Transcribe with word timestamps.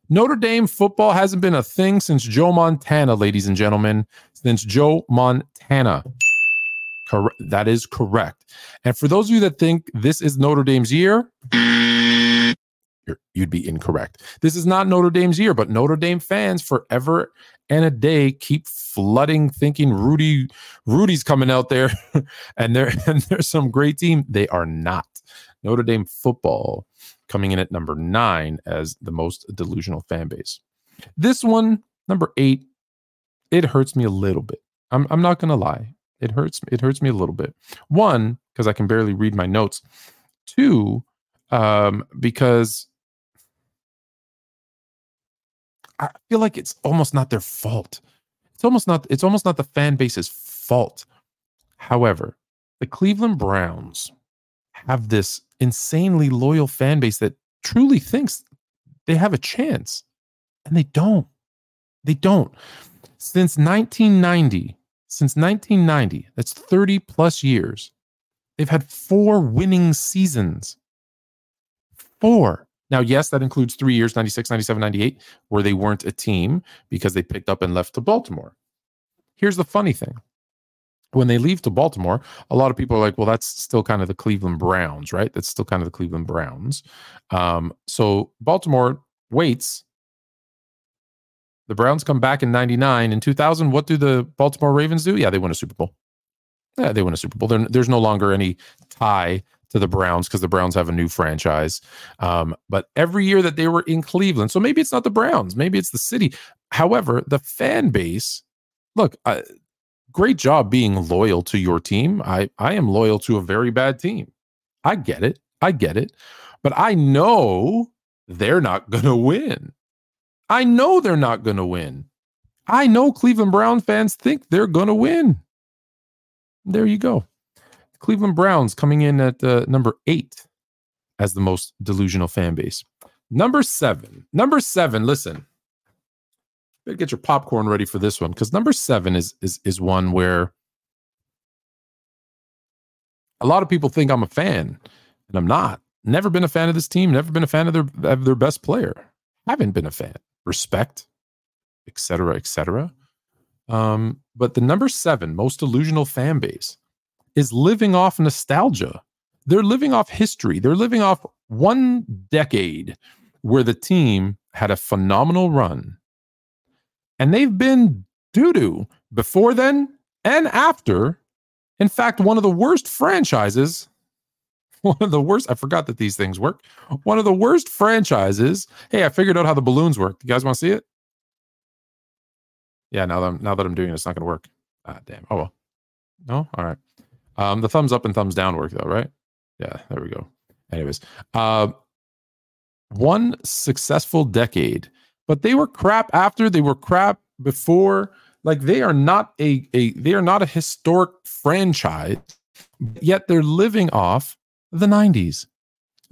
Notre 0.09 0.35
Dame 0.35 0.67
football 0.67 1.11
hasn't 1.11 1.41
been 1.41 1.55
a 1.55 1.63
thing 1.63 1.99
since 1.99 2.23
Joe 2.23 2.51
Montana, 2.51 3.15
ladies 3.15 3.47
and 3.47 3.55
gentlemen, 3.55 4.05
since 4.33 4.63
Joe 4.63 5.05
Montana. 5.09 6.03
That 7.49 7.67
is 7.67 7.85
correct. 7.85 8.53
And 8.83 8.97
for 8.97 9.07
those 9.07 9.29
of 9.29 9.35
you 9.35 9.39
that 9.41 9.59
think 9.59 9.89
this 9.93 10.21
is 10.21 10.37
Notre 10.37 10.63
Dame's 10.63 10.91
year, 10.91 11.29
you'd 13.33 13.49
be 13.49 13.67
incorrect. 13.67 14.23
This 14.41 14.55
is 14.55 14.65
not 14.65 14.87
Notre 14.87 15.09
Dame's 15.09 15.39
year, 15.39 15.53
but 15.53 15.69
Notre 15.69 15.95
Dame 15.95 16.19
fans 16.19 16.61
forever 16.61 17.31
and 17.69 17.85
a 17.85 17.91
day 17.91 18.31
keep 18.31 18.67
flooding, 18.67 19.49
thinking 19.49 19.91
Rudy, 19.93 20.47
Rudy's 20.85 21.23
coming 21.23 21.49
out 21.49 21.69
there, 21.69 21.91
and 22.57 22.75
there 22.75 22.93
and 23.07 23.21
there's 23.23 23.47
some 23.47 23.71
great 23.71 23.97
team. 23.97 24.25
They 24.27 24.47
are 24.49 24.65
not. 24.65 25.07
Notre 25.63 25.83
Dame 25.83 26.05
football 26.05 26.85
coming 27.29 27.51
in 27.51 27.59
at 27.59 27.71
number 27.71 27.95
nine 27.95 28.59
as 28.65 28.95
the 29.01 29.11
most 29.11 29.45
delusional 29.55 30.01
fan 30.09 30.27
base. 30.27 30.59
This 31.17 31.43
one, 31.43 31.81
number 32.07 32.31
eight, 32.37 32.65
it 33.51 33.65
hurts 33.65 33.95
me 33.95 34.03
a 34.03 34.09
little 34.09 34.41
bit. 34.41 34.59
I'm 34.91 35.07
I'm 35.09 35.21
not 35.21 35.39
gonna 35.39 35.55
lie. 35.55 35.95
It 36.19 36.31
hurts 36.31 36.61
it 36.71 36.81
hurts 36.81 37.01
me 37.01 37.09
a 37.09 37.13
little 37.13 37.35
bit. 37.35 37.55
One, 37.87 38.37
because 38.53 38.67
I 38.67 38.73
can 38.73 38.87
barely 38.87 39.13
read 39.13 39.35
my 39.35 39.45
notes. 39.45 39.81
Two, 40.45 41.03
um, 41.51 42.05
because 42.19 42.87
I 45.99 46.09
feel 46.29 46.39
like 46.39 46.57
it's 46.57 46.75
almost 46.83 47.13
not 47.13 47.29
their 47.29 47.39
fault. 47.39 48.01
It's 48.53 48.63
almost 48.63 48.87
not 48.87 49.07
it's 49.09 49.23
almost 49.23 49.45
not 49.45 49.57
the 49.57 49.63
fan 49.63 49.95
base's 49.95 50.27
fault. 50.27 51.05
However, 51.77 52.37
the 52.79 52.87
Cleveland 52.87 53.37
Browns 53.37 54.11
have 54.71 55.09
this 55.09 55.41
insanely 55.63 56.29
loyal 56.29 56.67
fan 56.67 56.99
base 56.99 57.17
that 57.17 57.33
truly 57.63 57.99
thinks 57.99 58.43
they 59.07 59.15
have 59.15 59.33
a 59.33 59.37
chance 59.37 60.03
and 60.65 60.77
they 60.77 60.83
don't. 60.83 61.27
They 62.03 62.13
don't. 62.13 62.53
Since 63.17 63.57
1990, 63.57 64.77
since 65.07 65.35
1990, 65.35 66.27
that's 66.35 66.53
30 66.53 66.99
plus 66.99 67.43
years, 67.43 67.91
they've 68.57 68.69
had 68.69 68.89
four 68.89 69.39
winning 69.39 69.93
seasons. 69.93 70.77
Four. 72.19 72.67
Now, 72.89 72.99
yes, 72.99 73.29
that 73.29 73.41
includes 73.41 73.75
three 73.75 73.95
years 73.95 74.15
96, 74.15 74.49
97, 74.49 74.79
98, 74.79 75.21
where 75.47 75.63
they 75.63 75.73
weren't 75.73 76.05
a 76.05 76.11
team 76.11 76.61
because 76.89 77.13
they 77.13 77.23
picked 77.23 77.49
up 77.49 77.61
and 77.61 77.73
left 77.73 77.95
to 77.95 78.01
Baltimore. 78.01 78.55
Here's 79.35 79.57
the 79.57 79.63
funny 79.63 79.93
thing 79.93 80.15
when 81.15 81.27
they 81.27 81.37
leave 81.37 81.61
to 81.63 81.69
Baltimore, 81.69 82.21
a 82.49 82.55
lot 82.55 82.71
of 82.71 82.77
people 82.77 82.97
are 82.97 82.99
like, 82.99 83.17
well, 83.17 83.27
that's 83.27 83.45
still 83.45 83.83
kind 83.83 84.01
of 84.01 84.07
the 84.07 84.13
Cleveland 84.13 84.59
Browns, 84.59 85.13
right? 85.13 85.31
That's 85.33 85.47
still 85.47 85.65
kind 85.65 85.81
of 85.81 85.85
the 85.85 85.91
Cleveland 85.91 86.27
Browns. 86.27 86.83
Um, 87.31 87.73
so 87.87 88.31
Baltimore 88.41 89.01
waits. 89.29 89.83
The 91.67 91.75
Browns 91.75 92.03
come 92.03 92.19
back 92.19 92.43
in 92.43 92.51
99. 92.51 93.13
In 93.13 93.19
2000, 93.19 93.71
what 93.71 93.87
do 93.87 93.97
the 93.97 94.23
Baltimore 94.37 94.73
Ravens 94.73 95.03
do? 95.03 95.15
Yeah, 95.15 95.29
they 95.29 95.37
win 95.37 95.51
a 95.51 95.55
Super 95.55 95.75
Bowl. 95.75 95.93
Yeah, 96.77 96.91
they 96.91 97.03
win 97.03 97.13
a 97.13 97.17
Super 97.17 97.37
Bowl. 97.37 97.47
There, 97.47 97.65
there's 97.69 97.89
no 97.89 97.99
longer 97.99 98.33
any 98.33 98.57
tie 98.89 99.43
to 99.73 99.79
the 99.79 99.87
Browns 99.87 100.27
because 100.27 100.41
the 100.41 100.47
Browns 100.47 100.75
have 100.75 100.87
a 100.87 100.93
new 100.93 101.09
franchise. 101.09 101.81
Um, 102.19 102.55
but 102.69 102.89
every 102.95 103.25
year 103.25 103.41
that 103.41 103.55
they 103.55 103.67
were 103.67 103.81
in 103.81 104.01
Cleveland, 104.01 104.51
so 104.51 104.59
maybe 104.59 104.81
it's 104.81 104.91
not 104.91 105.03
the 105.03 105.11
Browns, 105.11 105.55
maybe 105.55 105.77
it's 105.77 105.89
the 105.89 105.97
city. 105.97 106.33
However, 106.71 107.23
the 107.27 107.39
fan 107.39 107.89
base, 107.89 108.43
look, 108.95 109.15
uh, 109.25 109.41
great 110.13 110.37
job 110.37 110.69
being 110.71 111.07
loyal 111.07 111.41
to 111.43 111.57
your 111.57 111.79
team. 111.79 112.21
I 112.23 112.49
I 112.57 112.73
am 112.73 112.87
loyal 112.87 113.19
to 113.19 113.37
a 113.37 113.41
very 113.41 113.71
bad 113.71 113.99
team. 113.99 114.31
I 114.83 114.95
get 114.95 115.23
it. 115.23 115.39
I 115.61 115.71
get 115.71 115.97
it. 115.97 116.13
But 116.61 116.73
I 116.77 116.93
know 116.93 117.91
they're 118.27 118.61
not 118.61 118.89
going 118.89 119.03
to 119.03 119.15
win. 119.15 119.73
I 120.49 120.63
know 120.63 120.99
they're 120.99 121.17
not 121.17 121.43
going 121.43 121.57
to 121.57 121.65
win. 121.65 122.05
I 122.67 122.87
know 122.87 123.11
Cleveland 123.11 123.51
Brown 123.51 123.81
fans 123.81 124.15
think 124.15 124.49
they're 124.49 124.67
going 124.67 124.87
to 124.87 124.93
win. 124.93 125.39
There 126.65 126.85
you 126.85 126.97
go. 126.97 127.25
Cleveland 127.99 128.35
Browns 128.35 128.73
coming 128.73 129.01
in 129.01 129.19
at 129.19 129.43
uh, 129.43 129.65
number 129.67 129.97
eight 130.07 130.45
as 131.19 131.33
the 131.33 131.41
most 131.41 131.73
delusional 131.81 132.27
fan 132.27 132.55
base. 132.55 132.83
Number 133.29 133.63
seven. 133.63 134.25
Number 134.31 134.59
seven. 134.59 135.05
Listen, 135.05 135.45
better 136.85 136.97
get 136.97 137.11
your 137.11 137.19
popcorn 137.19 137.67
ready 137.67 137.85
for 137.85 137.99
this 137.99 138.19
one 138.19 138.31
because 138.31 138.53
number 138.53 138.73
seven 138.73 139.15
is 139.15 139.35
is 139.41 139.59
is 139.63 139.79
one 139.79 140.11
where 140.11 140.53
a 143.43 143.47
lot 143.47 143.61
of 143.61 143.69
people 143.69 143.89
think 143.89 144.09
I'm 144.09 144.23
a 144.23 144.27
fan, 144.27 144.79
and 145.27 145.37
I'm 145.37 145.47
not. 145.47 145.81
Never 146.05 146.29
been 146.29 146.43
a 146.43 146.49
fan 146.49 146.69
of 146.69 146.75
this 146.75 146.87
team. 146.87 147.11
Never 147.11 147.31
been 147.31 147.43
a 147.43 147.47
fan 147.47 147.67
of 147.67 147.73
their 147.73 148.11
of 148.11 148.25
their 148.25 148.35
best 148.35 148.63
player. 148.63 148.93
Haven't 149.47 149.71
been 149.71 149.85
a 149.85 149.91
fan. 149.91 150.15
Respect, 150.45 151.07
etc., 151.87 152.35
etc. 152.35 152.93
Um, 153.69 154.19
but 154.35 154.53
the 154.53 154.61
number 154.61 154.89
seven 154.89 155.35
most 155.35 155.59
delusional 155.59 156.05
fan 156.05 156.39
base 156.39 156.77
is 157.35 157.53
living 157.53 157.95
off 157.95 158.19
nostalgia. 158.19 159.01
They're 159.45 159.63
living 159.63 159.93
off 159.93 160.09
history. 160.09 160.59
They're 160.59 160.75
living 160.75 161.01
off 161.01 161.25
one 161.47 162.05
decade 162.31 162.95
where 163.41 163.63
the 163.63 163.73
team 163.73 164.37
had 164.53 164.71
a 164.71 164.77
phenomenal 164.77 165.51
run. 165.51 165.97
And 167.19 167.33
they've 167.33 167.57
been 167.57 168.05
doo 168.33 168.53
doo 168.53 168.87
before 169.13 169.53
then 169.53 169.97
and 170.23 170.47
after. 170.47 171.19
In 171.79 171.89
fact, 171.89 172.19
one 172.19 172.37
of 172.37 172.43
the 172.43 172.49
worst 172.49 172.87
franchises, 172.87 173.89
one 174.81 174.97
of 175.01 175.11
the 175.11 175.21
worst, 175.21 175.49
I 175.49 175.55
forgot 175.55 175.87
that 175.87 175.97
these 175.97 176.15
things 176.15 176.39
work. 176.39 176.63
One 177.03 177.17
of 177.17 177.25
the 177.25 177.33
worst 177.33 177.69
franchises. 177.69 178.67
Hey, 178.89 179.05
I 179.05 179.09
figured 179.09 179.37
out 179.37 179.45
how 179.45 179.53
the 179.53 179.61
balloons 179.61 179.97
work. 179.99 180.17
You 180.23 180.27
guys 180.27 180.43
want 180.45 180.55
to 180.55 180.59
see 180.59 180.71
it? 180.71 180.85
Yeah, 182.91 183.05
now 183.05 183.19
that 183.19 183.27
I'm 183.27 183.39
now 183.41 183.55
that 183.55 183.65
I'm 183.65 183.73
doing 183.73 183.89
it, 183.89 183.93
it's 183.93 184.05
not 184.05 184.15
gonna 184.15 184.25
work. 184.25 184.47
Ah 184.85 184.99
damn. 185.05 185.25
Oh 185.31 185.35
well. 185.35 185.53
No? 186.27 186.47
All 186.53 186.63
right. 186.63 186.77
Um, 187.37 187.61
the 187.61 187.69
thumbs 187.69 187.91
up 187.91 188.05
and 188.05 188.13
thumbs 188.13 188.35
down 188.35 188.55
work 188.55 188.71
though, 188.71 188.87
right? 188.87 189.09
Yeah, 189.59 189.81
there 189.89 190.01
we 190.01 190.09
go. 190.09 190.27
Anyways, 190.71 190.99
uh, 191.33 191.69
one 192.89 193.35
successful 193.43 194.25
decade, 194.25 194.89
but 195.27 195.41
they 195.41 195.55
were 195.55 195.67
crap 195.67 196.09
after. 196.13 196.49
They 196.49 196.61
were 196.61 196.75
crap 196.75 197.19
before. 197.41 198.11
Like 198.43 198.61
they 198.61 198.81
are 198.81 198.93
not 198.93 199.33
a 199.39 199.67
a 199.73 199.91
they 199.91 200.13
are 200.13 200.21
not 200.21 200.41
a 200.41 200.45
historic 200.45 201.11
franchise, 201.23 202.17
yet 203.01 203.27
they're 203.27 203.43
living 203.43 203.89
off 203.91 204.37
the 204.71 204.87
'90s, 204.87 205.45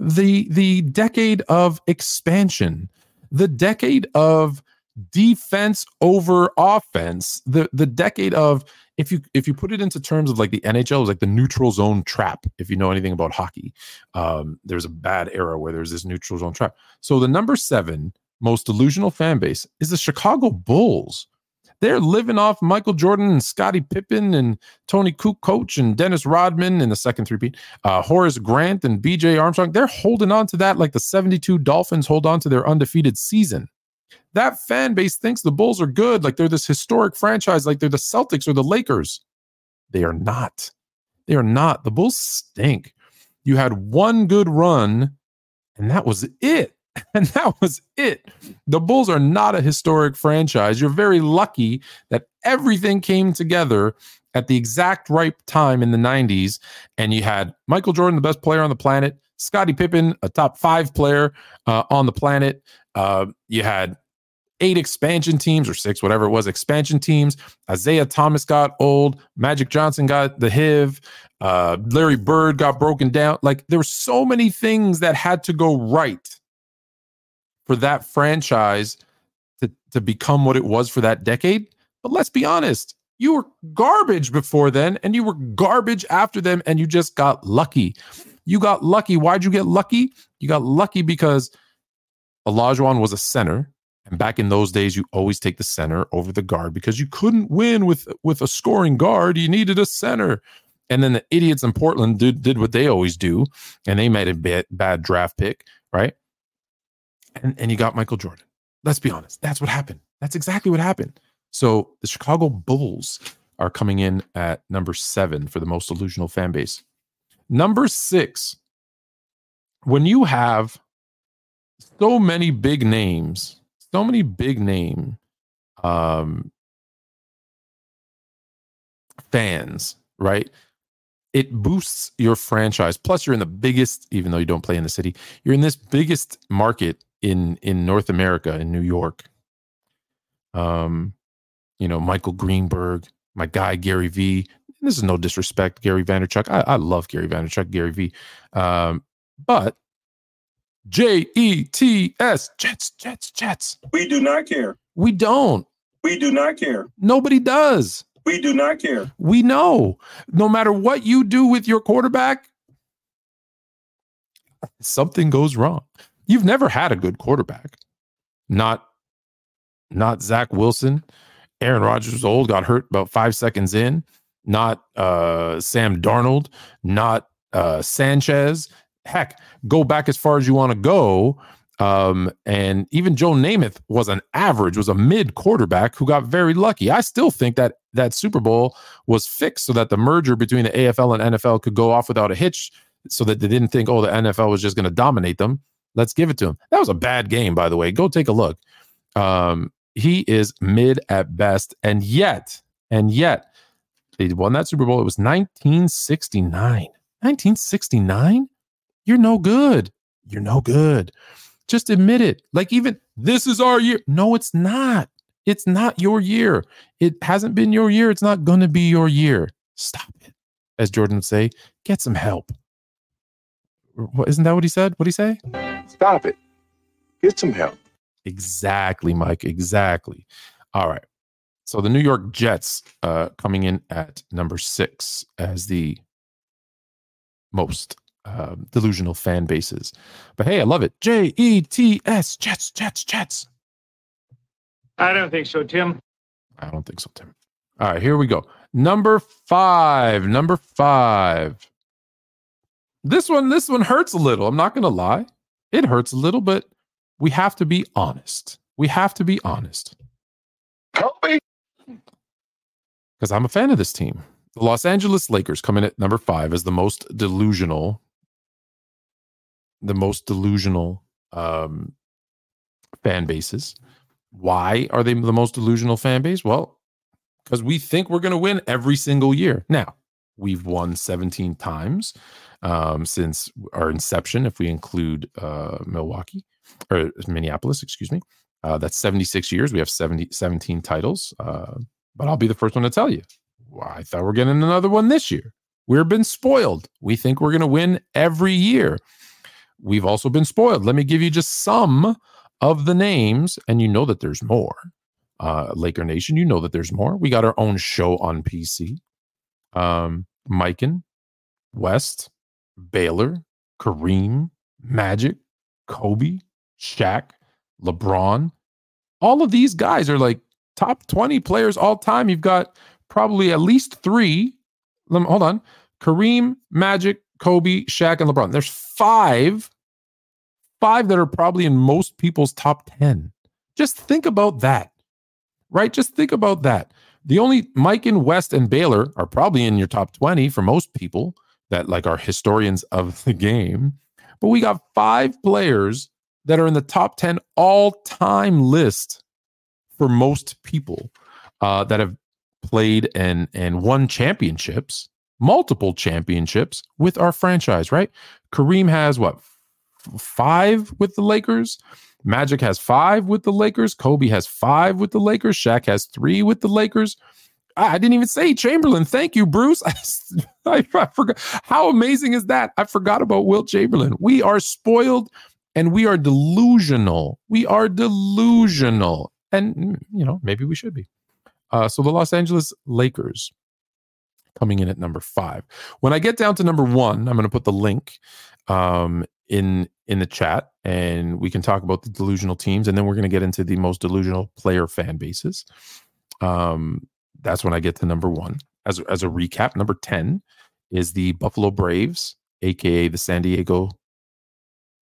the 0.00 0.48
the 0.50 0.82
decade 0.82 1.42
of 1.42 1.80
expansion, 1.86 2.88
the 3.30 3.48
decade 3.48 4.06
of 4.14 4.62
defense 5.10 5.84
over 6.00 6.50
offense, 6.56 7.42
the 7.44 7.68
the 7.72 7.86
decade 7.86 8.34
of 8.34 8.64
if 8.98 9.10
you 9.10 9.20
if 9.34 9.46
you 9.46 9.54
put 9.54 9.72
it 9.72 9.80
into 9.80 10.00
terms 10.00 10.30
of 10.30 10.38
like 10.38 10.50
the 10.50 10.60
NHL, 10.60 11.00
it's 11.00 11.08
like 11.08 11.20
the 11.20 11.26
neutral 11.26 11.70
zone 11.70 12.02
trap. 12.04 12.46
If 12.58 12.70
you 12.70 12.76
know 12.76 12.90
anything 12.90 13.12
about 13.12 13.32
hockey, 13.32 13.72
um, 14.14 14.58
there's 14.64 14.84
a 14.84 14.90
bad 14.90 15.30
era 15.32 15.58
where 15.58 15.72
there's 15.72 15.90
this 15.90 16.04
neutral 16.04 16.38
zone 16.38 16.52
trap. 16.52 16.76
So 17.00 17.18
the 17.18 17.28
number 17.28 17.56
seven 17.56 18.12
most 18.42 18.66
delusional 18.66 19.10
fan 19.10 19.38
base 19.38 19.66
is 19.80 19.90
the 19.90 19.96
Chicago 19.96 20.50
Bulls. 20.50 21.26
They're 21.80 22.00
living 22.00 22.38
off 22.38 22.62
Michael 22.62 22.92
Jordan 22.92 23.30
and 23.30 23.42
Scottie 23.42 23.80
Pippen 23.80 24.34
and 24.34 24.56
Toni 24.86 25.10
Kukoc 25.12 25.40
coach 25.40 25.78
and 25.78 25.96
Dennis 25.96 26.24
Rodman 26.24 26.80
in 26.80 26.90
the 26.90 26.96
second 26.96 27.24
three-peat, 27.24 27.56
uh, 27.82 28.02
Horace 28.02 28.38
Grant 28.38 28.84
and 28.84 29.02
BJ 29.02 29.40
Armstrong. 29.40 29.72
They're 29.72 29.88
holding 29.88 30.30
on 30.30 30.46
to 30.48 30.56
that 30.58 30.78
like 30.78 30.92
the 30.92 31.00
72 31.00 31.58
Dolphins 31.58 32.06
hold 32.06 32.24
on 32.24 32.38
to 32.40 32.48
their 32.48 32.68
undefeated 32.68 33.18
season 33.18 33.68
that 34.34 34.60
fan 34.60 34.94
base 34.94 35.16
thinks 35.16 35.42
the 35.42 35.52
Bulls 35.52 35.80
are 35.80 35.86
good, 35.86 36.24
like 36.24 36.36
they're 36.36 36.48
this 36.48 36.66
historic 36.66 37.14
franchise, 37.16 37.66
like 37.66 37.78
they're 37.78 37.88
the 37.88 37.96
Celtics 37.96 38.48
or 38.48 38.52
the 38.52 38.62
Lakers. 38.62 39.20
They 39.90 40.04
are 40.04 40.12
not. 40.12 40.70
They 41.26 41.34
are 41.34 41.42
not. 41.42 41.84
The 41.84 41.90
Bulls 41.90 42.16
stink. 42.16 42.94
You 43.44 43.56
had 43.56 43.74
one 43.74 44.26
good 44.26 44.48
run, 44.48 45.16
and 45.76 45.90
that 45.90 46.06
was 46.06 46.26
it. 46.40 46.74
And 47.14 47.26
that 47.26 47.54
was 47.60 47.82
it. 47.96 48.26
The 48.66 48.80
Bulls 48.80 49.08
are 49.08 49.18
not 49.18 49.54
a 49.54 49.60
historic 49.60 50.16
franchise. 50.16 50.80
You're 50.80 50.90
very 50.90 51.20
lucky 51.20 51.82
that 52.10 52.26
everything 52.44 53.00
came 53.00 53.32
together 53.32 53.94
at 54.34 54.46
the 54.46 54.56
exact 54.56 55.10
right 55.10 55.34
time 55.46 55.82
in 55.82 55.90
the 55.90 55.98
90s. 55.98 56.58
And 56.96 57.12
you 57.12 57.22
had 57.22 57.54
Michael 57.66 57.92
Jordan, 57.92 58.16
the 58.16 58.22
best 58.22 58.42
player 58.42 58.62
on 58.62 58.70
the 58.70 58.76
planet, 58.76 59.18
Scottie 59.36 59.72
Pippen, 59.72 60.14
a 60.22 60.28
top 60.28 60.56
five 60.56 60.94
player 60.94 61.32
uh, 61.66 61.84
on 61.90 62.06
the 62.06 62.12
planet. 62.12 62.62
Uh, 62.94 63.26
you 63.48 63.62
had 63.62 63.96
eight 64.60 64.78
expansion 64.78 65.36
teams 65.38 65.68
or 65.68 65.74
six, 65.74 66.02
whatever 66.02 66.24
it 66.24 66.30
was, 66.30 66.46
expansion 66.46 66.98
teams. 66.98 67.36
Isiah 67.70 68.06
Thomas 68.06 68.44
got 68.44 68.74
old. 68.80 69.20
Magic 69.36 69.68
Johnson 69.68 70.06
got 70.06 70.38
the 70.40 70.50
HIV. 70.50 71.00
Uh, 71.40 71.76
Larry 71.90 72.16
Bird 72.16 72.56
got 72.56 72.78
broken 72.78 73.10
down. 73.10 73.38
Like 73.42 73.66
there 73.66 73.78
were 73.78 73.84
so 73.84 74.24
many 74.24 74.48
things 74.48 75.00
that 75.00 75.14
had 75.14 75.42
to 75.44 75.52
go 75.52 75.76
right 75.76 76.28
for 77.72 77.76
that 77.76 78.04
franchise 78.04 78.98
to, 79.60 79.70
to 79.92 80.00
become 80.00 80.44
what 80.44 80.56
it 80.56 80.64
was 80.64 80.90
for 80.90 81.00
that 81.00 81.24
decade. 81.24 81.68
But 82.02 82.12
let's 82.12 82.28
be 82.28 82.44
honest, 82.44 82.94
you 83.18 83.34
were 83.34 83.46
garbage 83.72 84.30
before 84.30 84.70
then, 84.70 84.98
and 85.02 85.14
you 85.14 85.24
were 85.24 85.34
garbage 85.54 86.04
after 86.10 86.40
them, 86.40 86.62
and 86.66 86.78
you 86.78 86.86
just 86.86 87.14
got 87.14 87.46
lucky. 87.46 87.94
You 88.44 88.58
got 88.58 88.84
lucky. 88.84 89.16
Why'd 89.16 89.44
you 89.44 89.50
get 89.50 89.64
lucky? 89.64 90.12
You 90.40 90.48
got 90.48 90.62
lucky 90.62 91.00
because 91.00 91.50
Olajuwon 92.46 93.00
was 93.00 93.12
a 93.12 93.16
center 93.16 93.72
and 94.06 94.18
back 94.18 94.38
in 94.38 94.48
those 94.48 94.72
days, 94.72 94.96
you 94.96 95.04
always 95.12 95.38
take 95.38 95.58
the 95.58 95.64
center 95.64 96.06
over 96.12 96.32
the 96.32 96.42
guard 96.42 96.74
because 96.74 96.98
you 96.98 97.06
couldn't 97.06 97.50
win 97.50 97.86
with 97.86 98.08
with 98.22 98.42
a 98.42 98.48
scoring 98.48 98.96
guard. 98.96 99.38
You 99.38 99.48
needed 99.48 99.78
a 99.78 99.86
center. 99.86 100.42
And 100.90 101.02
then 101.02 101.14
the 101.14 101.24
idiots 101.30 101.62
in 101.62 101.72
Portland 101.72 102.18
did, 102.18 102.42
did 102.42 102.58
what 102.58 102.72
they 102.72 102.86
always 102.88 103.16
do, 103.16 103.46
and 103.86 103.98
they 103.98 104.10
made 104.10 104.28
a 104.28 104.34
bad, 104.34 104.66
bad 104.70 105.00
draft 105.00 105.38
pick, 105.38 105.64
right? 105.92 106.12
And 107.36 107.54
and 107.58 107.70
you 107.70 107.76
got 107.76 107.94
Michael 107.94 108.16
Jordan. 108.16 108.44
Let's 108.84 108.98
be 108.98 109.10
honest. 109.10 109.40
That's 109.40 109.60
what 109.60 109.70
happened. 109.70 110.00
That's 110.20 110.34
exactly 110.34 110.70
what 110.70 110.80
happened. 110.80 111.18
So 111.50 111.90
the 112.00 112.08
Chicago 112.08 112.48
Bulls 112.48 113.20
are 113.58 113.70
coming 113.70 113.98
in 113.98 114.22
at 114.34 114.62
number 114.70 114.94
seven 114.94 115.46
for 115.46 115.60
the 115.60 115.66
most 115.66 115.88
delusional 115.88 116.28
fan 116.28 116.52
base. 116.52 116.82
Number 117.48 117.86
six, 117.86 118.56
when 119.84 120.06
you 120.06 120.24
have 120.24 120.80
so 121.98 122.18
many 122.18 122.50
big 122.50 122.84
names 122.84 123.60
so 123.92 124.02
many 124.02 124.22
big 124.22 124.58
name 124.58 125.18
um, 125.84 126.50
fans, 129.30 129.96
right? 130.18 130.48
It 131.32 131.52
boosts 131.52 132.12
your 132.18 132.36
franchise. 132.36 132.96
Plus, 132.96 133.26
you're 133.26 133.34
in 133.34 133.40
the 133.40 133.46
biggest, 133.46 134.06
even 134.10 134.32
though 134.32 134.38
you 134.38 134.46
don't 134.46 134.62
play 134.62 134.76
in 134.76 134.82
the 134.82 134.88
city, 134.88 135.14
you're 135.44 135.54
in 135.54 135.60
this 135.60 135.76
biggest 135.76 136.38
market 136.50 137.04
in 137.22 137.56
in 137.62 137.86
North 137.86 138.10
America, 138.10 138.58
in 138.58 138.70
New 138.70 138.80
York. 138.80 139.24
Um, 140.54 141.14
you 141.78 141.88
know, 141.88 141.98
Michael 142.00 142.32
Greenberg, 142.32 143.06
my 143.34 143.46
guy 143.46 143.76
Gary 143.76 144.08
V. 144.08 144.46
This 144.80 144.98
is 144.98 145.04
no 145.04 145.16
disrespect, 145.16 145.80
Gary 145.80 146.04
Vaynerchuk. 146.04 146.50
I, 146.50 146.64
I 146.66 146.76
love 146.76 147.08
Gary 147.08 147.28
Vaynerchuk, 147.28 147.70
Gary 147.70 147.92
V. 147.92 148.12
Um, 148.52 149.04
but 149.46 149.76
J 150.88 151.26
E 151.36 151.64
T 151.64 152.14
S, 152.18 152.50
Jets, 152.58 152.90
Jets, 152.90 153.30
Jets. 153.30 153.78
We 153.92 154.08
do 154.08 154.20
not 154.20 154.46
care. 154.46 154.76
We 154.94 155.12
don't. 155.12 155.66
We 156.02 156.18
do 156.18 156.32
not 156.32 156.56
care. 156.56 156.88
Nobody 156.98 157.38
does. 157.38 158.04
We 158.26 158.40
do 158.40 158.52
not 158.52 158.80
care. 158.80 159.12
We 159.18 159.42
know 159.42 159.98
no 160.32 160.48
matter 160.48 160.72
what 160.72 161.06
you 161.06 161.24
do 161.24 161.46
with 161.46 161.66
your 161.66 161.80
quarterback, 161.80 162.48
something 164.80 165.30
goes 165.30 165.56
wrong. 165.56 165.82
You've 166.32 166.44
never 166.44 166.68
had 166.68 166.92
a 166.92 166.96
good 166.96 167.18
quarterback. 167.18 167.76
Not 168.48 168.86
not 169.90 170.22
Zach 170.22 170.52
Wilson. 170.52 171.04
Aaron 171.60 171.82
Rodgers 171.82 172.12
was 172.12 172.24
old, 172.24 172.48
got 172.48 172.64
hurt 172.64 172.86
about 172.90 173.10
five 173.10 173.36
seconds 173.36 173.74
in. 173.74 174.02
Not 174.44 174.82
uh, 174.96 175.60
Sam 175.60 176.00
Darnold. 176.00 176.48
Not 176.82 177.28
uh, 177.52 177.82
Sanchez 177.82 178.68
heck, 179.04 179.38
go 179.68 179.84
back 179.84 180.08
as 180.08 180.16
far 180.16 180.38
as 180.38 180.46
you 180.46 180.54
want 180.54 180.72
to 180.72 180.78
go. 180.78 181.40
Um, 181.78 182.30
and 182.46 182.86
even 182.90 183.16
Joe 183.16 183.32
Namath 183.32 183.78
was 183.88 184.08
an 184.08 184.20
average, 184.34 184.76
was 184.76 184.88
a 184.88 184.94
mid 184.94 185.34
quarterback 185.34 185.96
who 185.96 186.06
got 186.06 186.24
very 186.24 186.54
lucky. 186.54 186.90
I 186.90 187.00
still 187.00 187.30
think 187.30 187.56
that 187.56 187.74
that 187.92 188.14
Super 188.14 188.40
Bowl 188.40 188.76
was 189.06 189.26
fixed 189.26 189.66
so 189.66 189.72
that 189.72 189.90
the 189.90 189.96
merger 189.96 190.36
between 190.36 190.64
the 190.64 190.70
AFL 190.70 191.18
and 191.18 191.34
NFL 191.34 191.62
could 191.62 191.74
go 191.74 191.90
off 191.90 192.08
without 192.08 192.30
a 192.30 192.34
hitch, 192.34 192.70
so 193.08 193.24
that 193.24 193.40
they 193.40 193.48
didn't 193.48 193.68
think, 193.68 193.88
oh, 193.88 194.00
the 194.00 194.08
NFL 194.08 194.50
was 194.50 194.62
just 194.62 194.76
going 194.76 194.84
to 194.84 194.90
dominate 194.90 195.38
them. 195.38 195.60
Let's 195.94 196.12
give 196.12 196.30
it 196.30 196.38
to 196.38 196.48
him. 196.48 196.58
That 196.70 196.78
was 196.78 196.88
a 196.88 196.94
bad 196.94 197.28
game, 197.28 197.54
by 197.54 197.68
the 197.68 197.76
way. 197.76 197.92
Go 197.92 198.08
take 198.08 198.28
a 198.28 198.32
look. 198.32 198.58
Um, 199.14 199.72
he 199.94 200.20
is 200.20 200.54
mid 200.60 201.00
at 201.08 201.36
best, 201.36 201.74
and 201.82 202.02
yet, 202.02 202.60
and 202.90 203.10
yet, 203.10 203.46
they 204.18 204.28
won 204.28 204.52
that 204.54 204.68
Super 204.68 204.86
Bowl. 204.86 205.00
It 205.00 205.04
was 205.04 205.18
1969. 205.18 206.52
1969 207.20 208.48
you're 209.04 209.18
no 209.18 209.38
good. 209.38 209.90
You're 210.26 210.42
no 210.42 210.60
good. 210.60 211.12
Just 211.68 211.90
admit 211.90 212.20
it. 212.20 212.42
Like, 212.52 212.72
even 212.72 212.98
this 213.16 213.46
is 213.46 213.60
our 213.60 213.80
year. 213.80 214.00
No, 214.06 214.34
it's 214.34 214.54
not. 214.54 215.08
It's 215.46 215.66
not 215.66 216.00
your 216.00 216.20
year. 216.20 216.64
It 217.00 217.14
hasn't 217.22 217.54
been 217.54 217.72
your 217.72 217.90
year. 217.90 218.10
It's 218.10 218.22
not 218.22 218.44
going 218.44 218.60
to 218.60 218.68
be 218.68 218.88
your 218.88 219.08
year. 219.08 219.50
Stop 219.74 220.14
it. 220.20 220.32
As 220.78 220.90
Jordan 220.90 221.16
would 221.16 221.24
say, 221.24 221.50
get 221.84 222.00
some 222.00 222.14
help. 222.14 222.52
What, 223.94 224.28
isn't 224.28 224.44
that 224.44 224.54
what 224.54 224.64
he 224.64 224.70
said? 224.70 224.94
What 224.96 225.04
did 225.04 225.08
he 225.08 225.12
say? 225.12 225.61
Stop 225.88 226.26
it. 226.26 226.36
Get 227.22 227.38
some 227.38 227.52
help. 227.52 227.76
Exactly, 228.24 229.14
Mike. 229.14 229.44
Exactly. 229.44 230.26
All 230.74 230.88
right. 230.88 231.04
So 231.64 231.80
the 231.80 231.88
New 231.88 232.00
York 232.00 232.32
Jets 232.32 232.82
uh, 233.02 233.30
coming 233.38 233.62
in 233.62 233.80
at 233.90 234.22
number 234.32 234.58
six 234.58 235.24
as 235.38 235.66
the 235.66 235.96
most 237.52 237.96
uh, 238.24 238.56
delusional 238.70 239.14
fan 239.14 239.46
bases. 239.46 239.92
But 240.36 240.46
hey, 240.46 240.60
I 240.60 240.64
love 240.64 240.82
it. 240.82 240.92
J 241.00 241.32
E 241.36 241.60
T 241.62 242.00
S, 242.04 242.36
Jets, 242.36 242.70
Jets, 242.70 243.04
Jets. 243.04 243.48
I 244.98 245.12
don't 245.12 245.30
think 245.30 245.46
so, 245.46 245.62
Tim. 245.62 246.00
I 246.58 246.70
don't 246.70 246.84
think 246.84 247.00
so, 247.00 247.10
Tim. 247.14 247.34
All 247.80 247.92
right, 247.92 248.02
here 248.02 248.16
we 248.16 248.26
go. 248.26 248.44
Number 248.72 249.18
five. 249.18 250.26
Number 250.26 250.56
five. 250.56 251.56
This 253.04 253.28
one, 253.28 253.48
this 253.48 253.68
one 253.68 253.82
hurts 253.82 254.12
a 254.12 254.18
little. 254.18 254.46
I'm 254.46 254.56
not 254.56 254.74
gonna 254.74 254.88
lie. 254.88 255.26
It 255.72 255.86
hurts 255.86 256.12
a 256.12 256.16
little, 256.16 256.42
but 256.42 256.66
we 257.18 257.30
have 257.30 257.56
to 257.56 257.66
be 257.66 257.86
honest. 257.96 258.58
We 258.76 258.88
have 258.88 259.14
to 259.14 259.24
be 259.24 259.40
honest. 259.44 259.96
Kobe. 260.94 261.38
Because 263.18 263.32
I'm 263.32 263.44
a 263.44 263.48
fan 263.48 263.70
of 263.70 263.78
this 263.78 263.92
team. 263.92 264.22
The 264.54 264.64
Los 264.64 264.84
Angeles 264.84 265.30
Lakers 265.30 265.62
come 265.62 265.78
in 265.78 265.84
at 265.84 265.98
number 265.98 266.18
five 266.18 266.52
as 266.52 266.64
the 266.64 266.70
most 266.70 267.06
delusional, 267.16 268.02
the 269.80 269.94
most 269.94 270.26
delusional 270.26 271.02
um, 271.32 271.94
fan 273.02 273.24
bases. 273.24 273.74
Why 274.30 274.88
are 274.90 275.02
they 275.02 275.14
the 275.14 275.32
most 275.32 275.54
delusional 275.54 275.96
fan 275.96 276.22
base? 276.22 276.44
Well, 276.44 276.78
because 277.44 277.62
we 277.62 277.78
think 277.78 278.10
we're 278.10 278.20
going 278.20 278.32
to 278.32 278.38
win 278.38 278.60
every 278.66 278.96
single 278.96 279.32
year. 279.32 279.64
Now, 279.68 279.94
we've 280.36 280.64
won 280.64 280.96
17 280.96 281.54
times 281.56 282.14
um, 282.62 283.04
since 283.04 283.50
our 283.72 283.90
inception, 283.90 284.46
if 284.46 284.58
we 284.58 284.68
include 284.68 285.30
uh, 285.38 285.78
Milwaukee 285.86 286.44
or 286.90 287.10
Minneapolis, 287.28 287.82
excuse 287.82 288.12
me. 288.12 288.20
Uh, 288.64 288.78
that's 288.78 288.96
76 288.96 289.50
years. 289.50 289.72
We 289.72 289.78
have 289.78 289.90
70, 289.90 290.28
17 290.30 290.82
titles. 290.82 291.34
Uh, 291.40 291.74
but 292.14 292.28
I'll 292.28 292.36
be 292.36 292.46
the 292.46 292.54
first 292.54 292.74
one 292.74 292.84
to 292.84 292.90
tell 292.90 293.10
you. 293.10 293.22
Well, 293.68 293.88
I 293.88 294.02
thought 294.02 294.22
we're 294.22 294.32
getting 294.32 294.62
another 294.62 294.88
one 294.88 295.08
this 295.08 295.30
year. 295.30 295.52
We've 295.86 296.08
been 296.08 296.24
spoiled. 296.24 296.88
We 297.00 297.16
think 297.16 297.40
we're 297.40 297.50
going 297.50 297.60
to 297.60 297.66
win 297.66 298.00
every 298.14 298.52
year. 298.52 298.98
We've 299.80 300.04
also 300.04 300.28
been 300.28 300.44
spoiled. 300.44 300.84
Let 300.84 300.94
me 300.94 301.04
give 301.04 301.22
you 301.22 301.30
just 301.30 301.62
some 301.64 302.16
of 302.60 302.84
the 302.84 302.94
names, 302.94 303.58
and 303.66 303.82
you 303.82 303.88
know 303.88 304.04
that 304.04 304.20
there's 304.20 304.42
more. 304.42 304.76
Uh, 305.40 305.72
Laker 305.74 306.04
Nation, 306.04 306.36
you 306.36 306.44
know 306.44 306.60
that 306.60 306.70
there's 306.70 306.92
more. 306.92 307.16
We 307.16 307.30
got 307.30 307.44
our 307.44 307.54
own 307.58 307.76
show 307.78 308.16
on 308.18 308.44
PC. 308.44 308.98
Um, 309.72 310.26
Mikan, 310.50 311.02
West, 311.72 312.30
Baylor, 312.90 313.42
Kareem, 313.80 314.50
Magic, 314.82 315.36
Kobe, 315.88 316.38
Shaq, 316.80 317.30
LeBron. 317.82 318.52
All 319.20 319.42
of 319.42 319.50
these 319.50 319.74
guys 319.74 320.10
are 320.10 320.18
like 320.18 320.40
top 320.76 321.06
20 321.06 321.40
players 321.40 321.76
all 321.76 321.96
time. 321.96 322.28
You've 322.28 322.40
got 322.40 322.76
probably 323.08 323.52
at 323.52 323.60
least 323.60 324.02
three. 324.02 324.54
Lem- 325.08 325.24
Hold 325.24 325.42
on. 325.42 325.60
Kareem, 326.00 326.56
Magic, 326.70 327.22
Kobe, 327.38 327.84
Shaq, 327.84 328.20
and 328.20 328.28
LeBron. 328.30 328.52
There's 328.52 328.68
five, 328.68 329.70
five 330.80 331.08
that 331.08 331.18
are 331.18 331.26
probably 331.26 331.64
in 331.64 331.76
most 331.76 332.16
people's 332.18 332.52
top 332.52 332.90
10. 332.98 333.32
Just 333.76 333.96
think 333.96 334.26
about 334.26 334.60
that, 334.60 334.92
right? 335.70 335.92
Just 335.92 336.14
think 336.14 336.32
about 336.32 336.62
that. 336.62 336.92
The 337.24 337.38
only 337.38 337.62
Mikan 337.76 338.24
West 338.24 338.52
and 338.52 338.68
Baylor 338.68 339.12
are 339.16 339.26
probably 339.26 339.64
in 339.64 339.78
your 339.78 339.86
top 339.86 340.12
20 340.12 340.48
for 340.48 340.62
most 340.62 340.92
people 340.94 341.34
that 341.70 341.88
like 341.88 342.06
are 342.06 342.16
historians 342.16 342.82
of 342.84 343.24
the 343.24 343.32
game. 343.32 343.94
But 344.40 344.48
we 344.48 344.60
got 344.60 344.82
five 344.94 345.40
players 345.42 346.08
that 346.44 346.58
are 346.58 346.66
in 346.66 346.74
the 346.74 346.80
top 346.80 347.16
10 347.16 347.38
all 347.56 347.92
time 348.04 348.60
list 348.62 349.22
for 349.96 350.08
most 350.08 350.60
people 350.64 351.10
uh, 351.60 351.84
that 351.84 352.00
have 352.00 352.16
played 352.62 353.08
and 353.14 353.48
and 353.54 353.82
won 353.82 354.08
championships, 354.08 355.08
multiple 355.38 355.94
championships 355.94 356.82
with 356.98 357.18
our 357.18 357.32
franchise, 357.32 357.92
right? 357.92 358.10
Kareem 358.52 358.88
has 358.88 359.18
what 359.18 359.38
five 360.18 360.92
with 360.98 361.14
the 361.14 361.22
Lakers. 361.22 361.78
Magic 362.24 362.60
has 362.60 362.78
five 362.78 363.26
with 363.26 363.42
the 363.42 363.52
Lakers. 363.52 363.94
Kobe 363.94 364.28
has 364.28 364.46
five 364.46 365.00
with 365.00 365.10
the 365.10 365.20
Lakers. 365.20 365.56
Shaq 365.56 365.86
has 365.86 366.06
three 366.06 366.42
with 366.42 366.60
the 366.60 366.68
Lakers. 366.68 367.16
I 367.76 367.94
I 367.94 367.98
didn't 367.98 368.14
even 368.14 368.28
say 368.28 368.54
Chamberlain. 368.54 369.04
Thank 369.04 369.34
you, 369.36 369.46
Bruce. 369.46 369.82
I, 370.66 370.86
I 370.94 371.06
forgot. 371.06 371.38
How 371.64 371.88
amazing 371.88 372.34
is 372.34 372.46
that? 372.46 372.72
I 372.76 372.84
forgot 372.84 373.22
about 373.22 373.46
Wilt 373.46 373.68
Chamberlain. 373.68 374.14
We 374.18 374.42
are 374.42 374.60
spoiled 374.60 375.30
and 375.74 375.92
we 375.92 376.06
are 376.06 376.16
delusional. 376.16 377.38
We 377.48 377.66
are 377.66 377.88
delusional. 377.88 379.32
And, 379.50 379.74
mm, 379.74 379.98
you 380.12 380.24
know, 380.24 380.40
maybe 380.42 380.64
we 380.64 380.74
should 380.74 380.94
be. 380.94 381.08
Uh, 381.70 381.88
so 381.88 382.02
the 382.02 382.10
Los 382.10 382.32
Angeles 382.32 382.72
Lakers 382.86 383.52
coming 384.58 384.78
in 384.78 384.88
at 384.88 384.98
number 384.98 385.20
five. 385.20 385.64
When 386.00 386.12
I 386.12 386.18
get 386.18 386.36
down 386.36 386.54
to 386.56 386.64
number 386.64 386.84
one, 386.84 387.28
I'm 387.28 387.36
going 387.36 387.44
to 387.44 387.48
put 387.48 387.64
the 387.64 387.72
link 387.72 388.18
um, 388.68 389.24
in 389.52 389.86
in 390.06 390.18
the 390.18 390.26
chat, 390.26 390.70
and 390.82 391.38
we 391.38 391.50
can 391.50 391.60
talk 391.60 391.82
about 391.82 392.02
the 392.02 392.08
delusional 392.08 392.56
teams, 392.56 392.88
and 392.88 392.96
then 392.96 393.04
we're 393.04 393.14
going 393.14 393.22
to 393.22 393.28
get 393.28 393.42
into 393.42 393.62
the 393.62 393.76
most 393.76 394.00
delusional 394.00 394.50
player 394.56 394.88
fan 394.88 395.18
bases. 395.18 395.66
Um, 396.40 397.06
that's 397.42 397.62
when 397.62 397.74
I 397.74 397.78
get 397.78 397.94
to 397.96 398.06
number 398.06 398.30
one. 398.30 398.58
As 398.86 398.98
as 399.10 399.22
a 399.22 399.28
recap, 399.28 399.76
number 399.76 399.94
ten 399.94 400.42
is 400.90 401.12
the 401.12 401.32
Buffalo 401.32 401.70
Braves, 401.70 402.34
aka 402.62 403.08
the 403.08 403.18
San 403.18 403.42
Diego 403.42 403.90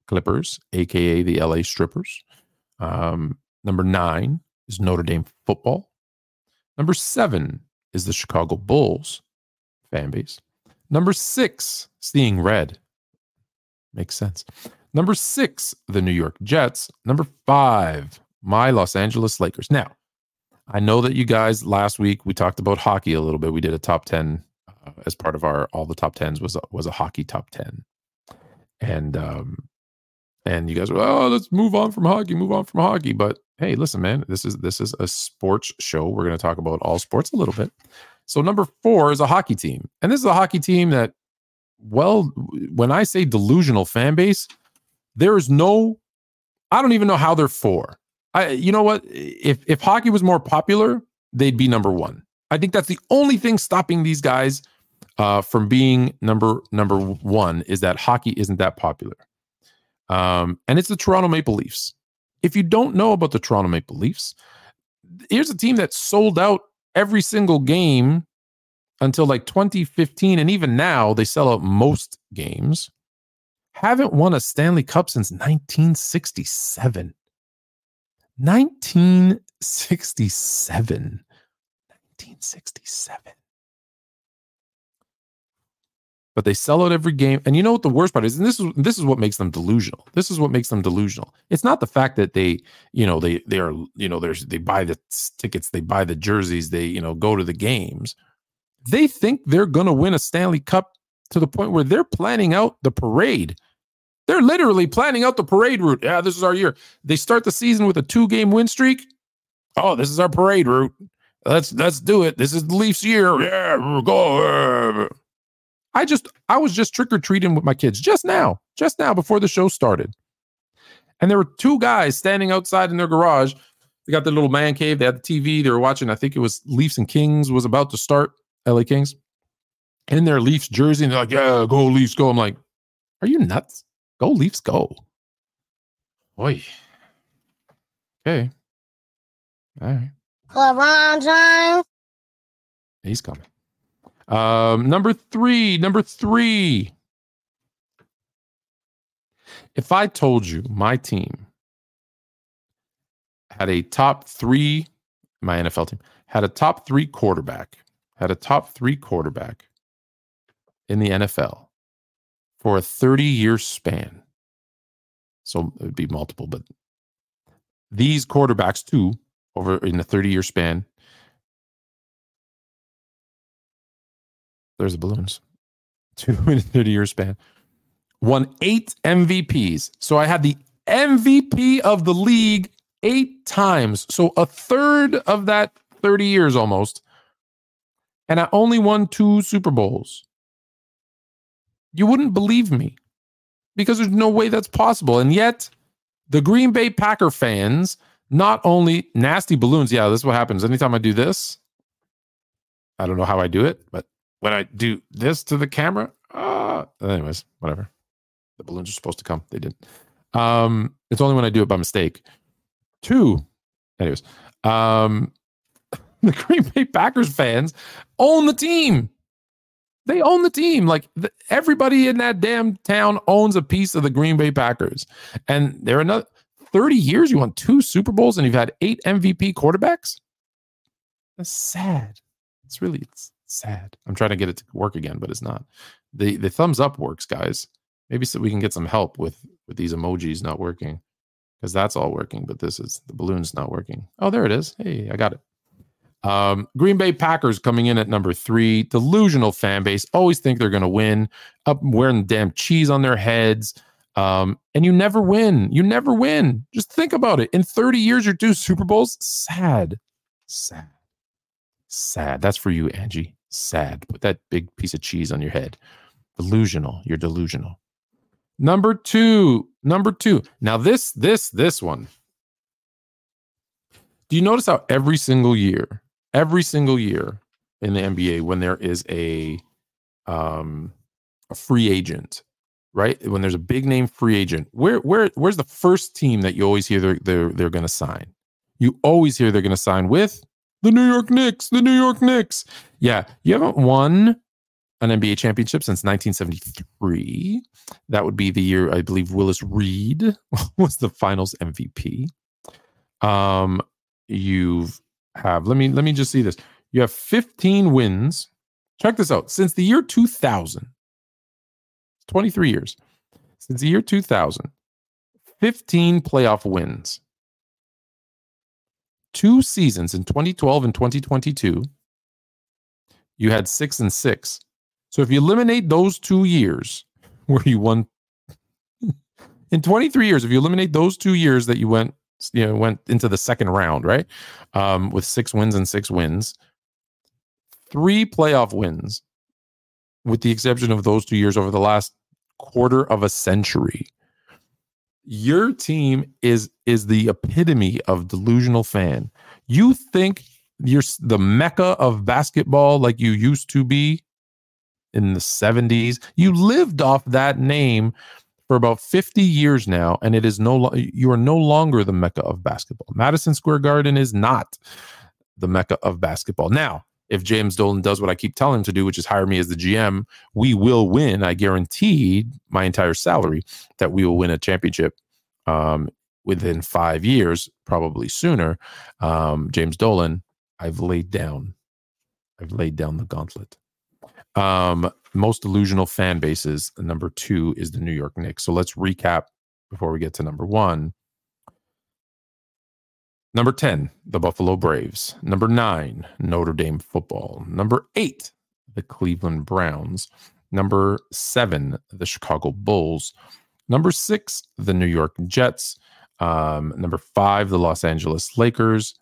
Clippers, 0.08 0.58
aka 0.72 1.22
the 1.22 1.40
LA 1.40 1.62
Strippers. 1.62 2.22
Um, 2.80 3.38
number 3.62 3.84
nine 3.84 4.40
is 4.68 4.80
Notre 4.80 5.04
Dame 5.04 5.24
football. 5.46 5.90
Number 6.76 6.92
seven 6.92 7.60
is 7.94 8.04
the 8.04 8.12
Chicago 8.12 8.56
Bulls 8.56 9.22
fan 9.92 10.10
base. 10.10 10.40
Number 10.90 11.12
six, 11.12 11.88
seeing 12.00 12.40
red. 12.40 12.78
Makes 13.92 14.16
sense. 14.16 14.44
Number 14.92 15.14
six, 15.14 15.74
the 15.88 16.02
New 16.02 16.10
York 16.10 16.36
Jets. 16.42 16.90
Number 17.04 17.26
five, 17.46 18.20
my 18.42 18.70
Los 18.70 18.96
Angeles 18.96 19.40
Lakers. 19.40 19.70
Now, 19.70 19.92
I 20.68 20.80
know 20.80 21.00
that 21.00 21.14
you 21.14 21.24
guys 21.24 21.64
last 21.64 21.98
week 21.98 22.24
we 22.24 22.34
talked 22.34 22.60
about 22.60 22.78
hockey 22.78 23.12
a 23.12 23.20
little 23.20 23.38
bit. 23.38 23.52
We 23.52 23.60
did 23.60 23.74
a 23.74 23.78
top 23.78 24.04
ten 24.04 24.44
uh, 24.68 24.92
as 25.06 25.14
part 25.14 25.34
of 25.34 25.44
our 25.44 25.68
all 25.72 25.86
the 25.86 25.94
top 25.94 26.14
tens 26.14 26.40
was 26.40 26.56
a, 26.56 26.60
was 26.70 26.86
a 26.86 26.92
hockey 26.92 27.24
top 27.24 27.50
ten, 27.50 27.84
and 28.80 29.16
um, 29.16 29.68
and 30.44 30.68
you 30.70 30.76
guys 30.76 30.90
were 30.90 31.00
oh 31.00 31.28
let's 31.28 31.50
move 31.52 31.74
on 31.74 31.92
from 31.92 32.04
hockey, 32.04 32.34
move 32.34 32.52
on 32.52 32.64
from 32.64 32.80
hockey. 32.80 33.12
But 33.12 33.38
hey, 33.58 33.74
listen, 33.74 34.00
man, 34.00 34.24
this 34.28 34.44
is 34.44 34.56
this 34.56 34.80
is 34.80 34.94
a 35.00 35.06
sports 35.08 35.72
show. 35.80 36.08
We're 36.08 36.24
going 36.24 36.36
to 36.36 36.42
talk 36.42 36.58
about 36.58 36.80
all 36.82 36.98
sports 36.98 37.32
a 37.32 37.36
little 37.36 37.54
bit. 37.54 37.72
So 38.26 38.40
number 38.40 38.66
four 38.82 39.10
is 39.10 39.20
a 39.20 39.26
hockey 39.26 39.56
team, 39.56 39.88
and 40.02 40.12
this 40.12 40.20
is 40.20 40.26
a 40.26 40.34
hockey 40.34 40.60
team 40.60 40.90
that, 40.90 41.12
well, 41.82 42.32
when 42.74 42.90
I 42.92 43.04
say 43.04 43.24
delusional 43.24 43.84
fan 43.84 44.14
base, 44.14 44.46
there 45.16 45.36
is 45.36 45.48
no, 45.48 45.98
I 46.70 46.82
don't 46.82 46.92
even 46.92 47.08
know 47.08 47.16
how 47.16 47.34
they're 47.34 47.48
for. 47.48 47.98
I, 48.34 48.48
you 48.48 48.70
know 48.70 48.82
what? 48.82 49.04
If 49.06 49.58
if 49.66 49.80
hockey 49.80 50.10
was 50.10 50.22
more 50.22 50.38
popular, 50.38 51.02
they'd 51.32 51.56
be 51.56 51.68
number 51.68 51.90
one. 51.90 52.22
I 52.50 52.58
think 52.58 52.72
that's 52.72 52.88
the 52.88 52.98
only 53.10 53.36
thing 53.36 53.58
stopping 53.58 54.02
these 54.02 54.20
guys 54.20 54.62
uh, 55.18 55.42
from 55.42 55.68
being 55.68 56.16
number 56.20 56.60
number 56.70 56.98
one 56.98 57.62
is 57.62 57.80
that 57.80 57.98
hockey 57.98 58.30
isn't 58.36 58.58
that 58.58 58.76
popular, 58.76 59.16
um, 60.08 60.60
and 60.68 60.78
it's 60.78 60.88
the 60.88 60.96
Toronto 60.96 61.28
Maple 61.28 61.54
Leafs. 61.54 61.92
If 62.42 62.54
you 62.54 62.62
don't 62.62 62.94
know 62.94 63.12
about 63.12 63.32
the 63.32 63.40
Toronto 63.40 63.68
Maple 63.68 63.98
Leafs, 63.98 64.34
here's 65.28 65.50
a 65.50 65.56
team 65.56 65.76
that 65.76 65.92
sold 65.92 66.38
out 66.38 66.60
every 66.94 67.22
single 67.22 67.58
game 67.58 68.24
until 69.00 69.26
like 69.26 69.46
2015, 69.46 70.38
and 70.38 70.50
even 70.50 70.76
now 70.76 71.14
they 71.14 71.24
sell 71.24 71.52
out 71.52 71.62
most 71.62 72.18
games. 72.34 72.90
Haven't 73.72 74.12
won 74.12 74.34
a 74.34 74.40
Stanley 74.40 74.82
Cup 74.82 75.08
since 75.08 75.30
1967. 75.30 77.14
1967. 78.36 81.24
1967. 81.88 83.32
But 86.34 86.44
they 86.44 86.54
sell 86.54 86.84
out 86.84 86.92
every 86.92 87.12
game. 87.12 87.40
And 87.44 87.56
you 87.56 87.62
know 87.62 87.72
what 87.72 87.82
the 87.82 87.88
worst 87.88 88.12
part 88.12 88.24
is? 88.24 88.38
And 88.38 88.46
this 88.46 88.60
is 88.60 88.72
this 88.76 88.98
is 88.98 89.04
what 89.04 89.18
makes 89.18 89.36
them 89.36 89.50
delusional. 89.50 90.06
This 90.14 90.30
is 90.30 90.38
what 90.38 90.50
makes 90.50 90.68
them 90.68 90.80
delusional. 90.80 91.34
It's 91.50 91.64
not 91.64 91.80
the 91.80 91.86
fact 91.86 92.16
that 92.16 92.34
they, 92.34 92.60
you 92.92 93.04
know, 93.04 93.20
they 93.20 93.42
they 93.46 93.58
are, 93.58 93.72
you 93.96 94.08
know, 94.08 94.20
there's 94.20 94.46
they 94.46 94.58
buy 94.58 94.84
the 94.84 94.96
tickets, 95.38 95.70
they 95.70 95.80
buy 95.80 96.04
the 96.04 96.14
jerseys, 96.14 96.70
they, 96.70 96.84
you 96.84 97.00
know, 97.00 97.14
go 97.14 97.36
to 97.36 97.44
the 97.44 97.52
games. 97.52 98.14
They 98.88 99.06
think 99.06 99.42
they're 99.46 99.66
gonna 99.66 99.92
win 99.92 100.14
a 100.14 100.18
Stanley 100.18 100.60
Cup 100.60 100.92
to 101.30 101.40
the 101.40 101.46
point 101.46 101.72
where 101.72 101.84
they're 101.84 102.04
planning 102.04 102.54
out 102.54 102.76
the 102.82 102.90
parade 102.90 103.56
They're 104.26 104.42
literally 104.42 104.86
planning 104.86 105.24
out 105.24 105.36
the 105.36 105.44
parade 105.44 105.80
route. 105.82 106.00
Yeah, 106.02 106.20
this 106.20 106.36
is 106.36 106.42
our 106.42 106.54
year. 106.54 106.76
They 107.04 107.16
start 107.16 107.44
the 107.44 107.52
season 107.52 107.86
with 107.86 107.96
a 107.96 108.02
two 108.02 108.28
game 108.28 108.50
win 108.50 108.68
streak. 108.68 109.02
Oh, 109.76 109.94
this 109.96 110.10
is 110.10 110.20
our 110.20 110.28
parade 110.28 110.66
route. 110.68 110.92
Let's 111.46 111.72
let's 111.72 112.00
do 112.00 112.22
it. 112.24 112.38
This 112.38 112.52
is 112.52 112.66
the 112.66 112.74
Leafs 112.74 113.04
year. 113.04 113.40
Yeah, 113.40 114.00
go. 114.04 115.08
I 115.94 116.04
just 116.04 116.28
I 116.48 116.58
was 116.58 116.72
just 116.72 116.94
trick 116.94 117.12
or 117.12 117.18
treating 117.18 117.54
with 117.54 117.64
my 117.64 117.74
kids 117.74 118.00
just 118.00 118.24
now, 118.24 118.60
just 118.76 118.98
now 118.98 119.14
before 119.14 119.40
the 119.40 119.48
show 119.48 119.68
started. 119.68 120.14
And 121.20 121.30
there 121.30 121.38
were 121.38 121.48
two 121.58 121.78
guys 121.78 122.16
standing 122.16 122.50
outside 122.50 122.90
in 122.90 122.96
their 122.96 123.06
garage. 123.08 123.54
They 124.06 124.12
got 124.12 124.24
their 124.24 124.32
little 124.32 124.48
man 124.48 124.74
cave. 124.74 124.98
They 124.98 125.04
had 125.04 125.16
the 125.16 125.20
TV. 125.20 125.62
They 125.62 125.70
were 125.70 125.78
watching, 125.78 126.08
I 126.10 126.14
think 126.14 126.36
it 126.36 126.40
was 126.40 126.62
Leafs 126.66 126.98
and 126.98 127.06
Kings 127.08 127.50
was 127.50 127.64
about 127.64 127.90
to 127.90 127.98
start, 127.98 128.32
LA 128.70 128.82
Kings. 128.84 129.14
In 130.08 130.24
their 130.24 130.40
Leafs 130.40 130.68
jersey. 130.68 131.04
And 131.04 131.12
they're 131.12 131.20
like, 131.20 131.30
yeah, 131.30 131.66
go 131.68 131.84
Leafs, 131.86 132.14
go. 132.14 132.30
I'm 132.30 132.36
like, 132.36 132.56
are 133.22 133.28
you 133.28 133.38
nuts? 133.38 133.84
Go 134.18 134.30
Leafs, 134.30 134.60
go. 134.60 134.94
Boy. 136.36 136.62
Okay. 138.26 138.50
All 139.80 139.88
right. 139.88 140.10
LeBron 140.54 141.22
James. 141.22 141.84
He's 143.02 143.20
coming. 143.20 143.42
Um, 144.28 144.88
number 144.88 145.12
three, 145.12 145.78
number 145.78 146.02
three. 146.02 146.92
If 149.74 149.92
I 149.92 150.06
told 150.06 150.46
you 150.46 150.62
my 150.68 150.96
team 150.96 151.46
had 153.50 153.68
a 153.68 153.82
top 153.82 154.24
three, 154.24 154.86
my 155.40 155.60
NFL 155.60 155.88
team 155.88 155.98
had 156.26 156.44
a 156.44 156.48
top 156.48 156.86
three 156.86 157.06
quarterback, 157.06 157.78
had 158.20 158.30
a 158.30 158.36
top 158.36 158.68
three 158.68 158.96
quarterback 158.96 159.64
in 160.88 160.98
the 160.98 161.08
NFL 161.08 161.66
for 162.60 162.76
a 162.76 162.82
30 162.82 163.24
year 163.24 163.58
span. 163.58 164.22
So 165.44 165.72
it 165.80 165.84
would 165.86 165.96
be 165.96 166.06
multiple, 166.06 166.46
but 166.46 166.62
these 167.90 168.24
quarterbacks, 168.26 168.84
too, 168.84 169.14
over 169.56 169.78
in 169.78 169.98
a 169.98 170.04
30 170.04 170.28
year 170.28 170.42
span, 170.42 170.84
there's 174.78 174.92
the 174.92 174.98
balloons. 174.98 175.40
Two 176.16 176.36
in 176.46 176.58
a 176.58 176.60
30 176.60 176.90
year 176.90 177.06
span. 177.06 177.36
Won 178.20 178.54
eight 178.60 178.94
MVPs. 179.02 179.92
So 179.98 180.18
I 180.18 180.26
had 180.26 180.42
the 180.42 180.56
MVP 180.86 181.80
of 181.80 182.04
the 182.04 182.12
league 182.12 182.70
eight 183.02 183.46
times. 183.46 184.06
So 184.10 184.32
a 184.36 184.44
third 184.44 185.14
of 185.14 185.46
that 185.46 185.72
30 186.02 186.26
years 186.26 186.54
almost. 186.54 187.02
And 188.30 188.40
I 188.40 188.48
only 188.52 188.78
won 188.78 189.08
two 189.08 189.42
Super 189.42 189.72
Bowls. 189.72 190.24
You 191.92 192.06
wouldn't 192.06 192.32
believe 192.32 192.70
me 192.70 192.96
because 193.74 193.98
there's 193.98 194.10
no 194.10 194.28
way 194.28 194.48
that's 194.48 194.68
possible. 194.68 195.18
And 195.18 195.32
yet, 195.32 195.68
the 196.28 196.40
Green 196.40 196.70
Bay 196.70 196.90
Packer 196.90 197.32
fans, 197.32 197.98
not 198.30 198.60
only 198.62 199.08
nasty 199.16 199.56
balloons, 199.56 199.92
yeah, 199.92 200.08
this 200.08 200.20
is 200.20 200.24
what 200.24 200.36
happens. 200.36 200.64
Anytime 200.64 200.94
I 200.94 200.98
do 200.98 201.12
this, 201.12 201.58
I 203.00 203.06
don't 203.06 203.16
know 203.16 203.24
how 203.24 203.40
I 203.40 203.48
do 203.48 203.64
it, 203.64 203.82
but 203.90 204.06
when 204.38 204.52
I 204.52 204.62
do 204.62 205.02
this 205.10 205.42
to 205.44 205.56
the 205.56 205.66
camera, 205.66 206.12
uh, 206.32 206.84
anyways, 207.02 207.44
whatever. 207.58 207.90
The 208.58 208.64
balloons 208.64 208.90
are 208.90 208.92
supposed 208.92 209.18
to 209.18 209.24
come. 209.24 209.42
They 209.50 209.58
didn't. 209.58 209.86
Um, 210.34 210.94
it's 211.10 211.20
only 211.20 211.34
when 211.34 211.44
I 211.44 211.50
do 211.50 211.62
it 211.62 211.66
by 211.66 211.76
mistake. 211.76 212.22
Two, 213.02 213.44
anyways, 213.98 214.22
um, 214.62 215.32
the 216.22 216.32
Green 216.32 216.62
Bay 216.62 216.84
Packers 216.84 217.32
fans 217.32 217.74
own 218.18 218.46
the 218.46 218.54
team. 218.54 219.10
They 220.06 220.22
own 220.22 220.42
the 220.42 220.50
team. 220.50 220.86
Like 220.86 221.08
the, 221.16 221.30
everybody 221.50 222.08
in 222.08 222.18
that 222.18 222.40
damn 222.40 222.76
town 222.78 223.18
owns 223.26 223.56
a 223.56 223.62
piece 223.62 223.94
of 223.94 224.02
the 224.02 224.10
Green 224.10 224.36
Bay 224.36 224.50
Packers. 224.50 225.06
And 225.48 225.78
they're 225.82 226.00
another 226.00 226.26
30 226.72 226.96
years. 226.96 227.30
You 227.30 227.38
won 227.38 227.52
two 227.52 227.80
Super 227.82 228.12
Bowls 228.12 228.36
and 228.36 228.44
you've 228.44 228.54
had 228.54 228.72
eight 228.80 229.00
MVP 229.06 229.54
quarterbacks. 229.54 230.20
That's 231.36 231.52
sad. 231.52 232.20
It's 232.64 232.82
really 232.82 232.98
it's 232.98 233.32
sad. 233.46 233.96
I'm 234.06 234.14
trying 234.14 234.30
to 234.30 234.36
get 234.36 234.48
it 234.48 234.58
to 234.58 234.64
work 234.72 234.94
again, 234.94 235.18
but 235.18 235.30
it's 235.30 235.42
not. 235.42 235.64
The 236.12 236.36
the 236.36 236.50
thumbs 236.50 236.80
up 236.80 236.98
works, 236.98 237.24
guys. 237.24 237.66
Maybe 238.10 238.26
so 238.26 238.40
we 238.40 238.50
can 238.50 238.60
get 238.60 238.72
some 238.72 238.86
help 238.86 239.18
with 239.18 239.38
with 239.66 239.76
these 239.76 239.94
emojis 239.94 240.42
not 240.42 240.60
working. 240.60 241.00
Because 241.60 241.72
that's 241.72 241.94
all 241.94 242.10
working, 242.10 242.46
but 242.46 242.58
this 242.58 242.80
is 242.80 243.02
the 243.06 243.12
balloon's 243.12 243.54
not 243.54 243.70
working. 243.70 244.06
Oh, 244.18 244.30
there 244.30 244.46
it 244.46 244.52
is. 244.52 244.74
Hey, 244.78 245.10
I 245.10 245.16
got 245.16 245.32
it. 245.34 245.40
Um, 246.22 246.68
Green 246.76 246.96
Bay 246.96 247.12
Packers 247.12 247.58
coming 247.58 247.86
in 247.86 247.98
at 247.98 248.08
number 248.08 248.32
three. 248.32 248.84
Delusional 248.84 249.52
fan 249.52 249.82
base. 249.82 250.04
Always 250.12 250.38
think 250.38 250.58
they're 250.58 250.70
going 250.70 250.82
to 250.82 250.88
win. 250.88 251.28
Up 251.66 251.80
wearing 251.82 252.24
damn 252.24 252.52
cheese 252.52 252.90
on 252.90 253.02
their 253.02 253.16
heads. 253.16 253.74
Um, 254.16 254.58
and 254.74 254.84
you 254.84 254.92
never 254.92 255.20
win. 255.20 255.72
You 255.72 255.82
never 255.82 256.12
win. 256.12 256.66
Just 256.74 256.92
think 256.92 257.12
about 257.12 257.40
it. 257.40 257.48
In 257.52 257.62
30 257.62 257.98
years, 257.98 258.24
you're 258.24 258.34
two 258.34 258.54
Super 258.54 258.84
Bowls. 258.84 259.16
Sad. 259.20 259.98
Sad. 260.46 260.88
Sad. 261.88 262.42
That's 262.42 262.56
for 262.56 262.70
you, 262.70 262.88
Angie. 262.88 263.34
Sad. 263.48 264.06
Put 264.08 264.20
that 264.20 264.40
big 264.50 264.74
piece 264.76 264.94
of 264.94 265.00
cheese 265.00 265.32
on 265.32 265.40
your 265.40 265.50
head. 265.50 265.76
Delusional. 266.36 267.00
You're 267.04 267.18
delusional. 267.18 267.78
Number 268.58 268.94
two. 268.94 269.68
Number 269.82 270.12
two. 270.12 270.42
Now, 270.60 270.76
this, 270.76 271.12
this, 271.12 271.50
this 271.50 271.80
one. 271.80 272.08
Do 274.28 274.36
you 274.36 274.42
notice 274.42 274.66
how 274.66 274.84
every 274.88 275.16
single 275.16 275.56
year, 275.56 276.02
every 276.34 276.62
single 276.62 276.98
year 276.98 277.40
in 277.80 277.94
the 277.94 278.00
NBA, 278.00 278.42
when 278.42 278.60
there 278.60 278.76
is 278.76 279.04
a 279.08 279.58
um 280.26 280.92
a 281.50 281.54
free 281.54 281.90
agent, 281.90 282.42
right? 282.92 283.24
When 283.26 283.42
there's 283.42 283.54
a 283.54 283.58
big 283.58 283.86
name 283.86 284.06
free 284.06 284.36
agent, 284.36 284.68
where 284.72 284.98
where 284.98 285.30
where's 285.34 285.56
the 285.56 285.64
first 285.64 286.14
team 286.14 286.42
that 286.42 286.54
you 286.54 286.64
always 286.64 286.86
hear 286.86 287.00
they're 287.00 287.18
they're, 287.22 287.48
they're 287.50 287.70
going 287.70 287.84
to 287.84 287.88
sign? 287.88 288.34
You 288.78 288.98
always 289.02 289.36
hear 289.36 289.50
they're 289.50 289.62
going 289.62 289.70
to 289.70 289.76
sign 289.76 290.08
with 290.08 290.42
the 290.82 290.90
New 290.90 291.06
York 291.06 291.30
Knicks. 291.30 291.68
The 291.68 291.82
New 291.82 291.92
York 291.92 292.22
Knicks. 292.22 292.64
Yeah, 292.98 293.24
you 293.42 293.52
haven't 293.52 293.76
won 293.76 294.36
an 295.00 295.10
NBA 295.10 295.38
championship 295.38 295.82
since 295.82 296.04
1973. 296.04 297.62
That 298.08 298.24
would 298.24 298.36
be 298.36 298.50
the 298.50 298.62
year 298.62 298.92
I 298.92 299.02
believe 299.02 299.32
Willis 299.32 299.62
Reed 299.62 300.36
was 300.78 300.98
the 300.98 301.08
Finals 301.08 301.54
MVP. 301.60 302.28
Um, 303.22 303.80
you've 304.28 305.00
have 305.42 305.66
let 305.66 305.76
me 305.76 305.88
let 305.88 306.04
me 306.04 306.12
just 306.12 306.30
see 306.30 306.42
this. 306.42 306.56
You 306.92 307.00
have 307.00 307.12
15 307.12 307.92
wins. 307.92 308.48
Check 309.00 309.16
this 309.16 309.30
out. 309.30 309.50
Since 309.50 309.74
the 309.74 309.84
year 309.84 310.02
2000, 310.02 310.86
23 312.28 312.70
years. 312.70 312.96
Since 313.58 313.80
the 313.80 313.88
year 313.88 314.02
2000, 314.02 314.70
15 315.60 316.20
playoff 316.20 316.64
wins. 316.64 317.20
Two 319.32 319.62
seasons 319.62 320.12
in 320.14 320.24
2012 320.24 320.84
and 320.84 320.94
2022, 320.94 321.84
you 323.38 323.50
had 323.50 323.68
6 323.68 324.00
and 324.00 324.12
6. 324.12 324.60
So 325.10 325.22
if 325.22 325.30
you 325.30 325.40
eliminate 325.40 325.88
those 325.88 326.18
2 326.18 326.44
years 326.44 327.04
where 327.46 327.62
you 327.64 327.78
won 327.78 328.06
in 329.70 329.82
23 329.82 330.26
years, 330.26 330.44
if 330.44 330.50
you 330.50 330.58
eliminate 330.58 330.92
those 330.92 331.16
2 331.16 331.34
years 331.34 331.66
that 331.66 331.78
you 331.78 331.88
went 331.88 332.14
you 332.52 332.66
know 332.66 332.74
went 332.74 333.00
into 333.08 333.28
the 333.28 333.38
second 333.38 333.70
round, 333.70 334.04
right? 334.04 334.26
Um, 334.74 335.10
with 335.10 335.24
six 335.24 335.52
wins 335.52 335.74
and 335.74 335.88
six 335.88 336.10
wins, 336.10 336.54
three 337.90 338.24
playoff 338.24 338.72
wins, 338.72 339.22
with 340.24 340.40
the 340.42 340.50
exception 340.50 340.92
of 340.92 341.04
those 341.04 341.24
two 341.24 341.36
years 341.36 341.56
over 341.56 341.70
the 341.70 341.80
last 341.80 342.14
quarter 342.58 343.10
of 343.10 343.22
a 343.22 343.28
century. 343.28 344.06
Your 345.24 345.72
team 345.72 346.32
is 346.42 346.70
is 346.86 347.06
the 347.06 347.28
epitome 347.28 348.00
of 348.02 348.28
delusional 348.28 348.84
fan. 348.84 349.30
You 349.66 349.94
think 349.94 350.42
you're 350.82 351.02
the 351.20 351.38
mecca 351.38 351.96
of 351.98 352.24
basketball 352.24 352.98
like 352.98 353.20
you 353.20 353.32
used 353.32 353.68
to 353.70 353.84
be 353.84 354.22
in 355.12 355.34
the 355.34 355.40
70s. 355.40 356.22
You 356.36 356.52
lived 356.52 357.02
off 357.02 357.24
that 357.26 357.58
name 357.58 358.12
for 358.70 358.76
about 358.76 359.00
50 359.00 359.42
years 359.42 359.88
now, 359.88 360.16
and 360.22 360.32
it 360.32 360.44
is 360.44 360.60
no 360.60 360.76
lo- 360.76 360.94
you 360.94 361.28
are 361.32 361.36
no 361.36 361.56
longer 361.56 362.04
the 362.04 362.12
mecca 362.12 362.42
of 362.42 362.62
basketball. 362.62 363.08
Madison 363.16 363.52
Square 363.52 363.80
Garden 363.80 364.16
is 364.16 364.32
not 364.32 364.78
the 365.58 365.66
mecca 365.66 365.98
of 366.04 366.20
basketball. 366.20 366.68
Now, 366.68 367.04
if 367.28 367.42
James 367.42 367.74
Dolan 367.74 368.00
does 368.00 368.20
what 368.20 368.30
I 368.30 368.36
keep 368.36 368.54
telling 368.54 368.78
him 368.78 368.84
to 368.84 368.92
do, 368.92 369.04
which 369.04 369.18
is 369.18 369.26
hire 369.26 369.44
me 369.44 369.58
as 369.58 369.66
the 369.66 369.74
GM, 369.74 370.22
we 370.54 370.72
will 370.72 371.08
win. 371.08 371.42
I 371.42 371.54
guarantee 371.54 372.46
my 372.68 372.84
entire 372.84 373.12
salary 373.12 373.62
that 373.98 374.12
we 374.12 374.24
will 374.24 374.38
win 374.38 374.52
a 374.52 374.56
championship 374.56 375.14
um, 375.66 376.08
within 376.44 376.80
five 376.80 377.24
years, 377.24 377.68
probably 377.86 378.28
sooner. 378.28 378.78
Um, 379.18 379.68
James 379.72 379.96
Dolan, 379.96 380.44
I've 380.78 381.00
laid 381.00 381.32
down, 381.32 381.74
I've 382.60 382.70
laid 382.70 382.94
down 382.94 383.16
the 383.16 383.24
gauntlet. 383.24 383.79
Um, 384.56 385.10
most 385.34 385.62
delusional 385.62 386.06
fan 386.06 386.38
bases. 386.38 386.92
Number 386.98 387.30
two 387.30 387.74
is 387.76 387.90
the 387.90 388.00
New 388.00 388.12
York 388.12 388.36
Knicks. 388.36 388.64
So 388.64 388.72
let's 388.72 388.94
recap 388.94 389.44
before 389.90 390.12
we 390.12 390.18
get 390.18 390.34
to 390.34 390.42
number 390.42 390.66
one. 390.66 391.12
Number 393.52 393.72
10, 393.72 394.10
the 394.26 394.38
Buffalo 394.38 394.76
Braves. 394.76 395.34
Number 395.42 395.66
nine, 395.66 396.24
Notre 396.38 396.72
Dame 396.72 397.00
football. 397.00 397.64
Number 397.66 398.06
eight, 398.14 398.52
the 398.94 399.02
Cleveland 399.02 399.66
Browns. 399.66 400.28
Number 400.70 401.18
seven, 401.32 401.98
the 402.12 402.26
Chicago 402.26 402.70
Bulls. 402.70 403.32
Number 403.88 404.12
six, 404.12 404.62
the 404.78 404.94
New 404.94 405.06
York 405.06 405.34
Jets. 405.48 405.98
Um, 406.38 406.94
number 406.96 407.18
five, 407.18 407.70
the 407.70 407.78
Los 407.78 408.04
Angeles 408.04 408.56
Lakers. 408.56 409.14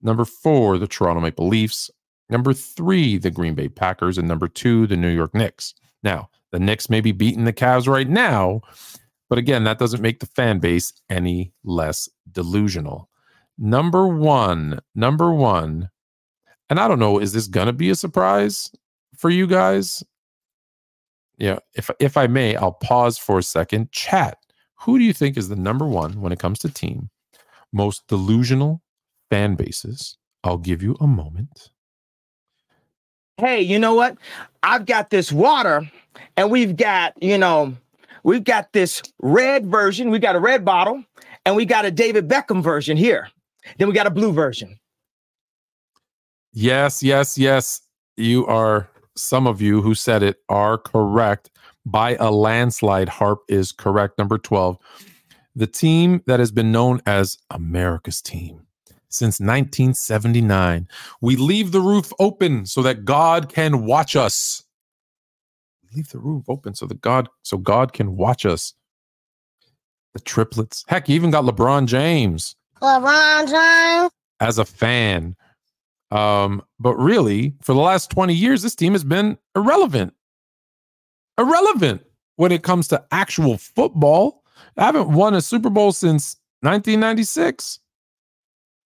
Number 0.00 0.24
four, 0.24 0.78
the 0.78 0.86
Toronto 0.86 1.20
Maple 1.20 1.48
Leafs. 1.48 1.90
Number 2.28 2.52
three, 2.52 3.18
the 3.18 3.30
Green 3.30 3.54
Bay 3.54 3.68
Packers. 3.68 4.18
And 4.18 4.28
number 4.28 4.48
two, 4.48 4.86
the 4.86 4.96
New 4.96 5.10
York 5.10 5.34
Knicks. 5.34 5.74
Now, 6.02 6.30
the 6.52 6.60
Knicks 6.60 6.90
may 6.90 7.00
be 7.00 7.12
beating 7.12 7.44
the 7.44 7.52
Cavs 7.52 7.88
right 7.88 8.08
now, 8.08 8.60
but 9.28 9.38
again, 9.38 9.64
that 9.64 9.78
doesn't 9.78 10.02
make 10.02 10.20
the 10.20 10.26
fan 10.26 10.58
base 10.58 10.92
any 11.08 11.52
less 11.64 12.08
delusional. 12.30 13.08
Number 13.58 14.06
one, 14.06 14.80
number 14.94 15.32
one, 15.32 15.90
and 16.68 16.78
I 16.78 16.88
don't 16.88 16.98
know, 16.98 17.18
is 17.18 17.32
this 17.32 17.46
gonna 17.46 17.72
be 17.72 17.90
a 17.90 17.94
surprise 17.94 18.70
for 19.16 19.30
you 19.30 19.46
guys? 19.46 20.02
Yeah, 21.38 21.58
if 21.74 21.90
if 21.98 22.16
I 22.16 22.26
may, 22.26 22.56
I'll 22.56 22.72
pause 22.72 23.18
for 23.18 23.38
a 23.38 23.42
second. 23.42 23.90
Chat. 23.92 24.38
Who 24.80 24.98
do 24.98 25.04
you 25.04 25.12
think 25.12 25.36
is 25.36 25.48
the 25.48 25.56
number 25.56 25.86
one 25.86 26.20
when 26.20 26.32
it 26.32 26.38
comes 26.38 26.58
to 26.60 26.68
team 26.68 27.10
most 27.72 28.06
delusional 28.08 28.82
fan 29.30 29.54
bases? 29.54 30.18
I'll 30.44 30.58
give 30.58 30.82
you 30.82 30.96
a 31.00 31.06
moment. 31.06 31.71
Hey, 33.38 33.60
you 33.60 33.78
know 33.78 33.94
what? 33.94 34.16
I've 34.62 34.86
got 34.86 35.10
this 35.10 35.32
water 35.32 35.90
and 36.36 36.50
we've 36.50 36.76
got, 36.76 37.20
you 37.22 37.38
know, 37.38 37.74
we've 38.22 38.44
got 38.44 38.72
this 38.72 39.02
red 39.20 39.66
version. 39.66 40.10
We 40.10 40.18
got 40.18 40.36
a 40.36 40.40
red 40.40 40.64
bottle 40.64 41.04
and 41.44 41.56
we 41.56 41.64
got 41.64 41.84
a 41.84 41.90
David 41.90 42.28
Beckham 42.28 42.62
version 42.62 42.96
here. 42.96 43.28
Then 43.78 43.88
we 43.88 43.94
got 43.94 44.06
a 44.06 44.10
blue 44.10 44.32
version. 44.32 44.78
Yes, 46.52 47.02
yes, 47.02 47.38
yes. 47.38 47.80
You 48.16 48.46
are, 48.46 48.88
some 49.16 49.46
of 49.46 49.62
you 49.62 49.80
who 49.80 49.94
said 49.94 50.22
it 50.22 50.38
are 50.48 50.78
correct. 50.78 51.50
By 51.84 52.14
a 52.16 52.30
landslide, 52.30 53.08
Harp 53.08 53.40
is 53.48 53.72
correct. 53.72 54.18
Number 54.18 54.38
12. 54.38 54.78
The 55.56 55.66
team 55.66 56.22
that 56.26 56.38
has 56.38 56.52
been 56.52 56.70
known 56.70 57.02
as 57.06 57.38
America's 57.50 58.22
team 58.22 58.66
since 59.12 59.40
1979. 59.40 60.88
We 61.20 61.36
leave 61.36 61.72
the 61.72 61.80
roof 61.80 62.12
open 62.18 62.66
so 62.66 62.82
that 62.82 63.04
God 63.04 63.48
can 63.48 63.84
watch 63.84 64.16
us. 64.16 64.64
Leave 65.94 66.08
the 66.08 66.18
roof 66.18 66.44
open 66.48 66.74
so 66.74 66.86
that 66.86 67.00
God 67.00 67.28
so 67.42 67.58
God 67.58 67.92
can 67.92 68.16
watch 68.16 68.46
us. 68.46 68.74
The 70.14 70.20
triplets. 70.20 70.84
Heck, 70.88 71.08
you 71.08 71.14
even 71.14 71.30
got 71.30 71.44
LeBron 71.44 71.86
James 71.86 72.56
LeBron 72.82 73.48
James. 73.48 74.12
as 74.40 74.58
a 74.58 74.64
fan. 74.64 75.36
Um, 76.10 76.62
but 76.78 76.94
really, 76.96 77.54
for 77.62 77.72
the 77.72 77.80
last 77.80 78.10
20 78.10 78.34
years, 78.34 78.62
this 78.62 78.74
team 78.74 78.92
has 78.92 79.04
been 79.04 79.38
irrelevant. 79.56 80.12
Irrelevant 81.38 82.02
when 82.36 82.52
it 82.52 82.62
comes 82.62 82.88
to 82.88 83.02
actual 83.12 83.56
football. 83.56 84.44
I 84.76 84.84
haven't 84.84 85.12
won 85.12 85.34
a 85.34 85.40
Super 85.40 85.70
Bowl 85.70 85.92
since 85.92 86.36
1996. 86.60 87.78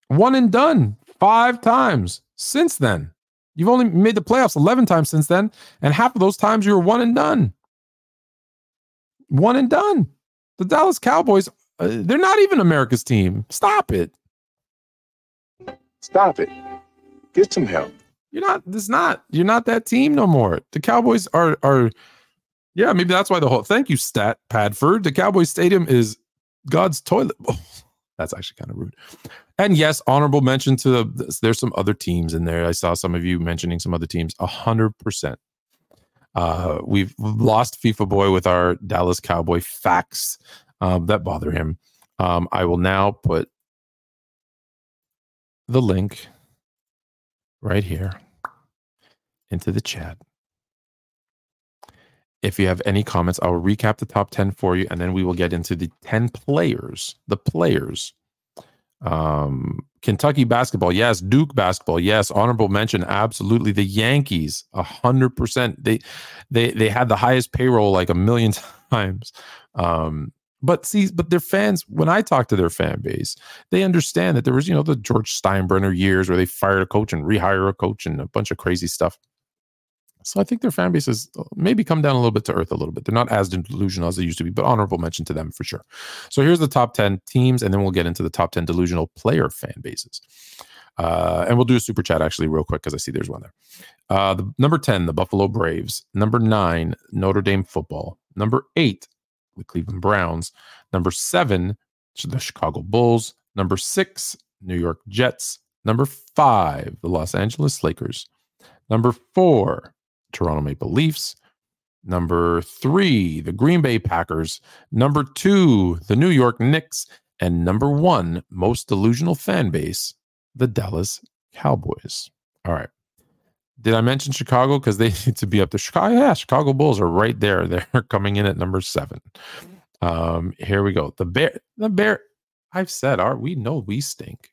One 0.09 0.35
and 0.35 0.51
done 0.51 0.97
five 1.19 1.61
times 1.61 2.23
since 2.37 2.77
then. 2.77 3.11
You've 3.55 3.69
only 3.69 3.87
made 3.87 4.14
the 4.14 4.23
playoffs 4.23 4.55
11 4.55 4.87
times 4.87 5.09
since 5.09 5.27
then, 5.29 5.51
and 5.81 5.95
half 5.95 6.14
of 6.14 6.21
those 6.21 6.37
times 6.37 6.66
you 6.66 6.73
were 6.73 6.81
one 6.81 7.01
and 7.01 7.14
done. 7.14 7.53
One 9.29 9.57
and 9.57 9.71
done. 9.71 10.09
The 10.59 10.66
Dallas 10.66 10.99
Cowboys, 10.99 11.49
uh, 11.79 11.88
they're 11.88 12.19
not 12.19 12.38
even 12.40 12.61
America's 12.61 13.03
team. 13.03 13.47
Stop 13.49 13.92
it. 13.92 14.12
Stop 16.03 16.38
it. 16.38 16.51
Get 17.33 17.53
some 17.53 17.66
help. 17.66 17.92
You're 18.31 18.47
not. 18.47 18.62
This 18.66 18.83
is 18.83 18.88
not. 18.88 19.25
You're 19.31 19.47
not 19.47 19.66
that 19.66 19.87
team 19.87 20.14
no 20.14 20.27
more. 20.27 20.61
The 20.73 20.81
Cowboys 20.81 21.27
are 21.29 21.59
are. 21.62 21.90
Yeah, 22.75 22.92
maybe 22.92 23.09
that's 23.09 23.31
why 23.31 23.40
the 23.40 23.49
whole. 23.49 23.62
Thank 23.62 23.88
you, 23.88 23.97
Stat 23.97 24.38
Padford. 24.51 25.05
The 25.05 25.12
Cowboys 25.12 25.49
Stadium 25.49 25.88
is 25.88 26.19
God's 26.69 27.01
toilet 27.01 27.38
bowl. 27.38 27.57
That's 28.19 28.33
actually 28.33 28.57
kind 28.57 28.71
of 28.71 28.79
rude. 28.79 28.97
And 29.59 29.77
yes, 29.77 30.03
honorable 30.07 30.42
mention 30.42 30.77
to 30.77 31.05
the. 31.05 31.38
There's 31.40 31.59
some 31.59 31.73
other 31.77 31.95
teams 31.95 32.35
in 32.35 32.45
there. 32.45 32.66
I 32.66 32.73
saw 32.73 32.95
some 32.95 33.14
of 33.14 33.25
you 33.25 33.40
mentioning 33.40 33.79
some 33.79 33.95
other 33.95 34.07
teams. 34.07 34.35
A 34.38 34.47
hundred 34.47 34.97
percent. 34.99 35.38
Uh, 36.35 36.81
we've 36.85 37.14
lost 37.19 37.83
FIFA 37.83 38.09
boy 38.09 38.31
with 38.31 38.47
our 38.47 38.75
Dallas 38.87 39.21
Cowboy 39.21 39.61
facts 39.61 40.37
um, 40.83 41.07
that 41.07 41.25
bother 41.25 41.51
him. 41.51 41.79
Um, 42.19 42.47
I 42.53 42.66
will 42.66 42.77
now 42.77 43.12
put 43.12 43.49
the 45.66 45.81
link 45.81 46.29
right 47.62 47.85
here 47.85 48.12
into 49.51 49.73
the 49.73 49.81
chat. 49.81 50.19
If 52.42 52.59
you 52.59 52.69
have 52.69 52.83
any 52.85 53.03
comments, 53.03 53.40
I'll 53.42 53.61
recap 53.61 53.97
the 53.97 54.07
top 54.07 54.31
10 54.31 54.53
for 54.53 54.77
you 54.77 54.87
and 54.90 55.01
then 55.01 55.12
we 55.12 55.25
will 55.25 55.35
get 55.35 55.53
into 55.53 55.75
the 55.75 55.90
10 56.03 56.29
players, 56.29 57.16
the 57.27 57.37
players. 57.37 58.12
Um, 59.02 59.80
Kentucky 60.02 60.44
basketball, 60.44 60.92
yes. 60.92 61.20
Duke 61.20 61.54
basketball, 61.54 61.98
yes. 61.98 62.30
Honorable 62.30 62.68
mention, 62.68 63.04
absolutely. 63.04 63.72
The 63.72 63.85
Yankees, 63.85 64.64
a 64.72 64.82
hundred 64.82 65.30
percent. 65.30 65.82
They 65.82 66.00
they 66.50 66.70
they 66.70 66.88
had 66.88 67.09
the 67.09 67.16
highest 67.16 67.52
payroll 67.52 67.92
like 67.92 68.09
a 68.09 68.14
million 68.14 68.52
times. 68.90 69.32
Um, 69.74 70.32
but 70.62 70.87
see, 70.87 71.09
but 71.12 71.30
their 71.30 71.40
fans, 71.40 71.85
when 71.88 72.09
I 72.09 72.22
talk 72.22 72.48
to 72.48 72.56
their 72.56 72.70
fan 72.70 73.00
base, 73.00 73.37
they 73.70 73.82
understand 73.82 74.37
that 74.37 74.44
there 74.44 74.54
was, 74.54 74.66
you 74.68 74.74
know, 74.74 74.82
the 74.82 74.96
George 74.96 75.30
Steinbrenner 75.30 75.96
years 75.96 76.28
where 76.28 76.37
they 76.37 76.46
fired 76.46 76.82
a 76.82 76.87
coach 76.87 77.12
and 77.12 77.24
rehire 77.24 77.68
a 77.68 77.74
coach 77.74 78.06
and 78.06 78.20
a 78.20 78.26
bunch 78.26 78.50
of 78.50 78.56
crazy 78.56 78.87
stuff. 78.87 79.18
So 80.26 80.40
I 80.40 80.44
think 80.44 80.60
their 80.60 80.72
fan 80.72 80.90
base 80.90 81.06
has 81.06 81.30
maybe 81.54 81.84
come 81.84 82.02
down 82.02 82.16
a 82.16 82.18
little 82.18 82.32
bit 82.32 82.44
to 82.46 82.52
earth 82.52 82.72
a 82.72 82.74
little 82.74 82.90
bit. 82.90 83.04
They're 83.04 83.14
not 83.14 83.30
as 83.30 83.48
delusional 83.48 84.08
as 84.08 84.16
they 84.16 84.24
used 84.24 84.38
to 84.38 84.44
be, 84.44 84.50
but 84.50 84.64
honorable 84.64 84.98
mention 84.98 85.24
to 85.26 85.32
them 85.32 85.52
for 85.52 85.62
sure. 85.62 85.84
So 86.30 86.42
here's 86.42 86.58
the 86.58 86.66
top 86.66 86.94
10 86.94 87.20
teams, 87.28 87.62
and 87.62 87.72
then 87.72 87.82
we'll 87.82 87.92
get 87.92 88.06
into 88.06 88.24
the 88.24 88.30
top 88.30 88.50
10 88.50 88.64
delusional 88.64 89.06
player 89.16 89.48
fan 89.48 89.74
bases. 89.80 90.20
Uh, 90.98 91.44
and 91.46 91.56
we'll 91.56 91.64
do 91.64 91.76
a 91.76 91.80
super 91.80 92.02
chat 92.02 92.22
actually 92.22 92.48
real 92.48 92.64
quick 92.64 92.82
because 92.82 92.92
I 92.92 92.96
see 92.96 93.12
there's 93.12 93.30
one 93.30 93.42
there. 93.42 93.54
Uh, 94.10 94.34
the 94.34 94.52
number 94.58 94.78
10, 94.78 95.06
the 95.06 95.12
Buffalo 95.12 95.46
Braves. 95.46 96.04
Number 96.12 96.40
nine, 96.40 96.96
Notre 97.12 97.42
Dame 97.42 97.62
football. 97.62 98.18
Number 98.34 98.64
eight, 98.74 99.06
the 99.56 99.62
Cleveland 99.62 100.00
Browns. 100.00 100.50
Number 100.92 101.12
seven, 101.12 101.76
the 102.24 102.40
Chicago 102.40 102.82
Bulls. 102.82 103.34
Number 103.54 103.76
six, 103.76 104.36
New 104.60 104.76
York 104.76 104.98
Jets. 105.06 105.60
Number 105.84 106.04
five, 106.04 106.96
the 107.00 107.08
Los 107.08 107.32
Angeles 107.32 107.84
Lakers. 107.84 108.28
Number 108.90 109.12
four, 109.12 109.94
Toronto 110.37 110.61
Maple 110.61 110.92
Leafs. 110.92 111.35
Number 112.05 112.62
three, 112.62 113.40
the 113.40 113.53
Green 113.53 113.81
Bay 113.81 113.99
Packers. 113.99 114.61
Number 114.92 115.25
two, 115.25 115.99
the 116.07 116.14
New 116.14 116.29
York 116.29 116.61
Knicks. 116.61 117.07
And 117.40 117.64
number 117.64 117.90
one, 117.90 118.42
most 118.51 118.88
delusional 118.88 119.35
fan 119.35 119.70
base, 119.70 120.14
the 120.55 120.66
Dallas 120.66 121.20
Cowboys. 121.53 122.31
All 122.64 122.75
right. 122.75 122.88
Did 123.81 123.94
I 123.94 124.01
mention 124.01 124.33
Chicago? 124.33 124.79
Because 124.79 124.99
they 124.99 125.09
need 125.27 125.37
to 125.37 125.46
be 125.46 125.61
up 125.61 125.70
to 125.70 125.79
Chicago, 125.79 126.14
yeah, 126.14 126.35
Chicago 126.35 126.72
Bulls 126.72 127.01
are 127.01 127.09
right 127.09 127.38
there. 127.40 127.66
They're 127.92 128.03
coming 128.09 128.37
in 128.37 128.46
at 128.46 128.57
number 128.57 128.81
seven. 128.81 129.20
Um, 130.01 130.53
here 130.59 130.83
we 130.83 130.92
go. 130.92 131.14
The 131.16 131.25
bear, 131.25 131.59
the 131.77 131.88
bear. 131.88 132.20
I've 132.72 132.90
said, 132.90 133.20
our 133.20 133.37
we 133.37 133.55
know 133.55 133.79
we 133.79 134.01
stink. 134.01 134.51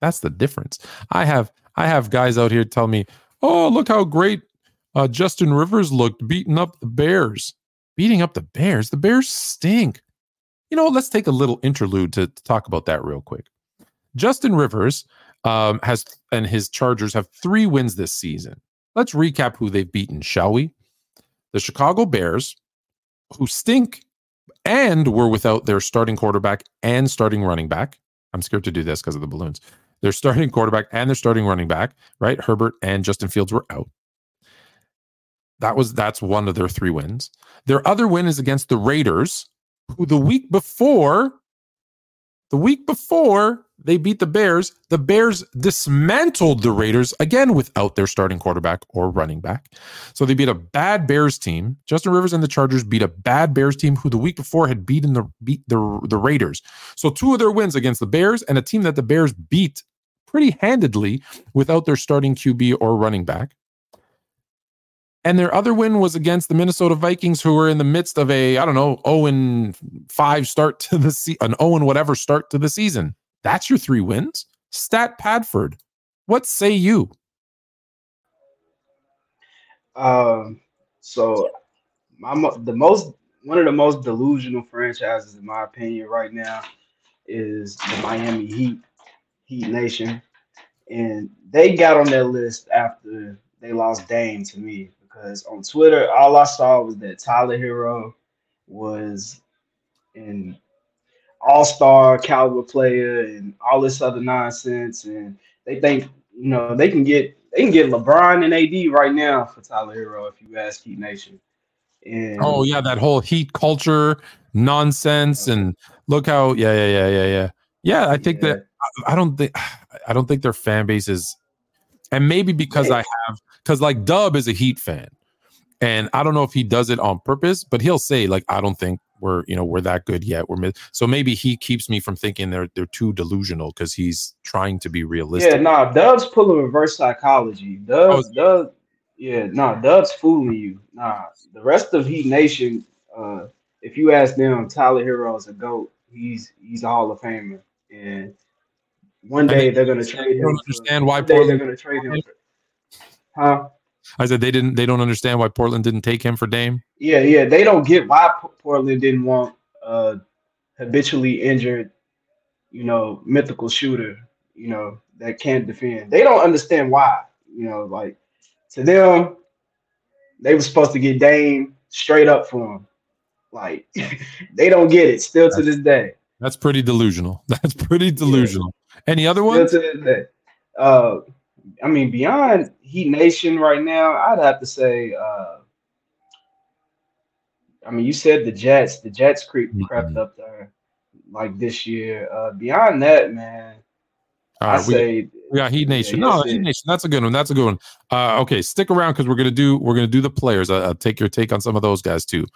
That's 0.00 0.20
the 0.20 0.30
difference. 0.30 0.78
I 1.10 1.24
have 1.24 1.50
I 1.76 1.86
have 1.86 2.10
guys 2.10 2.38
out 2.38 2.52
here 2.52 2.64
tell 2.64 2.86
me, 2.86 3.06
oh, 3.42 3.68
look 3.68 3.88
how 3.88 4.04
great 4.04 4.42
uh, 4.94 5.08
Justin 5.08 5.52
Rivers 5.52 5.92
looked 5.92 6.26
beating 6.26 6.58
up 6.58 6.80
the 6.80 6.86
Bears. 6.86 7.54
Beating 7.96 8.22
up 8.22 8.34
the 8.34 8.42
Bears. 8.42 8.90
The 8.90 8.96
Bears 8.96 9.28
stink. 9.28 10.00
You 10.70 10.76
know, 10.76 10.88
let's 10.88 11.08
take 11.08 11.26
a 11.26 11.32
little 11.32 11.60
interlude 11.62 12.12
to, 12.14 12.26
to 12.26 12.42
talk 12.42 12.66
about 12.66 12.86
that 12.86 13.04
real 13.04 13.20
quick. 13.20 13.46
Justin 14.16 14.54
Rivers 14.54 15.04
um, 15.44 15.80
has 15.82 16.04
and 16.32 16.46
his 16.46 16.68
Chargers 16.68 17.14
have 17.14 17.28
three 17.42 17.66
wins 17.66 17.96
this 17.96 18.12
season. 18.12 18.60
Let's 18.94 19.12
recap 19.12 19.56
who 19.56 19.70
they've 19.70 19.90
beaten, 19.90 20.20
shall 20.20 20.52
we? 20.52 20.70
The 21.52 21.60
Chicago 21.60 22.06
Bears, 22.06 22.56
who 23.38 23.46
stink 23.46 24.02
and 24.64 25.08
were 25.08 25.28
without 25.28 25.66
their 25.66 25.80
starting 25.80 26.16
quarterback 26.16 26.64
and 26.82 27.10
starting 27.10 27.42
running 27.42 27.68
back. 27.68 27.98
I'm 28.32 28.42
scared 28.42 28.64
to 28.64 28.72
do 28.72 28.82
this 28.82 29.00
because 29.00 29.14
of 29.14 29.20
the 29.20 29.26
balloons. 29.26 29.60
Their 30.02 30.12
starting 30.12 30.50
quarterback 30.50 30.86
and 30.92 31.08
their 31.08 31.14
starting 31.14 31.46
running 31.46 31.68
back, 31.68 31.94
right? 32.20 32.40
Herbert 32.40 32.74
and 32.82 33.04
Justin 33.04 33.28
Fields 33.28 33.52
were 33.52 33.66
out. 33.70 33.88
That 35.64 35.76
was 35.76 35.94
that's 35.94 36.20
one 36.20 36.46
of 36.46 36.56
their 36.56 36.68
three 36.68 36.90
wins. 36.90 37.30
Their 37.64 37.86
other 37.88 38.06
win 38.06 38.26
is 38.26 38.38
against 38.38 38.68
the 38.68 38.76
Raiders, 38.76 39.46
who 39.96 40.04
the 40.04 40.18
week 40.18 40.50
before, 40.50 41.32
the 42.50 42.58
week 42.58 42.86
before 42.86 43.64
they 43.82 43.96
beat 43.96 44.18
the 44.18 44.26
Bears, 44.26 44.74
the 44.90 44.98
Bears 44.98 45.42
dismantled 45.56 46.62
the 46.62 46.70
Raiders 46.70 47.14
again 47.18 47.54
without 47.54 47.96
their 47.96 48.06
starting 48.06 48.38
quarterback 48.38 48.82
or 48.90 49.08
running 49.08 49.40
back. 49.40 49.70
So 50.12 50.26
they 50.26 50.34
beat 50.34 50.50
a 50.50 50.54
bad 50.54 51.06
Bears 51.06 51.38
team. 51.38 51.78
Justin 51.86 52.12
Rivers 52.12 52.34
and 52.34 52.42
the 52.42 52.48
Chargers 52.48 52.84
beat 52.84 53.00
a 53.00 53.08
bad 53.08 53.54
Bears 53.54 53.74
team 53.74 53.96
who 53.96 54.10
the 54.10 54.18
week 54.18 54.36
before 54.36 54.68
had 54.68 54.84
beaten 54.84 55.14
the 55.14 55.24
beat 55.42 55.62
the, 55.66 56.00
the 56.06 56.18
Raiders. 56.18 56.60
So 56.94 57.08
two 57.08 57.32
of 57.32 57.38
their 57.38 57.50
wins 57.50 57.74
against 57.74 58.00
the 58.00 58.06
Bears 58.06 58.42
and 58.42 58.58
a 58.58 58.62
team 58.62 58.82
that 58.82 58.96
the 58.96 59.02
Bears 59.02 59.32
beat 59.32 59.82
pretty 60.26 60.58
handedly 60.60 61.22
without 61.54 61.86
their 61.86 61.96
starting 61.96 62.34
QB 62.34 62.76
or 62.82 62.98
running 62.98 63.24
back. 63.24 63.54
And 65.24 65.38
their 65.38 65.54
other 65.54 65.72
win 65.72 66.00
was 66.00 66.14
against 66.14 66.48
the 66.48 66.54
Minnesota 66.54 66.94
Vikings, 66.94 67.40
who 67.40 67.54
were 67.54 67.68
in 67.68 67.78
the 67.78 67.84
midst 67.84 68.18
of 68.18 68.30
a, 68.30 68.58
I 68.58 68.64
don't 68.66 68.74
know, 68.74 69.00
0 69.06 69.26
and 69.26 69.76
5 70.10 70.46
start 70.46 70.80
to 70.80 70.98
the 70.98 71.10
season, 71.10 71.38
an 71.40 71.54
0 71.58 71.76
and 71.76 71.86
whatever 71.86 72.14
start 72.14 72.50
to 72.50 72.58
the 72.58 72.68
season. 72.68 73.14
That's 73.42 73.70
your 73.70 73.78
three 73.78 74.02
wins. 74.02 74.46
Stat 74.70 75.18
Padford. 75.18 75.76
What 76.26 76.46
say 76.46 76.72
you? 76.72 77.10
Um, 79.96 80.60
so 81.00 81.50
my 82.18 82.34
the 82.58 82.74
most 82.74 83.14
one 83.44 83.58
of 83.58 83.66
the 83.66 83.72
most 83.72 84.02
delusional 84.02 84.62
franchises 84.62 85.34
in 85.34 85.44
my 85.44 85.64
opinion 85.64 86.08
right 86.08 86.32
now 86.32 86.62
is 87.26 87.76
the 87.76 88.00
Miami 88.02 88.46
Heat, 88.46 88.80
Heat 89.44 89.68
Nation, 89.68 90.20
and 90.90 91.30
they 91.50 91.76
got 91.76 91.96
on 91.96 92.06
that 92.06 92.24
list 92.24 92.68
after 92.70 93.38
they 93.60 93.72
lost 93.72 94.08
Dame 94.08 94.42
to 94.44 94.58
me 94.58 94.90
because 95.14 95.44
on 95.44 95.62
Twitter 95.62 96.10
all 96.10 96.36
I 96.36 96.44
saw 96.44 96.80
was 96.82 96.96
that 96.98 97.18
Tyler 97.18 97.58
Herro 97.58 98.14
was 98.66 99.40
an 100.14 100.56
all-star 101.40 102.18
caliber 102.18 102.62
player 102.62 103.20
and 103.20 103.54
all 103.60 103.80
this 103.80 104.00
other 104.00 104.20
nonsense, 104.20 105.04
and 105.04 105.36
they 105.66 105.80
think 105.80 106.04
you 106.36 106.48
know 106.48 106.74
they 106.74 106.88
can 106.88 107.04
get 107.04 107.36
they 107.52 107.62
can 107.62 107.70
get 107.70 107.90
LeBron 107.90 108.44
and 108.44 108.54
AD 108.54 108.92
right 108.92 109.12
now 109.12 109.44
for 109.44 109.60
Tyler 109.60 109.94
Herro 109.94 110.28
if 110.28 110.40
you 110.40 110.56
ask 110.56 110.82
Heat 110.82 110.98
Nation. 110.98 111.40
And 112.06 112.38
Oh 112.40 112.64
yeah, 112.64 112.80
that 112.80 112.98
whole 112.98 113.20
heat 113.20 113.52
culture 113.52 114.20
nonsense, 114.52 115.46
and 115.48 115.76
look 116.06 116.26
how 116.26 116.54
yeah 116.54 116.72
yeah 116.72 116.86
yeah 116.86 117.08
yeah 117.08 117.26
yeah 117.26 117.50
yeah. 117.82 118.10
I 118.10 118.16
think 118.16 118.40
that 118.40 118.64
I 119.06 119.12
I 119.12 119.14
don't 119.14 119.36
think 119.36 119.52
I 120.08 120.12
don't 120.12 120.26
think 120.26 120.42
their 120.42 120.52
fan 120.52 120.86
base 120.86 121.08
is, 121.08 121.36
and 122.10 122.28
maybe 122.28 122.52
because 122.52 122.90
I 122.90 122.98
have 122.98 123.40
because 123.64 123.80
like 123.80 124.04
Dub 124.04 124.36
is 124.36 124.48
a 124.48 124.52
Heat 124.52 124.78
fan, 124.78 125.08
and 125.80 126.08
I 126.12 126.22
don't 126.22 126.34
know 126.34 126.42
if 126.42 126.52
he 126.52 126.62
does 126.62 126.90
it 126.90 126.98
on 126.98 127.20
purpose, 127.24 127.64
but 127.64 127.80
he'll 127.80 127.98
say 127.98 128.26
like 128.26 128.44
I 128.48 128.60
don't 128.60 128.78
think 128.78 129.00
we're 129.20 129.44
you 129.46 129.56
know 129.56 129.64
we're 129.64 129.80
that 129.80 130.04
good 130.04 130.22
yet. 130.22 130.48
We're 130.48 130.56
mid-. 130.56 130.76
so 130.92 131.06
maybe 131.06 131.34
he 131.34 131.56
keeps 131.56 131.88
me 131.88 132.00
from 132.00 132.16
thinking 132.16 132.50
they're 132.50 132.68
they're 132.74 132.86
too 132.86 133.12
delusional 133.12 133.70
because 133.70 133.94
he's 133.94 134.34
trying 134.42 134.78
to 134.80 134.88
be 134.88 135.04
realistic. 135.04 135.52
Yeah, 135.52 135.60
nah, 135.60 135.92
Dub's 135.92 136.26
pulling 136.26 136.62
reverse 136.62 136.96
psychology. 136.96 137.76
Dub's, 137.76 138.28
Dub, 138.30 138.72
yeah, 139.16 139.46
nah, 139.46 139.76
Dub's 139.76 140.12
fooling 140.12 140.54
you. 140.54 140.80
Nah, 140.92 141.24
the 141.52 141.62
rest 141.62 141.94
of 141.94 142.06
Heat 142.06 142.26
Nation, 142.26 142.84
uh, 143.16 143.46
if 143.80 143.96
you 143.96 144.12
ask 144.12 144.36
them, 144.36 144.68
Tyler 144.68 145.04
Herro 145.04 145.36
is 145.38 145.48
a 145.48 145.52
goat. 145.52 145.90
He's 146.10 146.52
he's 146.60 146.82
a 146.82 146.88
Hall 146.88 147.10
of 147.10 147.20
Famer, 147.20 147.60
and 147.90 148.34
one 149.28 149.46
day 149.46 149.70
they're 149.70 149.86
gonna 149.86 150.04
trade 150.04 150.36
I 150.36 150.38
him. 150.38 150.42
for- 150.42 150.50
understand 150.50 151.06
why 151.06 151.20
day 151.20 151.46
they're 151.46 151.58
gonna 151.58 151.76
trade 151.76 152.02
him. 152.04 152.12
For, 152.22 152.34
huh? 153.36 153.68
I 154.18 154.26
said 154.26 154.40
they 154.40 154.50
didn't. 154.50 154.74
They 154.74 154.86
don't 154.86 155.00
understand 155.00 155.38
why 155.38 155.48
Portland 155.48 155.84
didn't 155.84 156.02
take 156.02 156.22
him 156.22 156.36
for 156.36 156.46
Dame. 156.46 156.82
Yeah, 156.98 157.20
yeah, 157.20 157.44
they 157.46 157.64
don't 157.64 157.86
get 157.86 158.06
why 158.06 158.30
Portland 158.58 159.00
didn't 159.00 159.24
want 159.24 159.54
a 159.82 160.20
habitually 160.78 161.42
injured, 161.42 161.90
you 162.70 162.84
know, 162.84 163.22
mythical 163.24 163.68
shooter, 163.68 164.18
you 164.54 164.68
know, 164.68 165.00
that 165.18 165.40
can't 165.40 165.66
defend. 165.66 166.10
They 166.10 166.22
don't 166.22 166.40
understand 166.40 166.90
why, 166.90 167.20
you 167.50 167.68
know, 167.68 167.84
like 167.84 168.16
to 168.72 168.82
them, 168.82 169.36
they 170.40 170.54
were 170.54 170.60
supposed 170.60 170.92
to 170.92 170.98
get 170.98 171.18
Dame 171.18 171.76
straight 171.88 172.28
up 172.28 172.46
for 172.46 172.76
him. 172.76 172.86
Like 173.52 173.86
they 174.54 174.68
don't 174.68 174.88
get 174.88 175.08
it 175.08 175.22
still 175.22 175.50
to 175.50 175.62
this 175.62 175.76
day. 175.76 176.14
That's 176.40 176.56
pretty 176.56 176.82
delusional. 176.82 177.44
That's 177.48 177.74
pretty 177.74 178.10
delusional. 178.10 178.74
Any 179.06 179.26
other 179.26 179.40
Still 179.40 179.46
ones? 179.46 179.70
to 179.70 179.78
this 179.78 180.04
day. 180.04 180.24
Uh, 180.78 181.18
I 181.82 181.88
mean, 181.88 182.10
beyond 182.10 182.70
Heat 182.80 183.08
Nation 183.08 183.58
right 183.58 183.82
now, 183.82 184.12
I'd 184.16 184.38
have 184.38 184.60
to 184.60 184.66
say. 184.66 185.14
Uh, 185.14 185.56
I 187.86 187.90
mean, 187.90 188.06
you 188.06 188.12
said 188.12 188.44
the 188.44 188.52
Jets. 188.52 189.00
The 189.00 189.10
Jets 189.10 189.44
creep, 189.44 189.70
Mm-hmm. 189.70 189.84
crept 189.84 190.16
up 190.16 190.36
there 190.36 190.72
like 191.30 191.58
this 191.58 191.86
year. 191.86 192.28
Uh, 192.32 192.52
beyond 192.52 193.02
that, 193.02 193.32
man, 193.34 193.76
All 194.60 194.68
I 194.70 194.76
right, 194.76 194.86
we- 194.86 194.94
say 194.94 195.28
We 195.50 195.58
got 195.58 195.70
Heat 195.72 195.88
Nation. 195.88 196.20
yeah, 196.20 196.26
no, 196.26 196.42
Heat 196.42 196.56
it. 196.56 196.60
Nation. 196.62 196.82
That's 196.86 197.04
a 197.04 197.08
good 197.08 197.22
one. 197.22 197.32
That's 197.32 197.50
a 197.50 197.54
good 197.54 197.64
one. 197.66 197.78
Uh, 198.10 198.40
okay, 198.40 198.62
stick 198.62 198.90
around 198.90 199.12
because 199.12 199.28
we're 199.28 199.34
gonna 199.34 199.50
do 199.50 199.78
we're 199.78 199.94
gonna 199.94 200.06
do 200.06 200.20
the 200.20 200.30
players. 200.30 200.70
I, 200.70 200.86
will 200.86 200.94
take 200.94 201.20
your 201.20 201.28
take 201.28 201.52
on 201.52 201.60
some 201.60 201.76
of 201.76 201.82
those 201.82 202.00
guys 202.02 202.24
too. 202.24 202.46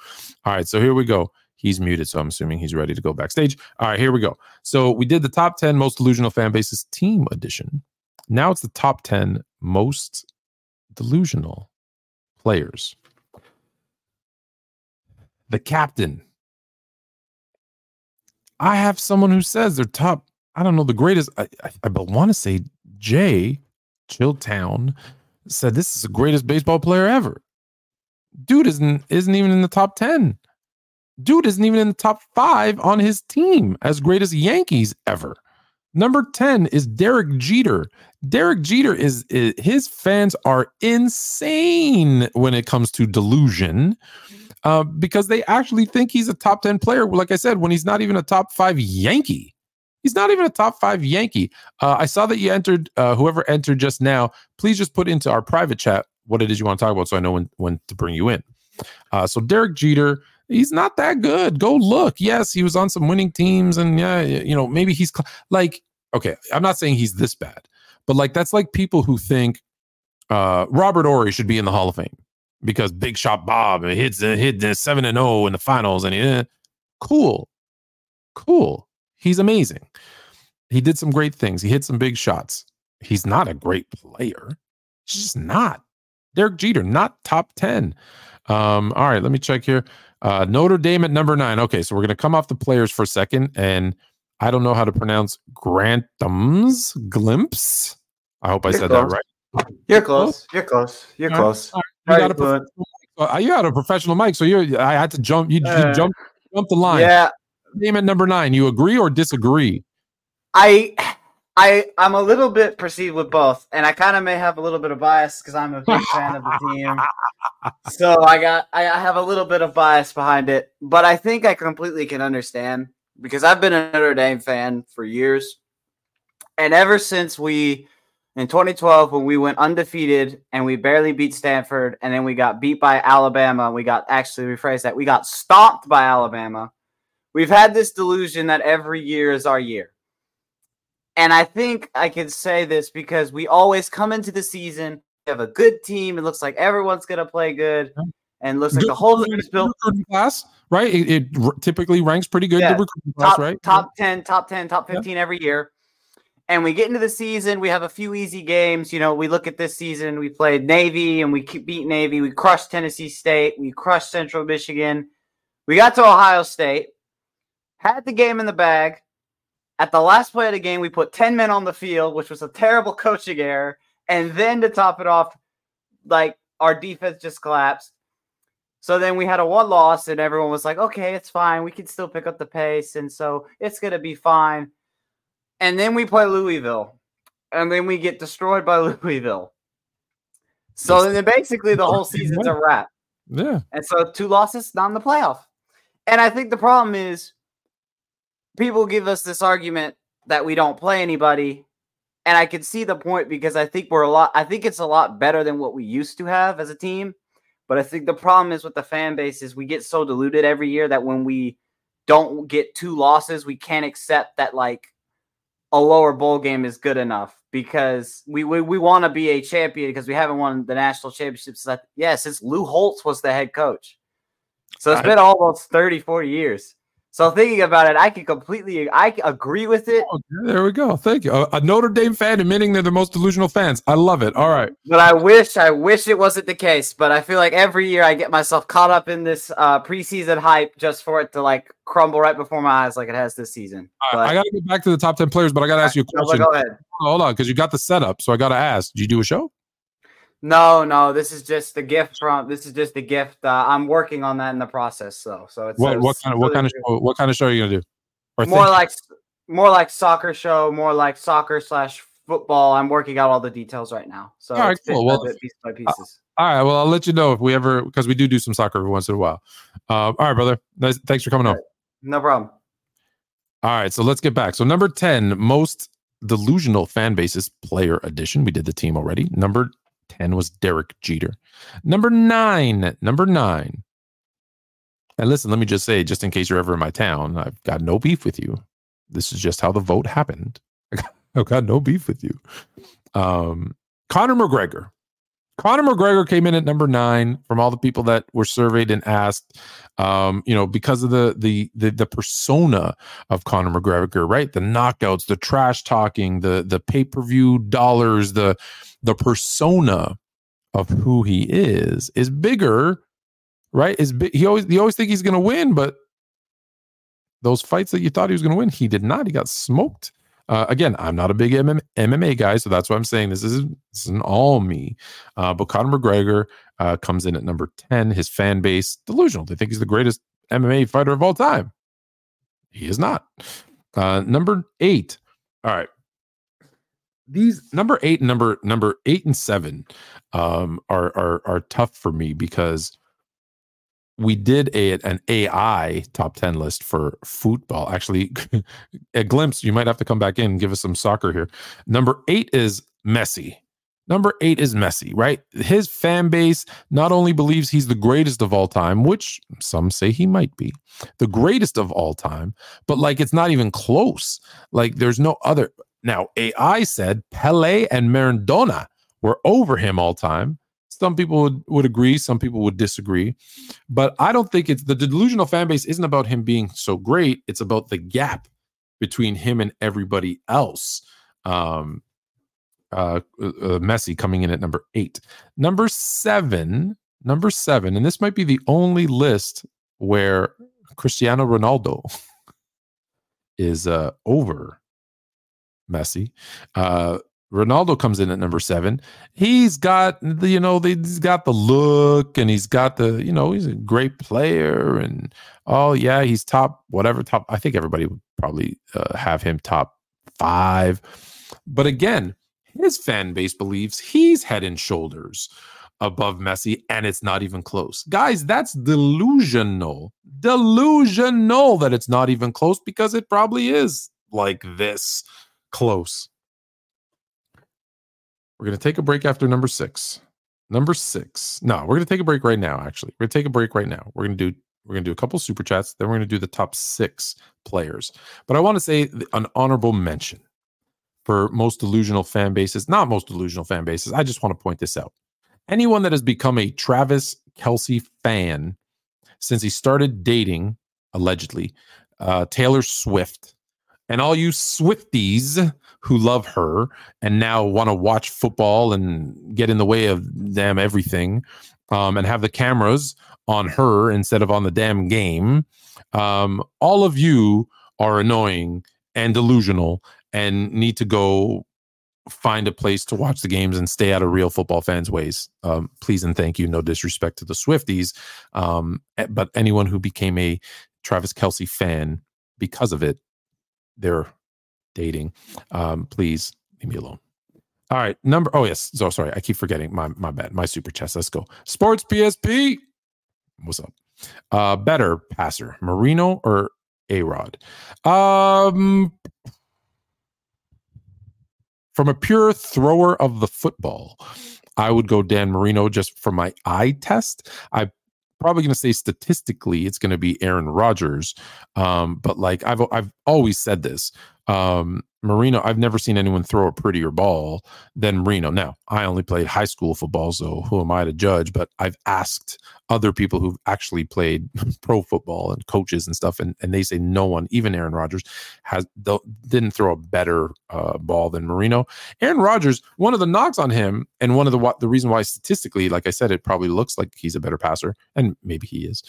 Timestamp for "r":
151.43-151.53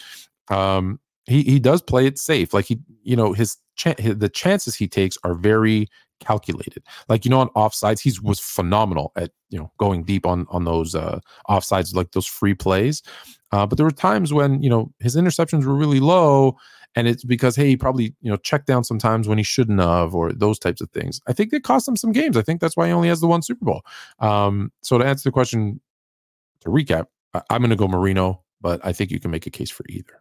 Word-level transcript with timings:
Um, 0.48 1.00
he 1.30 1.44
he 1.44 1.60
does 1.60 1.82
play 1.82 2.06
it 2.06 2.18
safe. 2.18 2.54
Like 2.54 2.66
he, 2.66 2.80
you 3.04 3.16
know, 3.16 3.34
his, 3.34 3.58
his 3.98 4.18
the 4.18 4.30
chances 4.30 4.76
he 4.76 4.88
takes 4.88 5.18
are 5.24 5.34
very 5.36 5.88
calculated. 6.20 6.84
Like 7.08 7.26
you 7.26 7.32
know, 7.32 7.40
on 7.40 7.50
offsides, 7.50 8.02
he 8.02 8.12
was 8.22 8.40
phenomenal 8.40 9.12
at 9.16 9.32
you 9.50 9.60
know 9.60 9.72
going 9.78 10.04
deep 10.04 10.26
on 10.26 10.46
on 10.50 10.66
those 10.66 10.96
uh 10.96 11.20
offsides, 11.50 11.96
like 11.96 12.12
those 12.12 12.26
free 12.28 12.54
plays. 12.54 13.02
Uh, 13.52 13.66
but 13.66 13.78
there 13.78 13.86
were 13.86 13.92
times 13.92 14.34
when 14.34 14.62
you 14.62 14.70
know 14.70 14.92
his 15.00 15.16
interceptions 15.16 15.66
were 15.66 15.76
really 15.76 16.00
low, 16.00 16.58
and 16.96 17.08
it's 17.08 17.24
because 17.24 17.56
hey, 17.56 17.68
he 17.70 17.78
probably 17.78 18.16
you 18.22 18.30
know 18.30 18.38
checked 18.38 18.68
down 18.68 18.84
sometimes 18.84 19.28
when 19.28 19.38
he 19.38 19.44
shouldn't 19.44 19.80
have, 19.80 20.14
or 20.14 20.34
those 20.34 20.60
types 20.60 20.82
of 20.82 20.90
things. 20.92 21.22
I 21.28 21.34
think 21.34 21.52
they 21.52 21.60
cost 21.60 21.88
him 21.88 21.96
some 21.96 22.12
games. 22.12 22.38
I 22.38 22.42
think 22.42 22.62
that's 22.62 22.76
why 22.78 22.88
he 22.88 22.94
only 22.94 23.08
has 23.08 23.22
the 23.22 23.28
one 23.28 23.42
Super 23.42 23.66
Bowl. 23.66 23.82
Um, 24.20 24.72
so 24.82 24.98
to 24.98 25.06
answer 25.06 25.30
the 25.30 25.34
question, 25.34 25.80
to 26.62 26.70
recap, 26.70 27.06
I- 27.34 27.42
I'm 27.50 27.62
going 27.62 27.70
to 27.70 27.76
go 27.76 27.88
Marino, 27.88 28.44
but 28.62 28.82
I 28.84 28.94
think 28.94 29.12
you 29.12 29.20
can 29.20 29.32
make 29.32 29.48
a 29.48 29.52
case 29.52 29.70
for 29.70 29.86
either. 29.90 30.20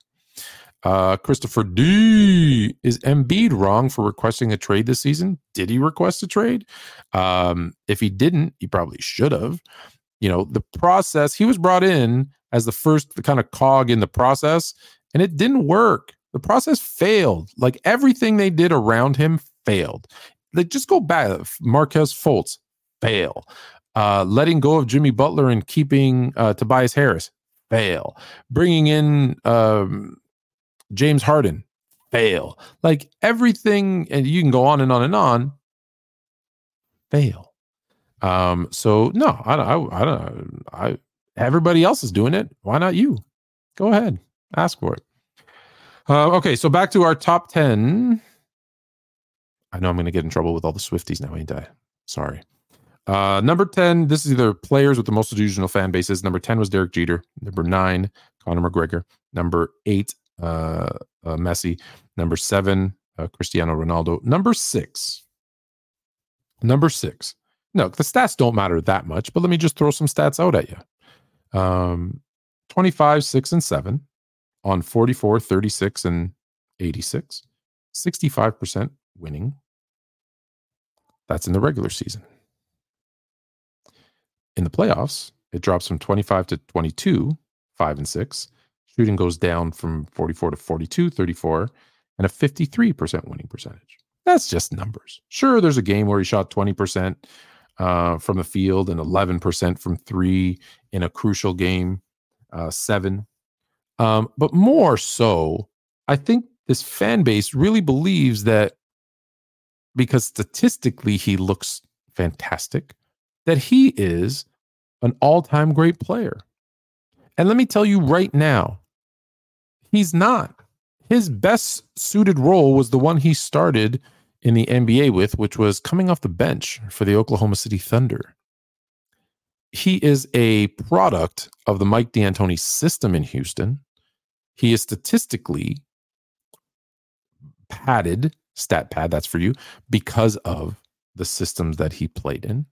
Uh, 0.85 1.17
Christopher 1.17 1.65
D. 1.65 2.75
Is 2.83 2.99
Embiid 3.01 3.53
wrong 3.53 3.89
for 3.89 4.05
requesting 4.05 4.53
a 4.53 4.57
trade 4.57 4.87
this 4.87 5.01
season? 5.01 5.39
Did 5.55 5.71
he 5.71 5.79
request 5.79 6.23
a 6.23 6.27
trade? 6.27 6.67
Um, 7.13 7.73
if 7.89 8.01
he 8.01 8.11
didn't, 8.11 8.55
he 8.59 8.67
probably 8.67 8.99
should 9.01 9.33
have. 9.33 9.61
You 10.21 10.29
know, 10.29 10.45
the 10.45 10.63
process, 10.79 11.35
he 11.35 11.45
was 11.45 11.59
brought 11.59 11.85
in 11.85 12.29
as 12.53 12.65
the 12.65 12.73
first 12.73 13.13
kind 13.23 13.41
of 13.41 13.51
cog 13.51 13.91
in 13.91 14.01
the 14.01 14.07
process, 14.07 14.75
and 15.15 15.23
it 15.23 15.37
didn't 15.37 15.67
work. 15.67 16.15
The 16.33 16.41
process 16.41 16.81
failed. 16.81 17.51
Like 17.57 17.81
everything 17.85 18.37
they 18.37 18.51
did 18.51 18.73
around 18.73 19.17
him 19.17 19.41
failed. 19.67 20.07
Like 20.55 20.69
just 20.69 20.89
go 20.89 21.01
back. 21.01 21.41
Markelle 21.61 22.07
Fultz, 22.07 22.59
fail. 23.01 23.45
Uh, 23.95 24.25
letting 24.25 24.61
go 24.61 24.79
of 24.79 24.87
Jimmy 24.87 25.11
Butler 25.11 25.51
and 25.51 25.67
keeping 25.67 26.33
uh, 26.37 26.55
Tobias 26.55 26.95
Harris, 26.95 27.31
fail. 27.69 28.17
Bringing 28.51 28.87
in 28.87 29.37
um, 29.45 30.17
James 30.93 31.23
Harden, 31.23 31.65
fail. 32.11 32.59
Like 32.83 33.11
everything, 33.23 34.07
and 34.11 34.27
you 34.27 34.43
can 34.43 34.51
go 34.51 34.65
on 34.65 34.81
and 34.81 34.93
on 34.93 35.03
and 35.03 35.15
on, 35.15 35.53
fail. 37.11 37.53
Um, 38.23 38.69
so 38.71 39.13
no, 39.15 39.41
I 39.45 39.57
don't, 39.57 39.93
I, 39.93 40.01
I 40.01 40.05
don't, 40.05 40.63
I, 40.73 40.99
everybody 41.37 41.85
else 41.85 42.03
is 42.03 42.13
doing 42.13 42.35
it. 42.35 42.49
Why 42.63 42.79
not 42.79 42.95
you? 42.95 43.19
Go 43.77 43.89
ahead, 43.93 44.19
ask 44.57 44.79
for 44.81 44.95
it. 44.95 45.03
Uh, 46.09 46.31
okay, 46.31 46.57
so 46.57 46.69
back 46.69 46.91
to 46.93 47.03
our 47.03 47.15
top 47.15 47.49
10. 47.53 48.21
I 49.73 49.79
know 49.79 49.91
I'm 49.91 49.97
going 49.97 50.07
to 50.07 50.11
get 50.11 50.25
in 50.25 50.31
trouble 50.31 50.55
with 50.55 50.65
all 50.65 50.73
the 50.73 50.81
Swifties 50.81 51.21
now, 51.21 51.37
ain't 51.37 51.53
I? 51.53 51.69
Sorry. 52.07 52.41
Uh, 53.07 53.41
number 53.43 53.67
10, 53.67 54.09
this 54.09 54.25
is 54.25 54.33
either 54.33 54.55
players 54.55 54.97
with 54.97 55.07
the 55.07 55.13
most 55.13 55.31
delusional 55.31 55.69
fan 55.69 55.91
bases. 55.91 56.25
Number 56.25 56.39
10 56.39 56.59
was 56.59 56.69
Derek 56.69 56.93
Jeter. 56.93 57.23
Number 57.43 57.63
nine, 57.63 58.11
Conor 58.45 58.69
McGregor. 58.69 59.05
Number 59.33 59.71
eight, 59.87 60.15
uh, 60.41 60.91
uh, 61.25 61.37
Messi. 61.37 61.81
Number 62.17 62.37
seven, 62.37 62.95
uh, 63.19 63.29
Cristiano 63.29 63.75
Ronaldo. 63.75 64.23
Number 64.25 64.55
six, 64.55 65.25
number 66.63 66.89
six. 66.89 67.35
No, 67.75 67.89
the 67.89 68.03
stats 68.03 68.37
don't 68.37 68.55
matter 68.55 68.81
that 68.81 69.07
much, 69.07 69.33
but 69.33 69.41
let 69.41 69.51
me 69.51 69.57
just 69.57 69.77
throw 69.77 69.91
some 69.91 70.07
stats 70.07 70.41
out 70.41 70.55
at 70.55 70.71
you. 70.71 71.59
Um, 71.59 72.21
25, 72.71 73.25
6, 73.25 73.53
and 73.53 73.65
7 73.65 74.01
on 74.65 74.83
44, 74.83 75.41
36, 75.41 76.05
and 76.05 76.33
86. 76.81 77.43
65% 77.95 78.91
winning. 79.17 79.55
That's 81.29 81.47
in 81.47 81.53
the 81.53 81.61
regular 81.61 81.91
season. 81.91 82.23
In 84.57 84.65
the 84.65 84.71
playoffs, 84.71 85.33
it 85.53 85.63
drops 85.63 85.87
from 85.89 85.99
25 85.99 86.47
to 86.49 86.57
22, 86.57 87.37
5 87.77 87.99
and 87.99 88.09
6. 88.09 88.49
Shooting 88.99 89.15
goes 89.15 89.39
down 89.39 89.71
from 89.71 90.07
44 90.07 90.51
to 90.51 90.57
42, 90.57 91.11
34, 91.11 91.71
and 92.19 92.27
a 92.27 92.29
53% 92.29 93.29
winning 93.29 93.47
percentage. 93.47 93.97
That's 94.27 94.49
just 94.49 94.73
numbers. 94.73 95.21
Sure, 95.29 95.61
there's 95.61 95.79
a 95.79 95.83
game 95.83 96.09
where 96.09 96.19
he 96.19 96.25
shot 96.25 96.51
20% 96.51 97.15
uh, 97.79 98.19
from 98.19 98.39
the 98.39 98.45
field 98.45 98.91
and 98.91 98.99
11% 98.99 99.79
from 99.79 99.97
three 99.99 100.59
in 100.93 101.05
a 101.05 101.09
crucial 101.09 101.55
game, 101.55 102.03
uh, 102.53 102.71
seven. 102.71 103.25
Um, 104.01 104.33
but 104.37 104.53
more 104.53 104.97
so, 104.97 105.69
I 106.09 106.17
think 106.17 106.47
this 106.67 106.83
fan 106.83 107.23
base 107.23 107.55
really 107.55 107.81
believes 107.81 108.43
that 108.45 108.73
because 109.95 110.25
statistically 110.25 111.17
he 111.17 111.37
looks 111.37 111.83
fantastic, 112.17 112.97
that 113.47 113.59
he 113.59 113.91
is 113.91 114.45
an 115.03 115.17
all 115.21 115.41
time 115.41 115.73
great 115.73 116.01
player. 116.01 116.41
And 117.37 117.47
let 117.47 117.57
me 117.57 117.65
tell 117.65 117.85
you 117.85 118.01
right 118.01 118.35
now, 118.35 118.81
he's 119.91 120.15
not. 120.15 120.55
His 121.09 121.29
best 121.29 121.85
suited 121.99 122.39
role 122.39 122.75
was 122.75 122.91
the 122.91 122.99
one 122.99 123.17
he 123.17 123.35
started 123.35 124.01
in 124.43 124.55
the 124.55 124.67
NBA 124.67 125.11
with, 125.11 125.39
which 125.39 125.57
was 125.59 125.81
coming 125.81 126.11
off 126.11 126.21
the 126.21 126.29
bench 126.29 126.81
for 126.91 127.05
the 127.05 127.17
Oklahoma 127.17 127.57
City 127.57 127.79
Thunder. 127.79 128.35
He 129.73 129.97
is 129.97 130.29
a 130.35 130.69
product 130.69 131.51
of 131.67 131.79
the 131.79 131.85
Mike 131.85 132.13
D'Antoni 132.13 132.59
system 132.59 133.15
in 133.15 133.23
Houston. 133.23 133.81
He 134.55 134.73
is 134.73 134.83
statistically 134.83 135.79
padded, 137.69 138.35
stat 138.55 138.91
pad, 138.91 139.11
that's 139.11 139.27
for 139.27 139.39
you, 139.39 139.55
because 139.91 140.37
of 140.39 140.81
the 141.15 141.25
systems 141.25 141.77
that 141.77 141.95
he 141.95 142.09
played 142.09 142.45
in. 142.45 142.67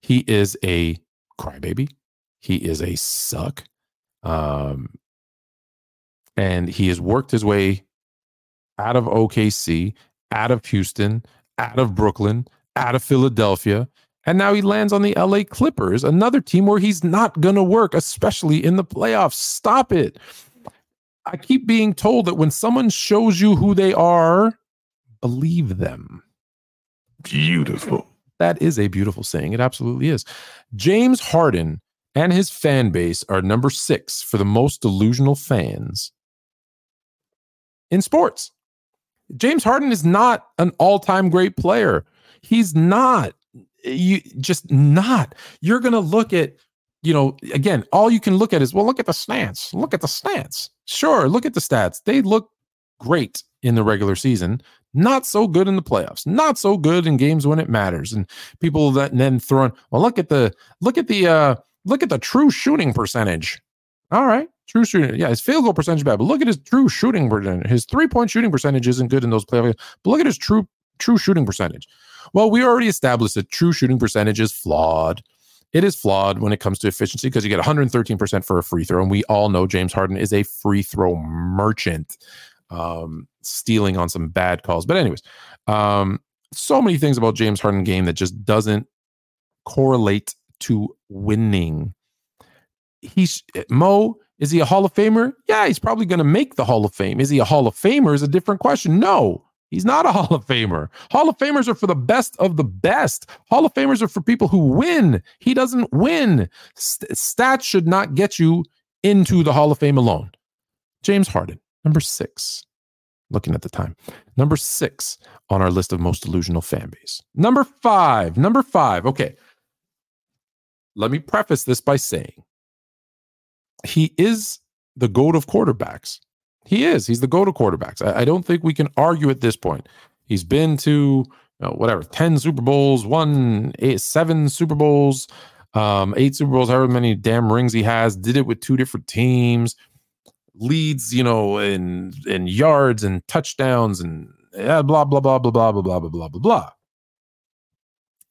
He 0.00 0.24
is 0.26 0.56
a 0.64 0.96
crybaby. 1.38 1.90
He 2.38 2.56
is 2.56 2.80
a 2.80 2.94
suck. 2.96 3.64
Um, 4.22 4.90
and 6.36 6.68
he 6.68 6.88
has 6.88 7.00
worked 7.00 7.30
his 7.30 7.44
way 7.44 7.84
out 8.78 8.96
of 8.96 9.04
OKC, 9.04 9.94
out 10.32 10.50
of 10.50 10.64
Houston, 10.66 11.24
out 11.58 11.78
of 11.78 11.94
Brooklyn, 11.94 12.46
out 12.76 12.94
of 12.94 13.02
Philadelphia, 13.02 13.88
and 14.26 14.36
now 14.36 14.52
he 14.52 14.60
lands 14.60 14.92
on 14.92 15.02
the 15.02 15.14
LA 15.16 15.44
Clippers, 15.44 16.02
another 16.02 16.40
team 16.40 16.66
where 16.66 16.80
he's 16.80 17.04
not 17.04 17.40
going 17.40 17.54
to 17.54 17.62
work, 17.62 17.94
especially 17.94 18.62
in 18.62 18.74
the 18.74 18.84
playoffs. 18.84 19.34
Stop 19.34 19.92
it. 19.92 20.18
I 21.24 21.36
keep 21.36 21.66
being 21.66 21.94
told 21.94 22.26
that 22.26 22.34
when 22.34 22.50
someone 22.50 22.90
shows 22.90 23.40
you 23.40 23.54
who 23.54 23.72
they 23.74 23.94
are, 23.94 24.58
believe 25.20 25.78
them. 25.78 26.24
Beautiful. 27.22 28.06
That 28.38 28.60
is 28.60 28.78
a 28.78 28.88
beautiful 28.88 29.22
saying. 29.22 29.52
It 29.52 29.60
absolutely 29.60 30.08
is. 30.08 30.24
James 30.74 31.20
Harden 31.20 31.80
and 32.14 32.32
his 32.32 32.50
fan 32.50 32.90
base 32.90 33.24
are 33.28 33.42
number 33.42 33.70
six 33.70 34.22
for 34.22 34.38
the 34.38 34.44
most 34.44 34.82
delusional 34.82 35.36
fans 35.36 36.12
in 37.90 38.02
sports. 38.02 38.52
James 39.36 39.64
Harden 39.64 39.90
is 39.90 40.04
not 40.04 40.46
an 40.58 40.72
all-time 40.78 41.30
great 41.30 41.56
player. 41.56 42.04
He's 42.42 42.74
not. 42.74 43.34
You 43.84 44.20
just 44.40 44.70
not. 44.70 45.34
You're 45.60 45.80
gonna 45.80 46.00
look 46.00 46.32
at, 46.32 46.54
you 47.02 47.12
know, 47.12 47.36
again, 47.52 47.84
all 47.92 48.10
you 48.10 48.20
can 48.20 48.36
look 48.36 48.52
at 48.52 48.62
is 48.62 48.72
well, 48.72 48.86
look 48.86 49.00
at 49.00 49.06
the 49.06 49.12
stats. 49.12 49.72
Look 49.74 49.94
at 49.94 50.00
the 50.00 50.06
stats. 50.06 50.70
Sure, 50.84 51.28
look 51.28 51.46
at 51.46 51.54
the 51.54 51.60
stats. 51.60 52.02
They 52.04 52.22
look 52.22 52.50
great 52.98 53.42
in 53.62 53.74
the 53.74 53.82
regular 53.82 54.16
season. 54.16 54.60
Not 54.94 55.26
so 55.26 55.46
good 55.46 55.68
in 55.68 55.76
the 55.76 55.82
playoffs. 55.82 56.26
Not 56.26 56.56
so 56.56 56.76
good 56.78 57.06
in 57.06 57.16
games 57.16 57.46
when 57.46 57.58
it 57.58 57.68
matters. 57.68 58.12
And 58.12 58.28
people 58.60 58.90
that 58.92 59.10
and 59.12 59.20
then 59.20 59.38
throw 59.38 59.64
in, 59.64 59.72
well, 59.90 60.00
look 60.00 60.18
at 60.18 60.28
the 60.28 60.54
look 60.80 60.96
at 60.96 61.08
the 61.08 61.26
uh 61.26 61.56
look 61.84 62.02
at 62.02 62.08
the 62.08 62.18
true 62.18 62.50
shooting 62.50 62.92
percentage. 62.92 63.60
All 64.10 64.26
right. 64.26 64.48
True 64.66 64.84
shooting. 64.84 65.14
Yeah, 65.14 65.28
his 65.28 65.40
field 65.40 65.64
goal 65.64 65.74
percentage 65.74 66.04
bad, 66.04 66.18
but 66.18 66.24
look 66.24 66.40
at 66.40 66.46
his 66.46 66.58
true 66.58 66.88
shooting 66.88 67.30
percentage. 67.30 67.68
His 67.68 67.84
three 67.84 68.08
point 68.08 68.30
shooting 68.30 68.50
percentage 68.50 68.88
isn't 68.88 69.08
good 69.08 69.24
in 69.24 69.30
those 69.30 69.44
playoffs. 69.44 69.78
But 70.02 70.10
look 70.10 70.20
at 70.20 70.26
his 70.26 70.38
true 70.38 70.66
true 70.98 71.18
shooting 71.18 71.46
percentage. 71.46 71.86
Well, 72.32 72.50
we 72.50 72.64
already 72.64 72.88
established 72.88 73.34
that 73.36 73.50
true 73.50 73.72
shooting 73.72 73.98
percentage 73.98 74.40
is 74.40 74.52
flawed. 74.52 75.22
It 75.72 75.84
is 75.84 75.94
flawed 75.94 76.38
when 76.38 76.52
it 76.52 76.60
comes 76.60 76.78
to 76.80 76.88
efficiency 76.88 77.28
because 77.28 77.44
you 77.44 77.50
get 77.50 77.60
113% 77.60 78.44
for 78.44 78.58
a 78.58 78.62
free 78.62 78.84
throw. 78.84 79.02
And 79.02 79.10
we 79.10 79.24
all 79.24 79.48
know 79.48 79.66
James 79.66 79.92
Harden 79.92 80.16
is 80.16 80.32
a 80.32 80.42
free 80.42 80.82
throw 80.82 81.16
merchant, 81.16 82.16
um, 82.70 83.28
stealing 83.42 83.96
on 83.96 84.08
some 84.08 84.28
bad 84.28 84.62
calls. 84.62 84.86
But, 84.86 84.96
anyways, 84.96 85.22
um, 85.66 86.20
so 86.52 86.80
many 86.80 86.98
things 86.98 87.18
about 87.18 87.34
James 87.34 87.60
Harden 87.60 87.84
game 87.84 88.06
that 88.06 88.14
just 88.14 88.44
doesn't 88.44 88.86
correlate 89.64 90.34
to 90.60 90.96
winning. 91.08 91.92
He's 93.02 93.42
Mo, 93.68 94.16
is 94.38 94.50
he 94.50 94.60
a 94.60 94.64
Hall 94.64 94.84
of 94.84 94.94
Famer? 94.94 95.32
Yeah, 95.48 95.66
he's 95.66 95.78
probably 95.78 96.06
going 96.06 96.18
to 96.18 96.24
make 96.24 96.56
the 96.56 96.64
Hall 96.64 96.84
of 96.84 96.94
Fame. 96.94 97.20
Is 97.20 97.30
he 97.30 97.38
a 97.38 97.44
Hall 97.44 97.66
of 97.66 97.74
Famer? 97.74 98.14
Is 98.14 98.22
a 98.22 98.28
different 98.28 98.60
question. 98.60 98.98
No, 98.98 99.44
he's 99.70 99.84
not 99.84 100.06
a 100.06 100.12
Hall 100.12 100.34
of 100.34 100.46
Famer. 100.46 100.88
Hall 101.10 101.28
of 101.28 101.38
Famers 101.38 101.68
are 101.68 101.74
for 101.74 101.86
the 101.86 101.94
best 101.94 102.36
of 102.38 102.56
the 102.56 102.64
best. 102.64 103.26
Hall 103.50 103.64
of 103.64 103.72
Famers 103.74 104.02
are 104.02 104.08
for 104.08 104.20
people 104.20 104.48
who 104.48 104.58
win. 104.58 105.22
He 105.38 105.54
doesn't 105.54 105.92
win. 105.92 106.50
St- 106.74 107.12
stats 107.12 107.62
should 107.62 107.86
not 107.86 108.14
get 108.14 108.38
you 108.38 108.64
into 109.02 109.42
the 109.42 109.52
Hall 109.52 109.72
of 109.72 109.78
Fame 109.78 109.96
alone. 109.96 110.30
James 111.02 111.28
Harden, 111.28 111.60
number 111.84 112.00
six. 112.00 112.64
Looking 113.28 113.54
at 113.54 113.62
the 113.62 113.68
time, 113.68 113.96
number 114.36 114.56
six 114.56 115.18
on 115.50 115.60
our 115.60 115.70
list 115.70 115.92
of 115.92 115.98
most 115.98 116.22
delusional 116.22 116.62
fan 116.62 116.90
base. 116.90 117.20
Number 117.34 117.64
five, 117.64 118.36
number 118.36 118.62
five. 118.62 119.04
Okay. 119.04 119.34
Let 120.94 121.10
me 121.10 121.18
preface 121.18 121.64
this 121.64 121.80
by 121.80 121.96
saying 121.96 122.44
he 123.84 124.14
is 124.18 124.58
the 124.96 125.08
goat 125.08 125.36
of 125.36 125.46
quarterbacks. 125.46 126.20
He 126.64 126.84
is. 126.84 127.06
He's 127.06 127.20
the 127.20 127.26
goat 127.26 127.48
of 127.48 127.54
quarterbacks. 127.54 128.04
I, 128.04 128.20
I 128.20 128.24
don't 128.24 128.44
think 128.44 128.64
we 128.64 128.74
can 128.74 128.88
argue 128.96 129.30
at 129.30 129.40
this 129.40 129.56
point. 129.56 129.88
He's 130.24 130.44
been 130.44 130.76
to 130.78 130.90
you 131.60 131.66
know, 131.66 131.70
whatever 131.70 132.02
ten 132.02 132.38
Super 132.38 132.62
Bowls, 132.62 133.06
won 133.06 133.72
eight, 133.78 134.00
seven 134.00 134.48
Super 134.48 134.74
Bowls, 134.74 135.28
um, 135.74 136.14
eight 136.16 136.34
Super 136.34 136.52
Bowls, 136.52 136.68
however 136.68 136.88
many 136.88 137.14
damn 137.14 137.52
rings 137.52 137.72
he 137.72 137.82
has. 137.82 138.16
Did 138.16 138.36
it 138.36 138.46
with 138.46 138.60
two 138.60 138.76
different 138.76 139.06
teams. 139.06 139.76
Leads, 140.54 141.14
you 141.14 141.22
know, 141.22 141.58
in 141.58 142.12
in 142.26 142.46
yards 142.46 143.04
and 143.04 143.26
touchdowns 143.28 144.00
and 144.00 144.28
blah 144.52 144.82
blah 144.82 145.04
blah 145.04 145.20
blah 145.20 145.38
blah 145.38 145.50
blah 145.50 145.72
blah 145.72 145.82
blah 145.82 146.08
blah 146.08 146.28
blah 146.28 146.40
blah. 146.40 146.70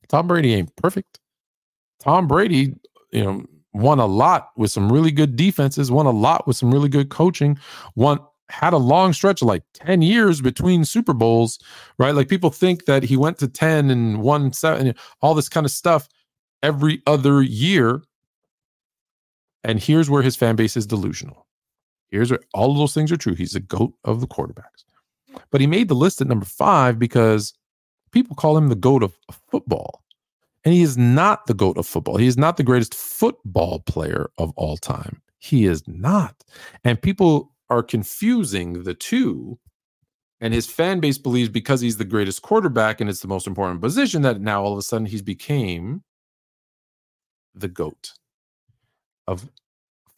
Tom 0.07 0.27
Brady 0.27 0.53
ain't 0.53 0.75
perfect. 0.75 1.19
Tom 1.99 2.27
Brady, 2.27 2.75
you 3.11 3.23
know, 3.23 3.45
won 3.75 3.99
a 3.99 4.05
lot 4.05 4.51
with 4.55 4.71
some 4.71 4.91
really 4.91 5.11
good 5.11 5.35
defenses, 5.35 5.91
won 5.91 6.05
a 6.05 6.11
lot 6.11 6.47
with 6.47 6.55
some 6.55 6.73
really 6.73 6.87
good 6.87 7.09
coaching, 7.09 7.59
won 7.95 8.19
had 8.49 8.73
a 8.73 8.77
long 8.77 9.11
stretch 9.11 9.41
of 9.41 9.47
like 9.47 9.63
10 9.73 10.01
years 10.01 10.39
between 10.39 10.85
Super 10.85 11.13
Bowls, 11.13 11.59
right? 11.97 12.15
Like 12.15 12.29
people 12.29 12.51
think 12.51 12.85
that 12.85 13.03
he 13.03 13.17
went 13.17 13.37
to 13.39 13.47
10 13.47 13.89
and 13.89 14.21
won 14.21 14.53
seven, 14.53 14.93
all 15.21 15.33
this 15.33 15.49
kind 15.49 15.65
of 15.65 15.71
stuff 15.71 16.07
every 16.63 17.01
other 17.05 17.41
year. 17.41 18.03
And 19.63 19.79
here's 19.79 20.09
where 20.09 20.21
his 20.21 20.35
fan 20.35 20.55
base 20.55 20.77
is 20.77 20.85
delusional. 20.85 21.47
Here's 22.09 22.29
where 22.29 22.39
all 22.53 22.71
of 22.71 22.77
those 22.77 22.93
things 22.93 23.11
are 23.11 23.17
true. 23.17 23.33
He's 23.33 23.53
the 23.53 23.59
GOAT 23.59 23.93
of 24.03 24.21
the 24.21 24.27
quarterbacks. 24.27 24.85
But 25.49 25.59
he 25.59 25.67
made 25.67 25.89
the 25.89 25.95
list 25.95 26.21
at 26.21 26.27
number 26.27 26.45
five 26.45 26.99
because 26.99 27.53
people 28.11 28.35
call 28.35 28.55
him 28.55 28.69
the 28.69 28.75
GOAT 28.75 29.03
of, 29.03 29.17
of 29.27 29.41
football. 29.49 30.04
And 30.65 30.73
he 30.73 30.81
is 30.81 30.97
not 30.97 31.45
the 31.45 31.53
GOAT 31.53 31.77
of 31.77 31.85
football. 31.85 32.17
He 32.17 32.27
is 32.27 32.37
not 32.37 32.57
the 32.57 32.63
greatest 32.63 32.95
football 32.95 33.79
player 33.79 34.31
of 34.39 34.51
all 34.55 34.77
time. 34.77 35.21
He 35.37 35.67
is 35.67 35.83
not. 35.87 36.43
And 36.83 36.99
people 36.99 37.53
are 37.69 37.83
confusing 37.83 38.83
the 38.83 38.95
two. 38.95 39.59
And 40.41 40.53
his 40.53 40.65
fan 40.65 40.99
base 40.99 41.19
believes 41.19 41.49
because 41.49 41.81
he's 41.81 41.97
the 41.97 42.03
greatest 42.03 42.41
quarterback 42.41 42.99
and 42.99 43.09
it's 43.09 43.21
the 43.21 43.27
most 43.27 43.45
important 43.45 43.79
position 43.79 44.23
that 44.23 44.41
now 44.41 44.63
all 44.63 44.73
of 44.73 44.79
a 44.79 44.81
sudden 44.81 45.05
he's 45.05 45.21
became 45.21 46.03
the 47.53 47.67
GOAT 47.67 48.13
of 49.27 49.49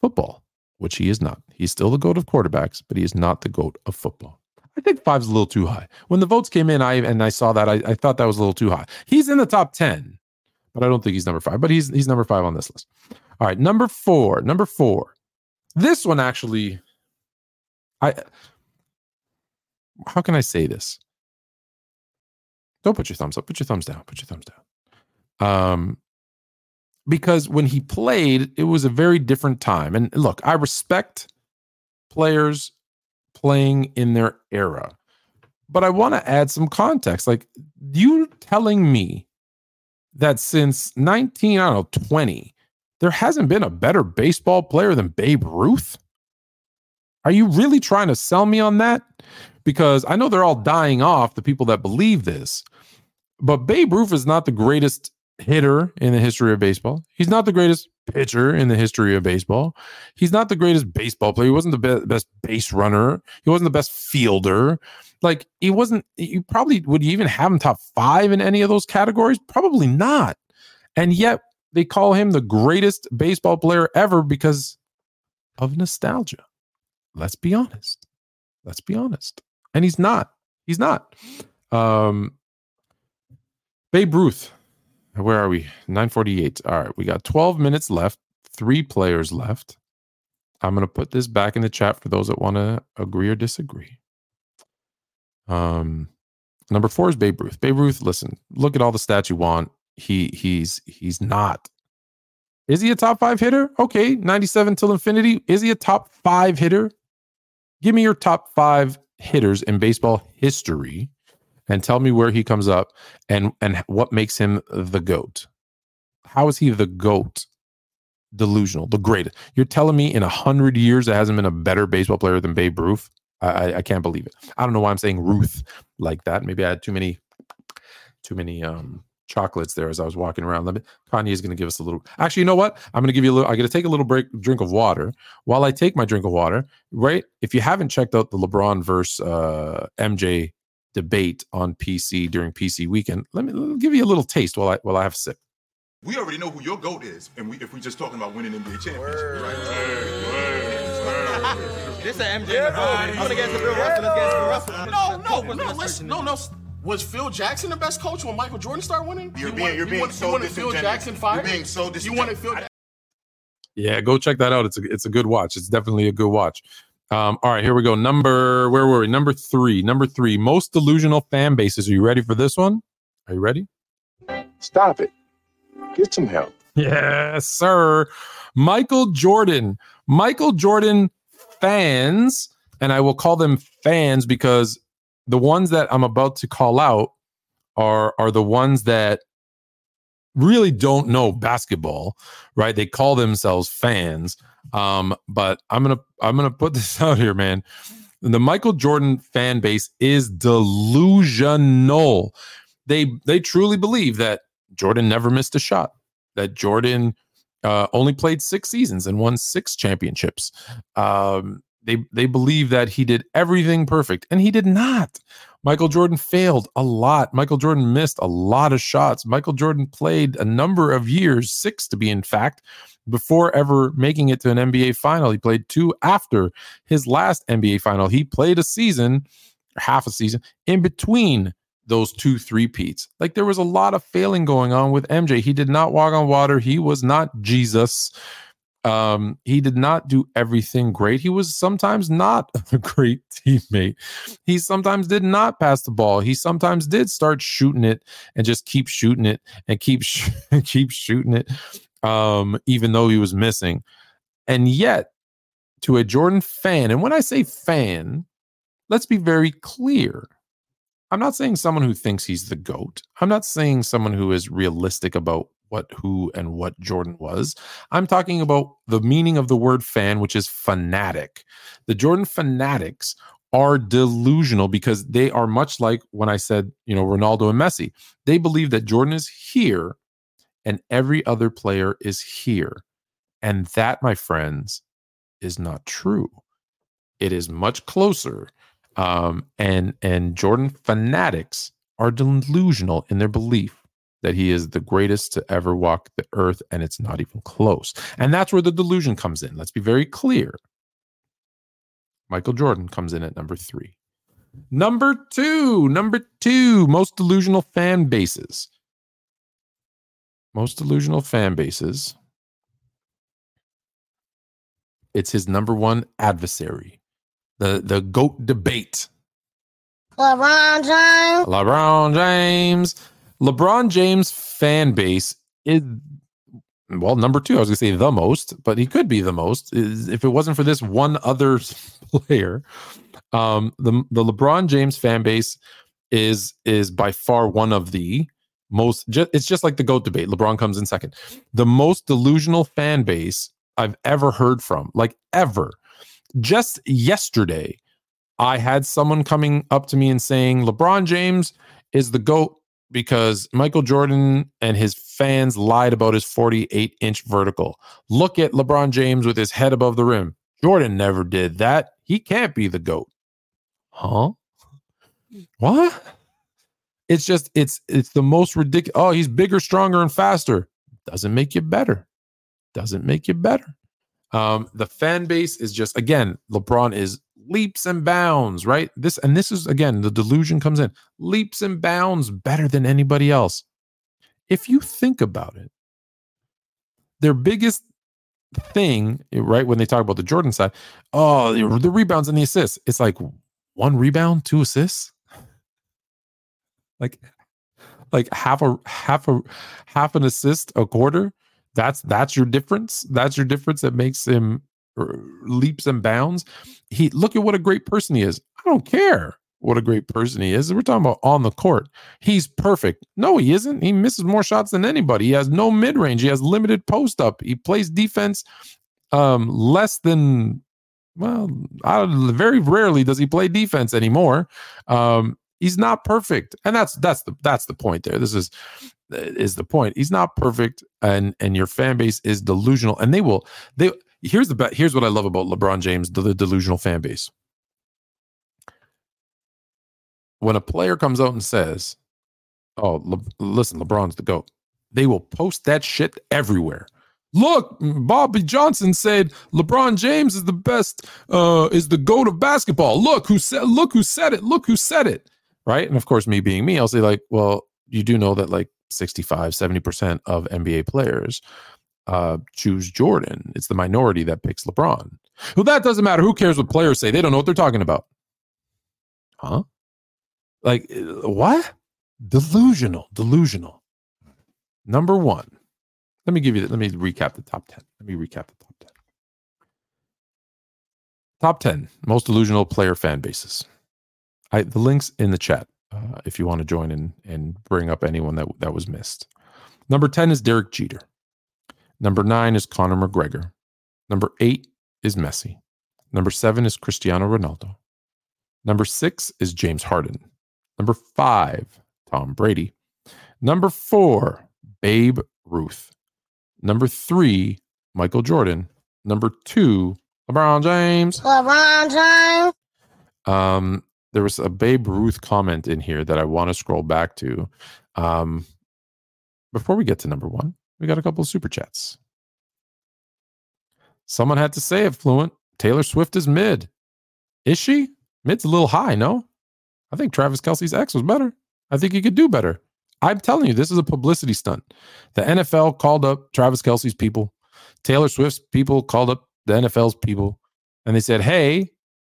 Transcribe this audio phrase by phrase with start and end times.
[0.00, 0.42] football,
[0.78, 1.42] which he is not.
[1.54, 4.40] He's still the GOAT of quarterbacks, but he is not the GOAT of football.
[4.76, 5.88] I think five's a little too high.
[6.08, 8.36] When the votes came in, I and I saw that I, I thought that was
[8.36, 8.84] a little too high.
[9.06, 10.18] He's in the top 10,
[10.78, 11.60] but I don't think he's number five.
[11.60, 12.86] But he's he's number five on this list.
[13.40, 14.40] All right, number four.
[14.42, 15.14] Number four.
[15.74, 16.80] This one actually,
[18.00, 18.14] I
[20.06, 20.98] how can I say this?
[22.84, 23.46] Don't put your thumbs up.
[23.46, 24.02] Put your thumbs down.
[24.06, 25.72] Put your thumbs down.
[25.72, 25.98] Um,
[27.08, 29.96] because when he played, it was a very different time.
[29.96, 31.32] And look, I respect
[32.10, 32.72] players
[33.34, 34.96] playing in their era,
[35.68, 37.26] but I want to add some context.
[37.26, 37.48] Like
[37.92, 39.27] you telling me
[40.18, 42.54] that since 19, I don't know, 20,
[43.00, 45.96] there hasn't been a better baseball player than Babe Ruth?
[47.24, 49.02] Are you really trying to sell me on that?
[49.64, 52.64] Because I know they're all dying off, the people that believe this,
[53.40, 57.04] but Babe Ruth is not the greatest hitter in the history of baseball.
[57.14, 59.76] He's not the greatest pitcher in the history of baseball.
[60.16, 61.46] He's not the greatest baseball player.
[61.46, 63.22] He wasn't the be- best base runner.
[63.44, 64.80] He wasn't the best fielder.
[65.22, 66.04] Like he wasn't.
[66.16, 69.38] You probably would you even have him top five in any of those categories?
[69.48, 70.36] Probably not.
[70.96, 71.40] And yet
[71.72, 74.78] they call him the greatest baseball player ever because
[75.58, 76.44] of nostalgia.
[77.14, 78.06] Let's be honest.
[78.64, 79.42] Let's be honest.
[79.74, 80.32] And he's not.
[80.66, 81.14] He's not.
[81.72, 82.34] Um,
[83.92, 84.52] Babe Ruth.
[85.14, 85.62] Where are we?
[85.88, 86.60] 948.
[86.64, 86.96] All right.
[86.96, 88.18] We got 12 minutes left,
[88.56, 89.76] three players left.
[90.60, 93.28] I'm going to put this back in the chat for those that want to agree
[93.28, 93.97] or disagree.
[95.48, 96.08] Um,
[96.70, 97.60] number four is Babe Ruth.
[97.60, 99.70] Babe Ruth, listen, look at all the stats you want.
[99.96, 101.68] He he's he's not.
[102.68, 103.70] Is he a top five hitter?
[103.78, 105.42] Okay, 97 till infinity.
[105.48, 106.90] Is he a top five hitter?
[107.82, 111.08] Give me your top five hitters in baseball history
[111.68, 112.92] and tell me where he comes up
[113.28, 115.46] and and what makes him the goat.
[116.24, 117.46] How is he the goat?
[118.36, 119.36] Delusional, the greatest.
[119.54, 122.52] You're telling me in a hundred years there hasn't been a better baseball player than
[122.52, 123.08] Babe Ruth?
[123.40, 124.34] I, I can't believe it.
[124.56, 125.62] I don't know why I'm saying Ruth
[125.98, 126.44] like that.
[126.44, 127.18] Maybe I had too many,
[128.22, 130.64] too many um chocolates there as I was walking around.
[130.64, 130.80] Let me,
[131.12, 132.04] Kanye is going to give us a little.
[132.18, 132.78] Actually, you know what?
[132.94, 133.50] I'm going to give you a little.
[133.50, 135.12] I'm going to take a little break, drink of water.
[135.44, 137.24] While I take my drink of water, right?
[137.42, 140.52] If you haven't checked out the LeBron verse uh, MJ
[140.94, 143.26] debate on PC during PC weekend.
[143.32, 145.16] Let me, let me give you a little taste while I while I have a
[145.16, 145.36] sip.
[146.02, 148.52] We already know who your goat is, and we, if we're just talking about winning
[148.52, 150.77] NBA championship, right?
[152.02, 152.72] This is MJ.
[152.74, 154.02] I'm gonna get to Bill Russell.
[154.02, 155.22] Let's get to Bill Russell.
[155.26, 156.36] No, no, no, let's, no, no.
[156.84, 159.32] Was Phil Jackson the best coach when Michael Jordan started winning?
[159.36, 160.82] You're You being, wanted- you're you being wanted- so you wanted Phil disingenuous.
[160.82, 161.44] Jackson fired?
[161.44, 162.42] You're being so You disingenuous.
[162.44, 162.68] wanted Phil
[163.74, 164.64] Yeah, go check that out.
[164.64, 165.56] It's a it's a good watch.
[165.56, 166.62] It's definitely a good watch.
[167.10, 167.94] Um, all right, here we go.
[167.94, 169.06] Number where were we?
[169.06, 169.82] Number three.
[169.82, 170.38] Number three.
[170.38, 171.88] Most delusional fan bases.
[171.88, 172.80] Are you ready for this one?
[173.26, 173.66] Are you ready?
[174.60, 175.10] Stop it.
[175.96, 176.54] Get some help.
[176.74, 178.06] Yes, sir.
[178.54, 179.78] Michael Jordan.
[180.08, 181.10] Michael Jordan
[181.60, 182.48] fans,
[182.80, 184.78] and I will call them fans because
[185.26, 187.12] the ones that I'm about to call out
[187.76, 189.20] are are the ones that
[190.34, 192.16] really don't know basketball,
[192.56, 192.74] right?
[192.74, 194.36] They call themselves fans.
[194.72, 197.62] Um, but I'm gonna I'm gonna put this out here, man.
[198.20, 202.34] The Michael Jordan fan base is delusional.
[202.86, 204.42] They they truly believe that
[204.74, 205.92] Jordan never missed a shot.
[206.34, 207.14] That Jordan
[207.64, 210.52] uh, only played six seasons and won six championships.
[210.96, 215.18] Um, they they believe that he did everything perfect, and he did not.
[215.64, 217.34] Michael Jordan failed a lot.
[217.34, 219.26] Michael Jordan missed a lot of shots.
[219.26, 222.62] Michael Jordan played a number of years, six to be in fact,
[223.08, 225.30] before ever making it to an NBA final.
[225.30, 226.52] He played two after
[226.84, 228.08] his last NBA final.
[228.08, 229.26] He played a season,
[229.78, 231.54] half a season, in between
[231.88, 233.08] those two three peats.
[233.18, 235.40] Like there was a lot of failing going on with MJ.
[235.40, 236.58] He did not walk on water.
[236.58, 238.12] He was not Jesus.
[238.84, 241.20] Um, he did not do everything great.
[241.20, 243.96] He was sometimes not a great teammate.
[244.46, 246.20] He sometimes did not pass the ball.
[246.20, 248.04] He sometimes did start shooting it
[248.36, 250.30] and just keep shooting it and keep sh-
[250.64, 251.50] keep shooting it,
[252.02, 253.82] um, even though he was missing.
[254.46, 255.10] And yet,
[255.82, 258.24] to a Jordan fan, and when I say fan,
[258.88, 260.28] let's be very clear.
[261.10, 263.02] I'm not saying someone who thinks he's the GOAT.
[263.20, 267.54] I'm not saying someone who is realistic about what, who, and what Jordan was.
[267.90, 271.44] I'm talking about the meaning of the word fan, which is fanatic.
[271.86, 273.14] The Jordan fanatics
[273.52, 277.92] are delusional because they are much like when I said, you know, Ronaldo and Messi.
[278.26, 279.96] They believe that Jordan is here
[280.64, 282.82] and every other player is here.
[283.40, 284.82] And that, my friends,
[285.40, 286.30] is not true.
[287.20, 288.48] It is much closer
[288.98, 293.80] um, and and Jordan fanatics are delusional in their belief
[294.22, 297.94] that he is the greatest to ever walk the earth, and it's not even close.
[298.18, 299.56] And that's where the delusion comes in.
[299.56, 300.52] Let's be very clear.
[302.28, 303.94] Michael Jordan comes in at number three.
[304.72, 308.68] Number two, number two, most delusional fan bases.
[310.52, 312.16] Most delusional fan bases.
[315.14, 316.97] It's his number one adversary
[317.58, 319.08] the the goat debate.
[320.18, 321.46] LeBron James.
[321.46, 322.94] LeBron James.
[323.40, 325.34] LeBron James fan base
[325.64, 325.82] is
[326.90, 327.56] well number two.
[327.56, 330.28] I was gonna say the most, but he could be the most is if it
[330.28, 331.58] wasn't for this one other
[332.12, 332.62] player.
[333.32, 335.58] Um, the the LeBron James fan base
[336.10, 338.28] is is by far one of the
[338.70, 339.08] most.
[339.08, 340.28] Ju- it's just like the goat debate.
[340.28, 341.14] LeBron comes in second.
[341.54, 345.70] The most delusional fan base I've ever heard from, like ever
[346.40, 347.78] just yesterday,
[348.38, 351.52] I had someone coming up to me and saying LeBron James
[351.92, 352.54] is the GOAT
[352.90, 357.78] because Michael Jordan and his fans lied about his 48 inch vertical.
[358.08, 360.36] Look at LeBron James with his head above the rim.
[360.62, 361.90] Jordan never did that.
[362.02, 363.10] He can't be the GOAT.
[363.90, 364.32] Huh?
[365.58, 366.02] What?
[367.08, 368.92] It's just, it's, it's the most ridiculous.
[368.94, 370.68] Oh, he's bigger, stronger, and faster.
[371.06, 372.06] Doesn't make you better.
[372.74, 373.74] Doesn't make you better.
[374.32, 378.90] Um, the fan base is just again, LeBron is leaps and bounds, right?
[378.96, 383.30] This and this is again the delusion comes in leaps and bounds better than anybody
[383.30, 383.64] else.
[384.48, 385.70] If you think about it,
[387.20, 387.82] their biggest
[388.54, 390.72] thing, right, when they talk about the Jordan side,
[391.12, 393.18] oh, the, rebounds and the assists, it's like
[393.74, 395.12] one rebound, two assists,
[397.00, 397.20] like
[398.10, 399.40] like half a half a
[399.86, 401.32] half an assist a quarter
[401.78, 403.02] that's that's your difference.
[403.08, 404.62] That's your difference that makes him
[404.98, 405.06] uh,
[405.42, 406.44] leaps and bounds.
[406.90, 408.40] He look at what a great person he is.
[408.58, 410.74] I don't care what a great person he is.
[410.74, 411.88] We're talking about on the court.
[412.18, 413.06] He's perfect.
[413.16, 413.80] No he isn't.
[413.80, 415.26] He misses more shots than anybody.
[415.26, 416.20] He has no mid-range.
[416.20, 417.40] He has limited post up.
[417.42, 418.42] He plays defense
[419.12, 420.60] um less than
[421.16, 421.48] well
[421.84, 424.48] I, very rarely does he play defense anymore.
[424.88, 428.50] Um he's not perfect and that's that's the that's the point there this is
[429.10, 433.20] is the point he's not perfect and and your fan base is delusional and they
[433.20, 433.46] will
[433.76, 433.90] they
[434.22, 437.30] here's the here's what i love about lebron james the, the delusional fan base
[440.40, 441.96] when a player comes out and says,
[442.76, 444.50] "Oh, Le- listen, LeBron's the goat,"
[444.92, 446.86] they will post that shit everywhere.
[447.34, 453.02] Look, Bobby Johnson said LeBron James is the best, uh, is the goat of basketball.
[453.02, 454.42] Look who said, look who said it.
[454.42, 455.28] Look who said it.
[455.68, 455.86] Right.
[455.86, 458.70] And of course, me being me, I'll say, like, well, you do know that like
[458.88, 461.42] 65, 70% of NBA players
[462.06, 463.52] uh, choose Jordan.
[463.54, 465.10] It's the minority that picks LeBron.
[465.56, 466.22] Well, that doesn't matter.
[466.22, 467.10] Who cares what players say?
[467.10, 468.06] They don't know what they're talking about.
[469.36, 469.64] Huh?
[470.62, 471.70] Like, uh, what?
[472.26, 473.08] Delusional.
[473.12, 473.82] Delusional.
[474.86, 475.50] Number one.
[476.24, 477.84] Let me give you, let me recap the top 10.
[478.00, 478.88] Let me recap the top 10.
[481.42, 483.66] Top 10 most delusional player fan bases.
[484.52, 487.90] I, the links in the chat uh, if you want to join in and bring
[487.90, 489.26] up anyone that, that was missed.
[489.88, 491.00] Number 10 is Derek Jeter.
[492.00, 493.52] Number nine is Conor McGregor.
[494.08, 494.68] Number eight
[495.02, 495.58] is Messi.
[496.12, 497.76] Number seven is Cristiano Ronaldo.
[498.64, 500.18] Number six is James Harden.
[500.78, 501.80] Number five,
[502.10, 502.72] Tom Brady.
[503.40, 504.48] Number four,
[504.80, 505.90] Babe Ruth.
[506.62, 507.58] Number three,
[507.94, 508.68] Michael Jordan.
[509.04, 509.96] Number two,
[510.30, 511.20] LeBron James.
[511.20, 512.54] LeBron James.
[513.26, 513.82] Um,
[514.12, 517.48] there was a Babe Ruth comment in here that I want to scroll back to.
[517.96, 518.46] Um,
[519.52, 521.98] before we get to number one, we got a couple of super chats.
[524.06, 525.32] Someone had to say it fluent.
[525.58, 526.68] Taylor Swift is mid.
[527.44, 527.88] Is she?
[528.24, 529.24] Mid's a little high, no?
[529.92, 531.34] I think Travis Kelce's ex was better.
[531.70, 532.60] I think he could do better.
[533.02, 534.64] I'm telling you, this is a publicity stunt.
[535.14, 537.32] The NFL called up Travis Kelce's people.
[537.84, 540.40] Taylor Swift's people called up the NFL's people.
[540.84, 541.70] And they said, hey,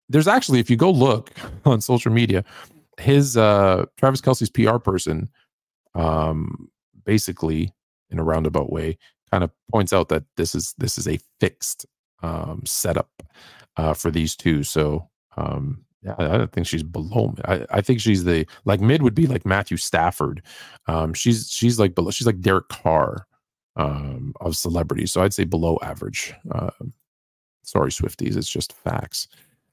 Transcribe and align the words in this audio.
there's 0.08 0.28
actually, 0.28 0.60
if 0.60 0.70
you 0.70 0.76
go 0.76 0.90
look 0.90 1.30
on 1.64 1.80
social 1.80 2.12
media, 2.12 2.44
his 2.98 3.36
uh 3.36 3.84
Travis 3.96 4.20
Kelce's 4.20 4.50
PR 4.50 4.78
person 4.78 5.28
um 5.94 6.68
basically 7.04 7.72
in 8.10 8.18
a 8.18 8.24
roundabout 8.24 8.72
way 8.72 8.98
kind 9.30 9.44
of 9.44 9.50
points 9.70 9.92
out 9.92 10.08
that 10.08 10.24
this 10.36 10.54
is 10.54 10.74
this 10.78 10.98
is 10.98 11.06
a 11.06 11.18
fixed 11.40 11.86
um 12.22 12.62
setup 12.66 13.22
uh 13.76 13.94
for 13.94 14.10
these 14.10 14.34
two. 14.34 14.62
So 14.64 15.08
um 15.36 15.84
yeah, 16.02 16.14
I 16.18 16.38
don't 16.38 16.52
think 16.52 16.66
she's 16.66 16.82
below. 16.84 17.34
I, 17.44 17.66
I 17.70 17.80
think 17.80 18.00
she's 18.00 18.24
the 18.24 18.46
like 18.64 18.80
mid 18.80 19.02
would 19.02 19.14
be 19.14 19.26
like 19.26 19.46
Matthew 19.46 19.76
Stafford. 19.76 20.42
Um 20.86 21.14
she's 21.14 21.48
she's 21.50 21.78
like 21.78 21.94
below 21.94 22.10
she's 22.10 22.26
like 22.26 22.40
Derek 22.40 22.68
Carr 22.68 23.26
um 23.76 24.34
of 24.40 24.56
celebrities. 24.56 25.12
So 25.12 25.22
I'd 25.22 25.34
say 25.34 25.44
below 25.44 25.78
average. 25.82 26.34
Uh, 26.50 26.70
sorry, 27.62 27.90
Swifties, 27.90 28.36
it's 28.36 28.50
just 28.50 28.72
facts. 28.72 29.28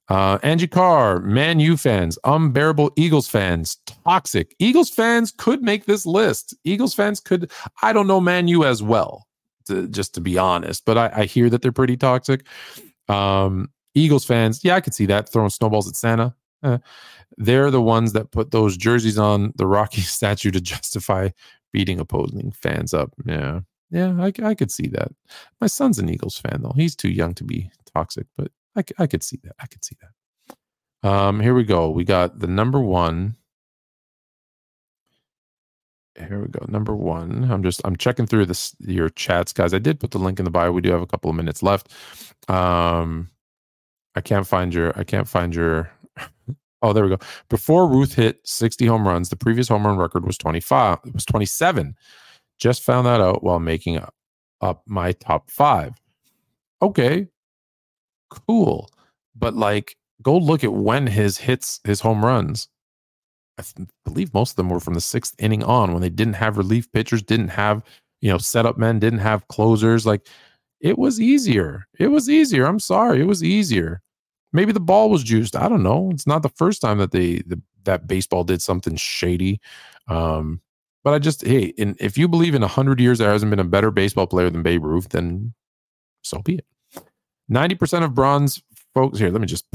Uh, 0.07 0.37
Angie 0.43 0.67
Carr, 0.67 1.19
Man 1.21 1.59
U 1.59 1.77
fans, 1.77 2.19
unbearable 2.23 2.91
Eagles 2.95 3.27
fans, 3.27 3.77
toxic. 4.03 4.55
Eagles 4.59 4.89
fans 4.89 5.31
could 5.31 5.63
make 5.63 5.85
this 5.85 6.05
list. 6.05 6.53
Eagles 6.63 6.93
fans 6.93 7.19
could, 7.19 7.51
I 7.81 7.91
don't 7.91 8.07
know 8.07 8.21
Man 8.21 8.47
U 8.47 8.65
as 8.65 8.83
well, 8.83 9.27
to, 9.65 9.87
just 9.87 10.13
to 10.15 10.21
be 10.21 10.37
honest, 10.37 10.85
but 10.85 10.97
I, 10.97 11.11
I 11.15 11.25
hear 11.25 11.49
that 11.49 11.61
they're 11.61 11.71
pretty 11.71 11.97
toxic. 11.97 12.45
Um, 13.09 13.69
Eagles 13.95 14.25
fans, 14.25 14.63
yeah, 14.63 14.75
I 14.75 14.81
could 14.81 14.93
see 14.93 15.07
that 15.07 15.29
throwing 15.29 15.49
snowballs 15.49 15.87
at 15.87 15.95
Santa. 15.95 16.35
Eh, 16.63 16.77
they're 17.37 17.71
the 17.71 17.81
ones 17.81 18.13
that 18.13 18.31
put 18.31 18.51
those 18.51 18.77
jerseys 18.77 19.17
on 19.17 19.53
the 19.55 19.67
Rocky 19.67 20.01
statue 20.01 20.51
to 20.51 20.61
justify 20.61 21.29
beating 21.71 21.99
opposing 21.99 22.51
fans 22.51 22.93
up. 22.93 23.11
Yeah, 23.25 23.61
yeah, 23.89 24.15
I, 24.19 24.31
I 24.43 24.53
could 24.53 24.71
see 24.71 24.87
that. 24.87 25.11
My 25.59 25.67
son's 25.67 25.97
an 25.97 26.09
Eagles 26.09 26.37
fan 26.37 26.61
though. 26.61 26.73
He's 26.75 26.95
too 26.95 27.09
young 27.09 27.33
to 27.35 27.43
be 27.43 27.71
toxic, 27.93 28.27
but 28.37 28.51
I, 28.75 28.83
I 28.97 29.07
could 29.07 29.23
see 29.23 29.39
that. 29.43 29.53
I 29.59 29.67
could 29.67 29.83
see 29.83 29.95
that. 30.01 31.09
Um, 31.09 31.39
here 31.39 31.53
we 31.53 31.63
go. 31.63 31.89
We 31.89 32.03
got 32.03 32.39
the 32.39 32.47
number 32.47 32.79
one. 32.79 33.35
Here 36.17 36.41
we 36.41 36.47
go. 36.47 36.65
Number 36.67 36.95
one. 36.95 37.49
I'm 37.51 37.61
just 37.61 37.81
I'm 37.85 37.95
checking 37.95 38.25
through 38.25 38.45
this 38.47 38.75
your 38.79 39.09
chats, 39.09 39.53
guys. 39.53 39.73
I 39.73 39.79
did 39.79 39.99
put 39.99 40.11
the 40.11 40.17
link 40.17 40.39
in 40.39 40.45
the 40.45 40.51
bio. 40.51 40.71
We 40.71 40.81
do 40.81 40.91
have 40.91 41.01
a 41.01 41.07
couple 41.07 41.29
of 41.29 41.35
minutes 41.35 41.61
left. 41.61 41.91
Um, 42.47 43.29
I 44.15 44.21
can't 44.21 44.47
find 44.47 44.73
your. 44.73 44.97
I 44.97 45.03
can't 45.03 45.27
find 45.27 45.53
your. 45.53 45.91
Oh, 46.81 46.93
there 46.93 47.03
we 47.03 47.09
go. 47.09 47.17
Before 47.49 47.87
Ruth 47.87 48.13
hit 48.13 48.41
60 48.45 48.85
home 48.85 49.07
runs, 49.07 49.29
the 49.29 49.35
previous 49.35 49.69
home 49.69 49.87
run 49.87 49.97
record 49.97 50.23
was 50.23 50.37
25. 50.37 50.99
It 51.05 51.13
was 51.15 51.25
27. 51.25 51.95
Just 52.59 52.83
found 52.83 53.07
that 53.07 53.19
out 53.19 53.41
while 53.43 53.59
making 53.59 53.97
up, 53.97 54.13
up 54.61 54.83
my 54.85 55.13
top 55.13 55.49
five. 55.49 55.93
Okay, 56.83 57.27
cool. 58.29 58.89
But 59.35 59.55
like, 59.55 59.95
go 60.21 60.37
look 60.37 60.63
at 60.63 60.73
when 60.73 61.07
his 61.07 61.37
hits, 61.37 61.79
his 61.83 61.99
home 61.99 62.23
runs. 62.23 62.67
I 63.57 63.63
th- 63.63 63.87
believe 64.03 64.33
most 64.33 64.51
of 64.51 64.55
them 64.57 64.69
were 64.69 64.79
from 64.79 64.95
the 64.95 65.01
sixth 65.01 65.35
inning 65.39 65.63
on 65.63 65.93
when 65.93 66.01
they 66.01 66.09
didn't 66.09 66.33
have 66.33 66.57
relief 66.57 66.91
pitchers, 66.91 67.21
didn't 67.21 67.49
have, 67.49 67.83
you 68.21 68.29
know, 68.29 68.37
setup 68.37 68.77
men, 68.77 68.99
didn't 68.99 69.19
have 69.19 69.47
closers. 69.47 70.05
Like, 70.05 70.27
it 70.81 70.97
was 70.97 71.19
easier. 71.19 71.87
It 71.99 72.07
was 72.07 72.29
easier. 72.29 72.65
I'm 72.65 72.79
sorry. 72.79 73.21
It 73.21 73.27
was 73.27 73.43
easier. 73.43 74.01
Maybe 74.53 74.71
the 74.71 74.79
ball 74.79 75.09
was 75.09 75.23
juiced. 75.23 75.55
I 75.55 75.67
don't 75.67 75.83
know. 75.83 76.09
It's 76.11 76.27
not 76.27 76.43
the 76.43 76.49
first 76.49 76.81
time 76.81 76.97
that 76.99 77.11
they 77.11 77.37
the, 77.45 77.61
that 77.83 78.07
baseball 78.07 78.43
did 78.43 78.61
something 78.61 78.95
shady. 78.95 79.59
Um, 80.07 80.61
but 81.03 81.13
I 81.13 81.19
just 81.19 81.45
hey, 81.45 81.65
in, 81.77 81.95
if 81.99 82.17
you 82.17 82.27
believe 82.27 82.55
in 82.55 82.61
hundred 82.61 82.99
years 82.99 83.19
there 83.19 83.31
hasn't 83.31 83.49
been 83.49 83.59
a 83.59 83.65
better 83.65 83.91
baseball 83.91 84.27
player 84.27 84.49
than 84.49 84.63
Babe 84.63 84.83
Ruth, 84.83 85.09
then 85.09 85.53
so 86.23 86.41
be 86.41 86.55
it. 86.55 86.65
Ninety 87.47 87.75
percent 87.75 88.03
of 88.03 88.13
bronze 88.13 88.61
folks 88.93 89.19
here. 89.19 89.29
Let 89.29 89.41
me 89.41 89.47
just 89.47 89.65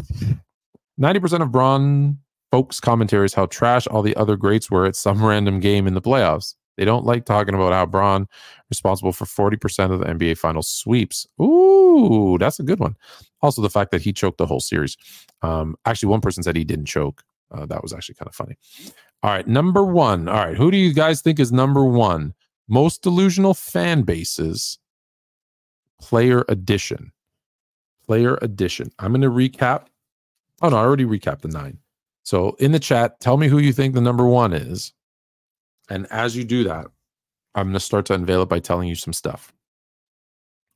ninety 0.99 1.21
percent 1.21 1.43
of 1.43 1.53
bronze 1.53 2.17
folks' 2.51 2.81
commentary 2.81 3.27
is 3.27 3.35
how 3.35 3.47
trash 3.47 3.87
all 3.87 4.03
the 4.03 4.17
other 4.17 4.37
greats 4.37 4.71
were 4.71 4.87
at 4.87 4.97
some 4.97 5.25
random 5.25 5.61
game 5.61 5.87
in 5.87 5.95
the 5.95 6.03
playoffs. 6.03 6.55
They 6.77 6.85
don't 6.85 7.05
like 7.05 7.25
talking 7.25 7.55
about 7.55 7.73
how 7.73 7.85
Bron 7.85 8.27
responsible 8.71 9.13
for 9.13 9.27
40% 9.27 9.93
of 9.93 10.01
the 10.01 10.07
NBA 10.07 10.39
final 10.39 10.63
sweeps. 10.63 11.27
Ooh, 11.41 12.39
that's 12.41 12.59
a 12.59 12.63
good 12.63 12.81
one. 12.81 12.97
Also, 13.43 13.61
the 13.61 13.69
fact 13.69 13.91
that 13.91 14.01
he 14.01 14.13
choked 14.13 14.39
the 14.39 14.47
whole 14.47 14.61
series. 14.61 14.97
Um, 15.43 15.77
actually, 15.85 16.09
one 16.09 16.23
person 16.23 16.43
said 16.43 16.57
he 16.57 16.65
didn't 16.65 16.87
choke. 16.87 17.23
Uh, 17.51 17.67
that 17.67 17.83
was 17.83 17.93
actually 17.93 18.15
kind 18.15 18.29
of 18.29 18.35
funny. 18.35 18.57
All 19.23 19.31
right, 19.31 19.47
number 19.47 19.85
one. 19.85 20.29
All 20.29 20.37
right, 20.37 20.57
who 20.57 20.71
do 20.71 20.79
you 20.79 20.95
guys 20.95 21.21
think 21.21 21.39
is 21.39 21.53
number 21.53 21.85
one? 21.85 22.33
Most 22.69 23.03
delusional 23.03 23.53
fan 23.53 24.03
bases, 24.03 24.79
player 26.01 26.45
edition. 26.49 27.13
Player 28.11 28.41
edition. 28.43 28.91
I'm 28.99 29.13
going 29.13 29.21
to 29.21 29.31
recap. 29.31 29.87
Oh, 30.63 30.69
no, 30.69 30.79
I 30.79 30.81
already 30.81 31.05
recapped 31.05 31.43
the 31.43 31.49
nine. 31.49 31.79
So 32.25 32.57
in 32.59 32.73
the 32.73 32.81
chat, 32.81 33.21
tell 33.21 33.37
me 33.37 33.47
who 33.47 33.59
you 33.59 33.73
think 33.73 33.95
the 33.95 34.01
number 34.01 34.27
one 34.27 34.53
is. 34.53 34.93
And 35.89 36.09
as 36.11 36.37
you 36.37 36.43
do 36.43 36.65
that, 36.65 36.87
I'm 37.55 37.67
going 37.67 37.75
to 37.75 37.79
start 37.79 38.07
to 38.07 38.15
unveil 38.15 38.43
it 38.43 38.49
by 38.49 38.59
telling 38.59 38.89
you 38.89 38.97
some 38.97 39.13
stuff 39.13 39.53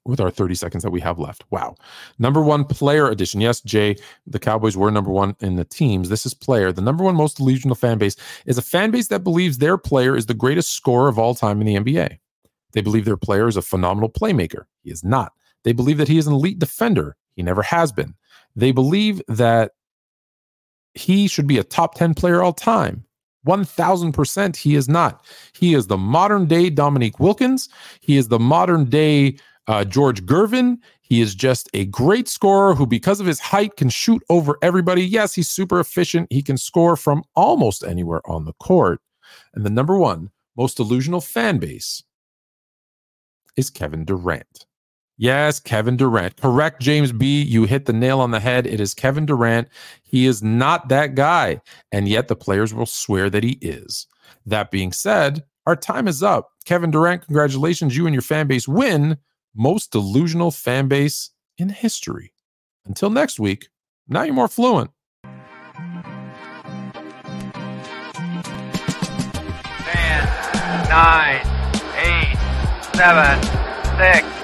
with 0.05 0.21
our 0.21 0.31
30 0.31 0.55
seconds 0.55 0.85
that 0.85 0.93
we 0.93 1.01
have 1.01 1.19
left. 1.19 1.43
Wow. 1.51 1.75
Number 2.21 2.41
one 2.41 2.67
player 2.67 3.09
edition. 3.09 3.41
Yes, 3.41 3.61
Jay, 3.63 3.97
the 4.29 4.39
Cowboys 4.39 4.77
were 4.77 4.93
number 4.93 5.11
one 5.11 5.35
in 5.41 5.57
the 5.57 5.65
teams. 5.65 6.11
This 6.11 6.27
is 6.27 6.35
player. 6.35 6.71
The 6.71 6.83
number 6.83 7.03
one 7.03 7.17
most 7.17 7.39
delusional 7.39 7.75
fan 7.75 7.99
base 7.99 8.15
is 8.47 8.59
a 8.59 8.63
fan 8.63 8.93
base 8.93 9.09
that 9.09 9.25
believes 9.25 9.59
their 9.59 9.77
player 9.77 10.17
is 10.17 10.27
the 10.27 10.35
greatest 10.35 10.73
scorer 10.73 11.09
of 11.09 11.19
all 11.19 11.35
time 11.35 11.61
in 11.61 11.67
the 11.67 11.75
NBA. 11.75 12.17
They 12.75 12.81
believe 12.81 13.05
their 13.07 13.17
player 13.17 13.49
is 13.49 13.57
a 13.57 13.63
phenomenal 13.63 14.09
playmaker. 14.09 14.67
He 14.85 14.93
is 14.93 15.03
not. 15.03 15.33
They 15.65 15.73
believe 15.73 15.99
that 15.99 16.07
he 16.07 16.19
is 16.19 16.29
an 16.29 16.33
elite 16.33 16.61
defender. 16.61 17.17
He 17.37 17.43
never 17.43 17.63
has 17.63 17.93
been. 17.93 18.15
They 18.57 18.73
believe 18.73 19.21
that 19.29 19.73
he 20.95 21.27
should 21.27 21.47
be 21.47 21.59
a 21.59 21.65
top 21.65 21.95
10 21.95 22.15
player 22.15 22.43
all 22.43 22.53
time. 22.53 23.05
1000% 23.47 24.57
he 24.57 24.75
is 24.75 24.89
not. 24.89 25.25
He 25.53 25.75
is 25.75 25.87
the 25.87 25.99
modern 25.99 26.47
day 26.47 26.71
Dominique 26.71 27.21
Wilkins. 27.21 27.69
He 28.01 28.17
is 28.17 28.29
the 28.29 28.39
modern 28.39 28.87
day 28.87 29.37
uh, 29.67 29.85
George 29.85 30.25
Gervin. 30.25 30.79
He 31.03 31.21
is 31.21 31.35
just 31.35 31.69
a 31.75 31.85
great 31.87 32.29
scorer 32.29 32.75
who, 32.75 32.87
because 32.87 33.21
of 33.21 33.27
his 33.27 33.41
height, 33.41 33.77
can 33.77 33.91
shoot 33.91 34.23
over 34.31 34.57
everybody. 34.63 35.05
Yes, 35.05 35.35
he's 35.35 35.49
super 35.49 35.79
efficient. 35.79 36.33
He 36.33 36.43
can 36.43 36.57
score 36.57 36.97
from 36.97 37.23
almost 37.37 37.85
anywhere 37.85 38.23
on 38.25 38.47
the 38.47 38.55
court. 38.55 39.01
And 39.55 39.65
the 39.65 39.71
number 39.71 39.99
one 39.99 40.31
most 40.57 40.77
delusional 40.77 41.21
fan 41.21 41.59
base 41.59 42.03
is 43.57 43.71
Kevin 43.71 44.05
Durant. 44.05 44.67
Yes, 45.17 45.61
Kevin 45.61 45.97
Durant. 45.97 46.37
Correct, 46.37 46.81
James 46.81 47.13
B. 47.13 47.43
You 47.43 47.65
hit 47.65 47.87
the 47.87 47.93
nail 47.93 48.21
on 48.21 48.33
the 48.33 48.41
head. 48.41 48.67
It 48.67 48.81
is 48.81 48.95
Kevin 48.95 49.27
Durant. 49.27 49.69
He 50.03 50.27
is 50.27 50.43
not 50.43 50.89
that 50.89 51.15
guy. 51.15 51.61
And 51.93 52.09
yet 52.09 52.29
the 52.29 52.37
players 52.37 52.75
will 52.75 52.87
swear 52.87 53.31
that 53.31 53.45
he 53.45 53.59
is. 53.61 54.07
That 54.45 54.71
being 54.71 54.93
said, 54.93 55.45
our 55.67 55.77
time 55.77 56.09
is 56.09 56.23
up. 56.23 56.51
Kevin 56.65 56.91
Durant, 56.91 57.25
congratulations. 57.25 57.97
You 57.97 58.07
and 58.07 58.15
your 58.15 58.23
fan 58.23 58.47
base 58.47 58.67
win 58.67 59.19
most 59.55 59.93
delusional 59.93 60.51
fan 60.51 60.89
base 60.89 61.31
in 61.59 61.69
history. 61.69 62.33
Until 62.87 63.11
next 63.11 63.39
week, 63.39 63.69
now 64.09 64.23
you're 64.23 64.35
more 64.35 64.49
fluent. 64.49 64.91
Ten, 69.85 70.29
nine, 70.89 71.47
eight, 71.97 72.37
seven, 72.95 73.41
six, 73.97 74.44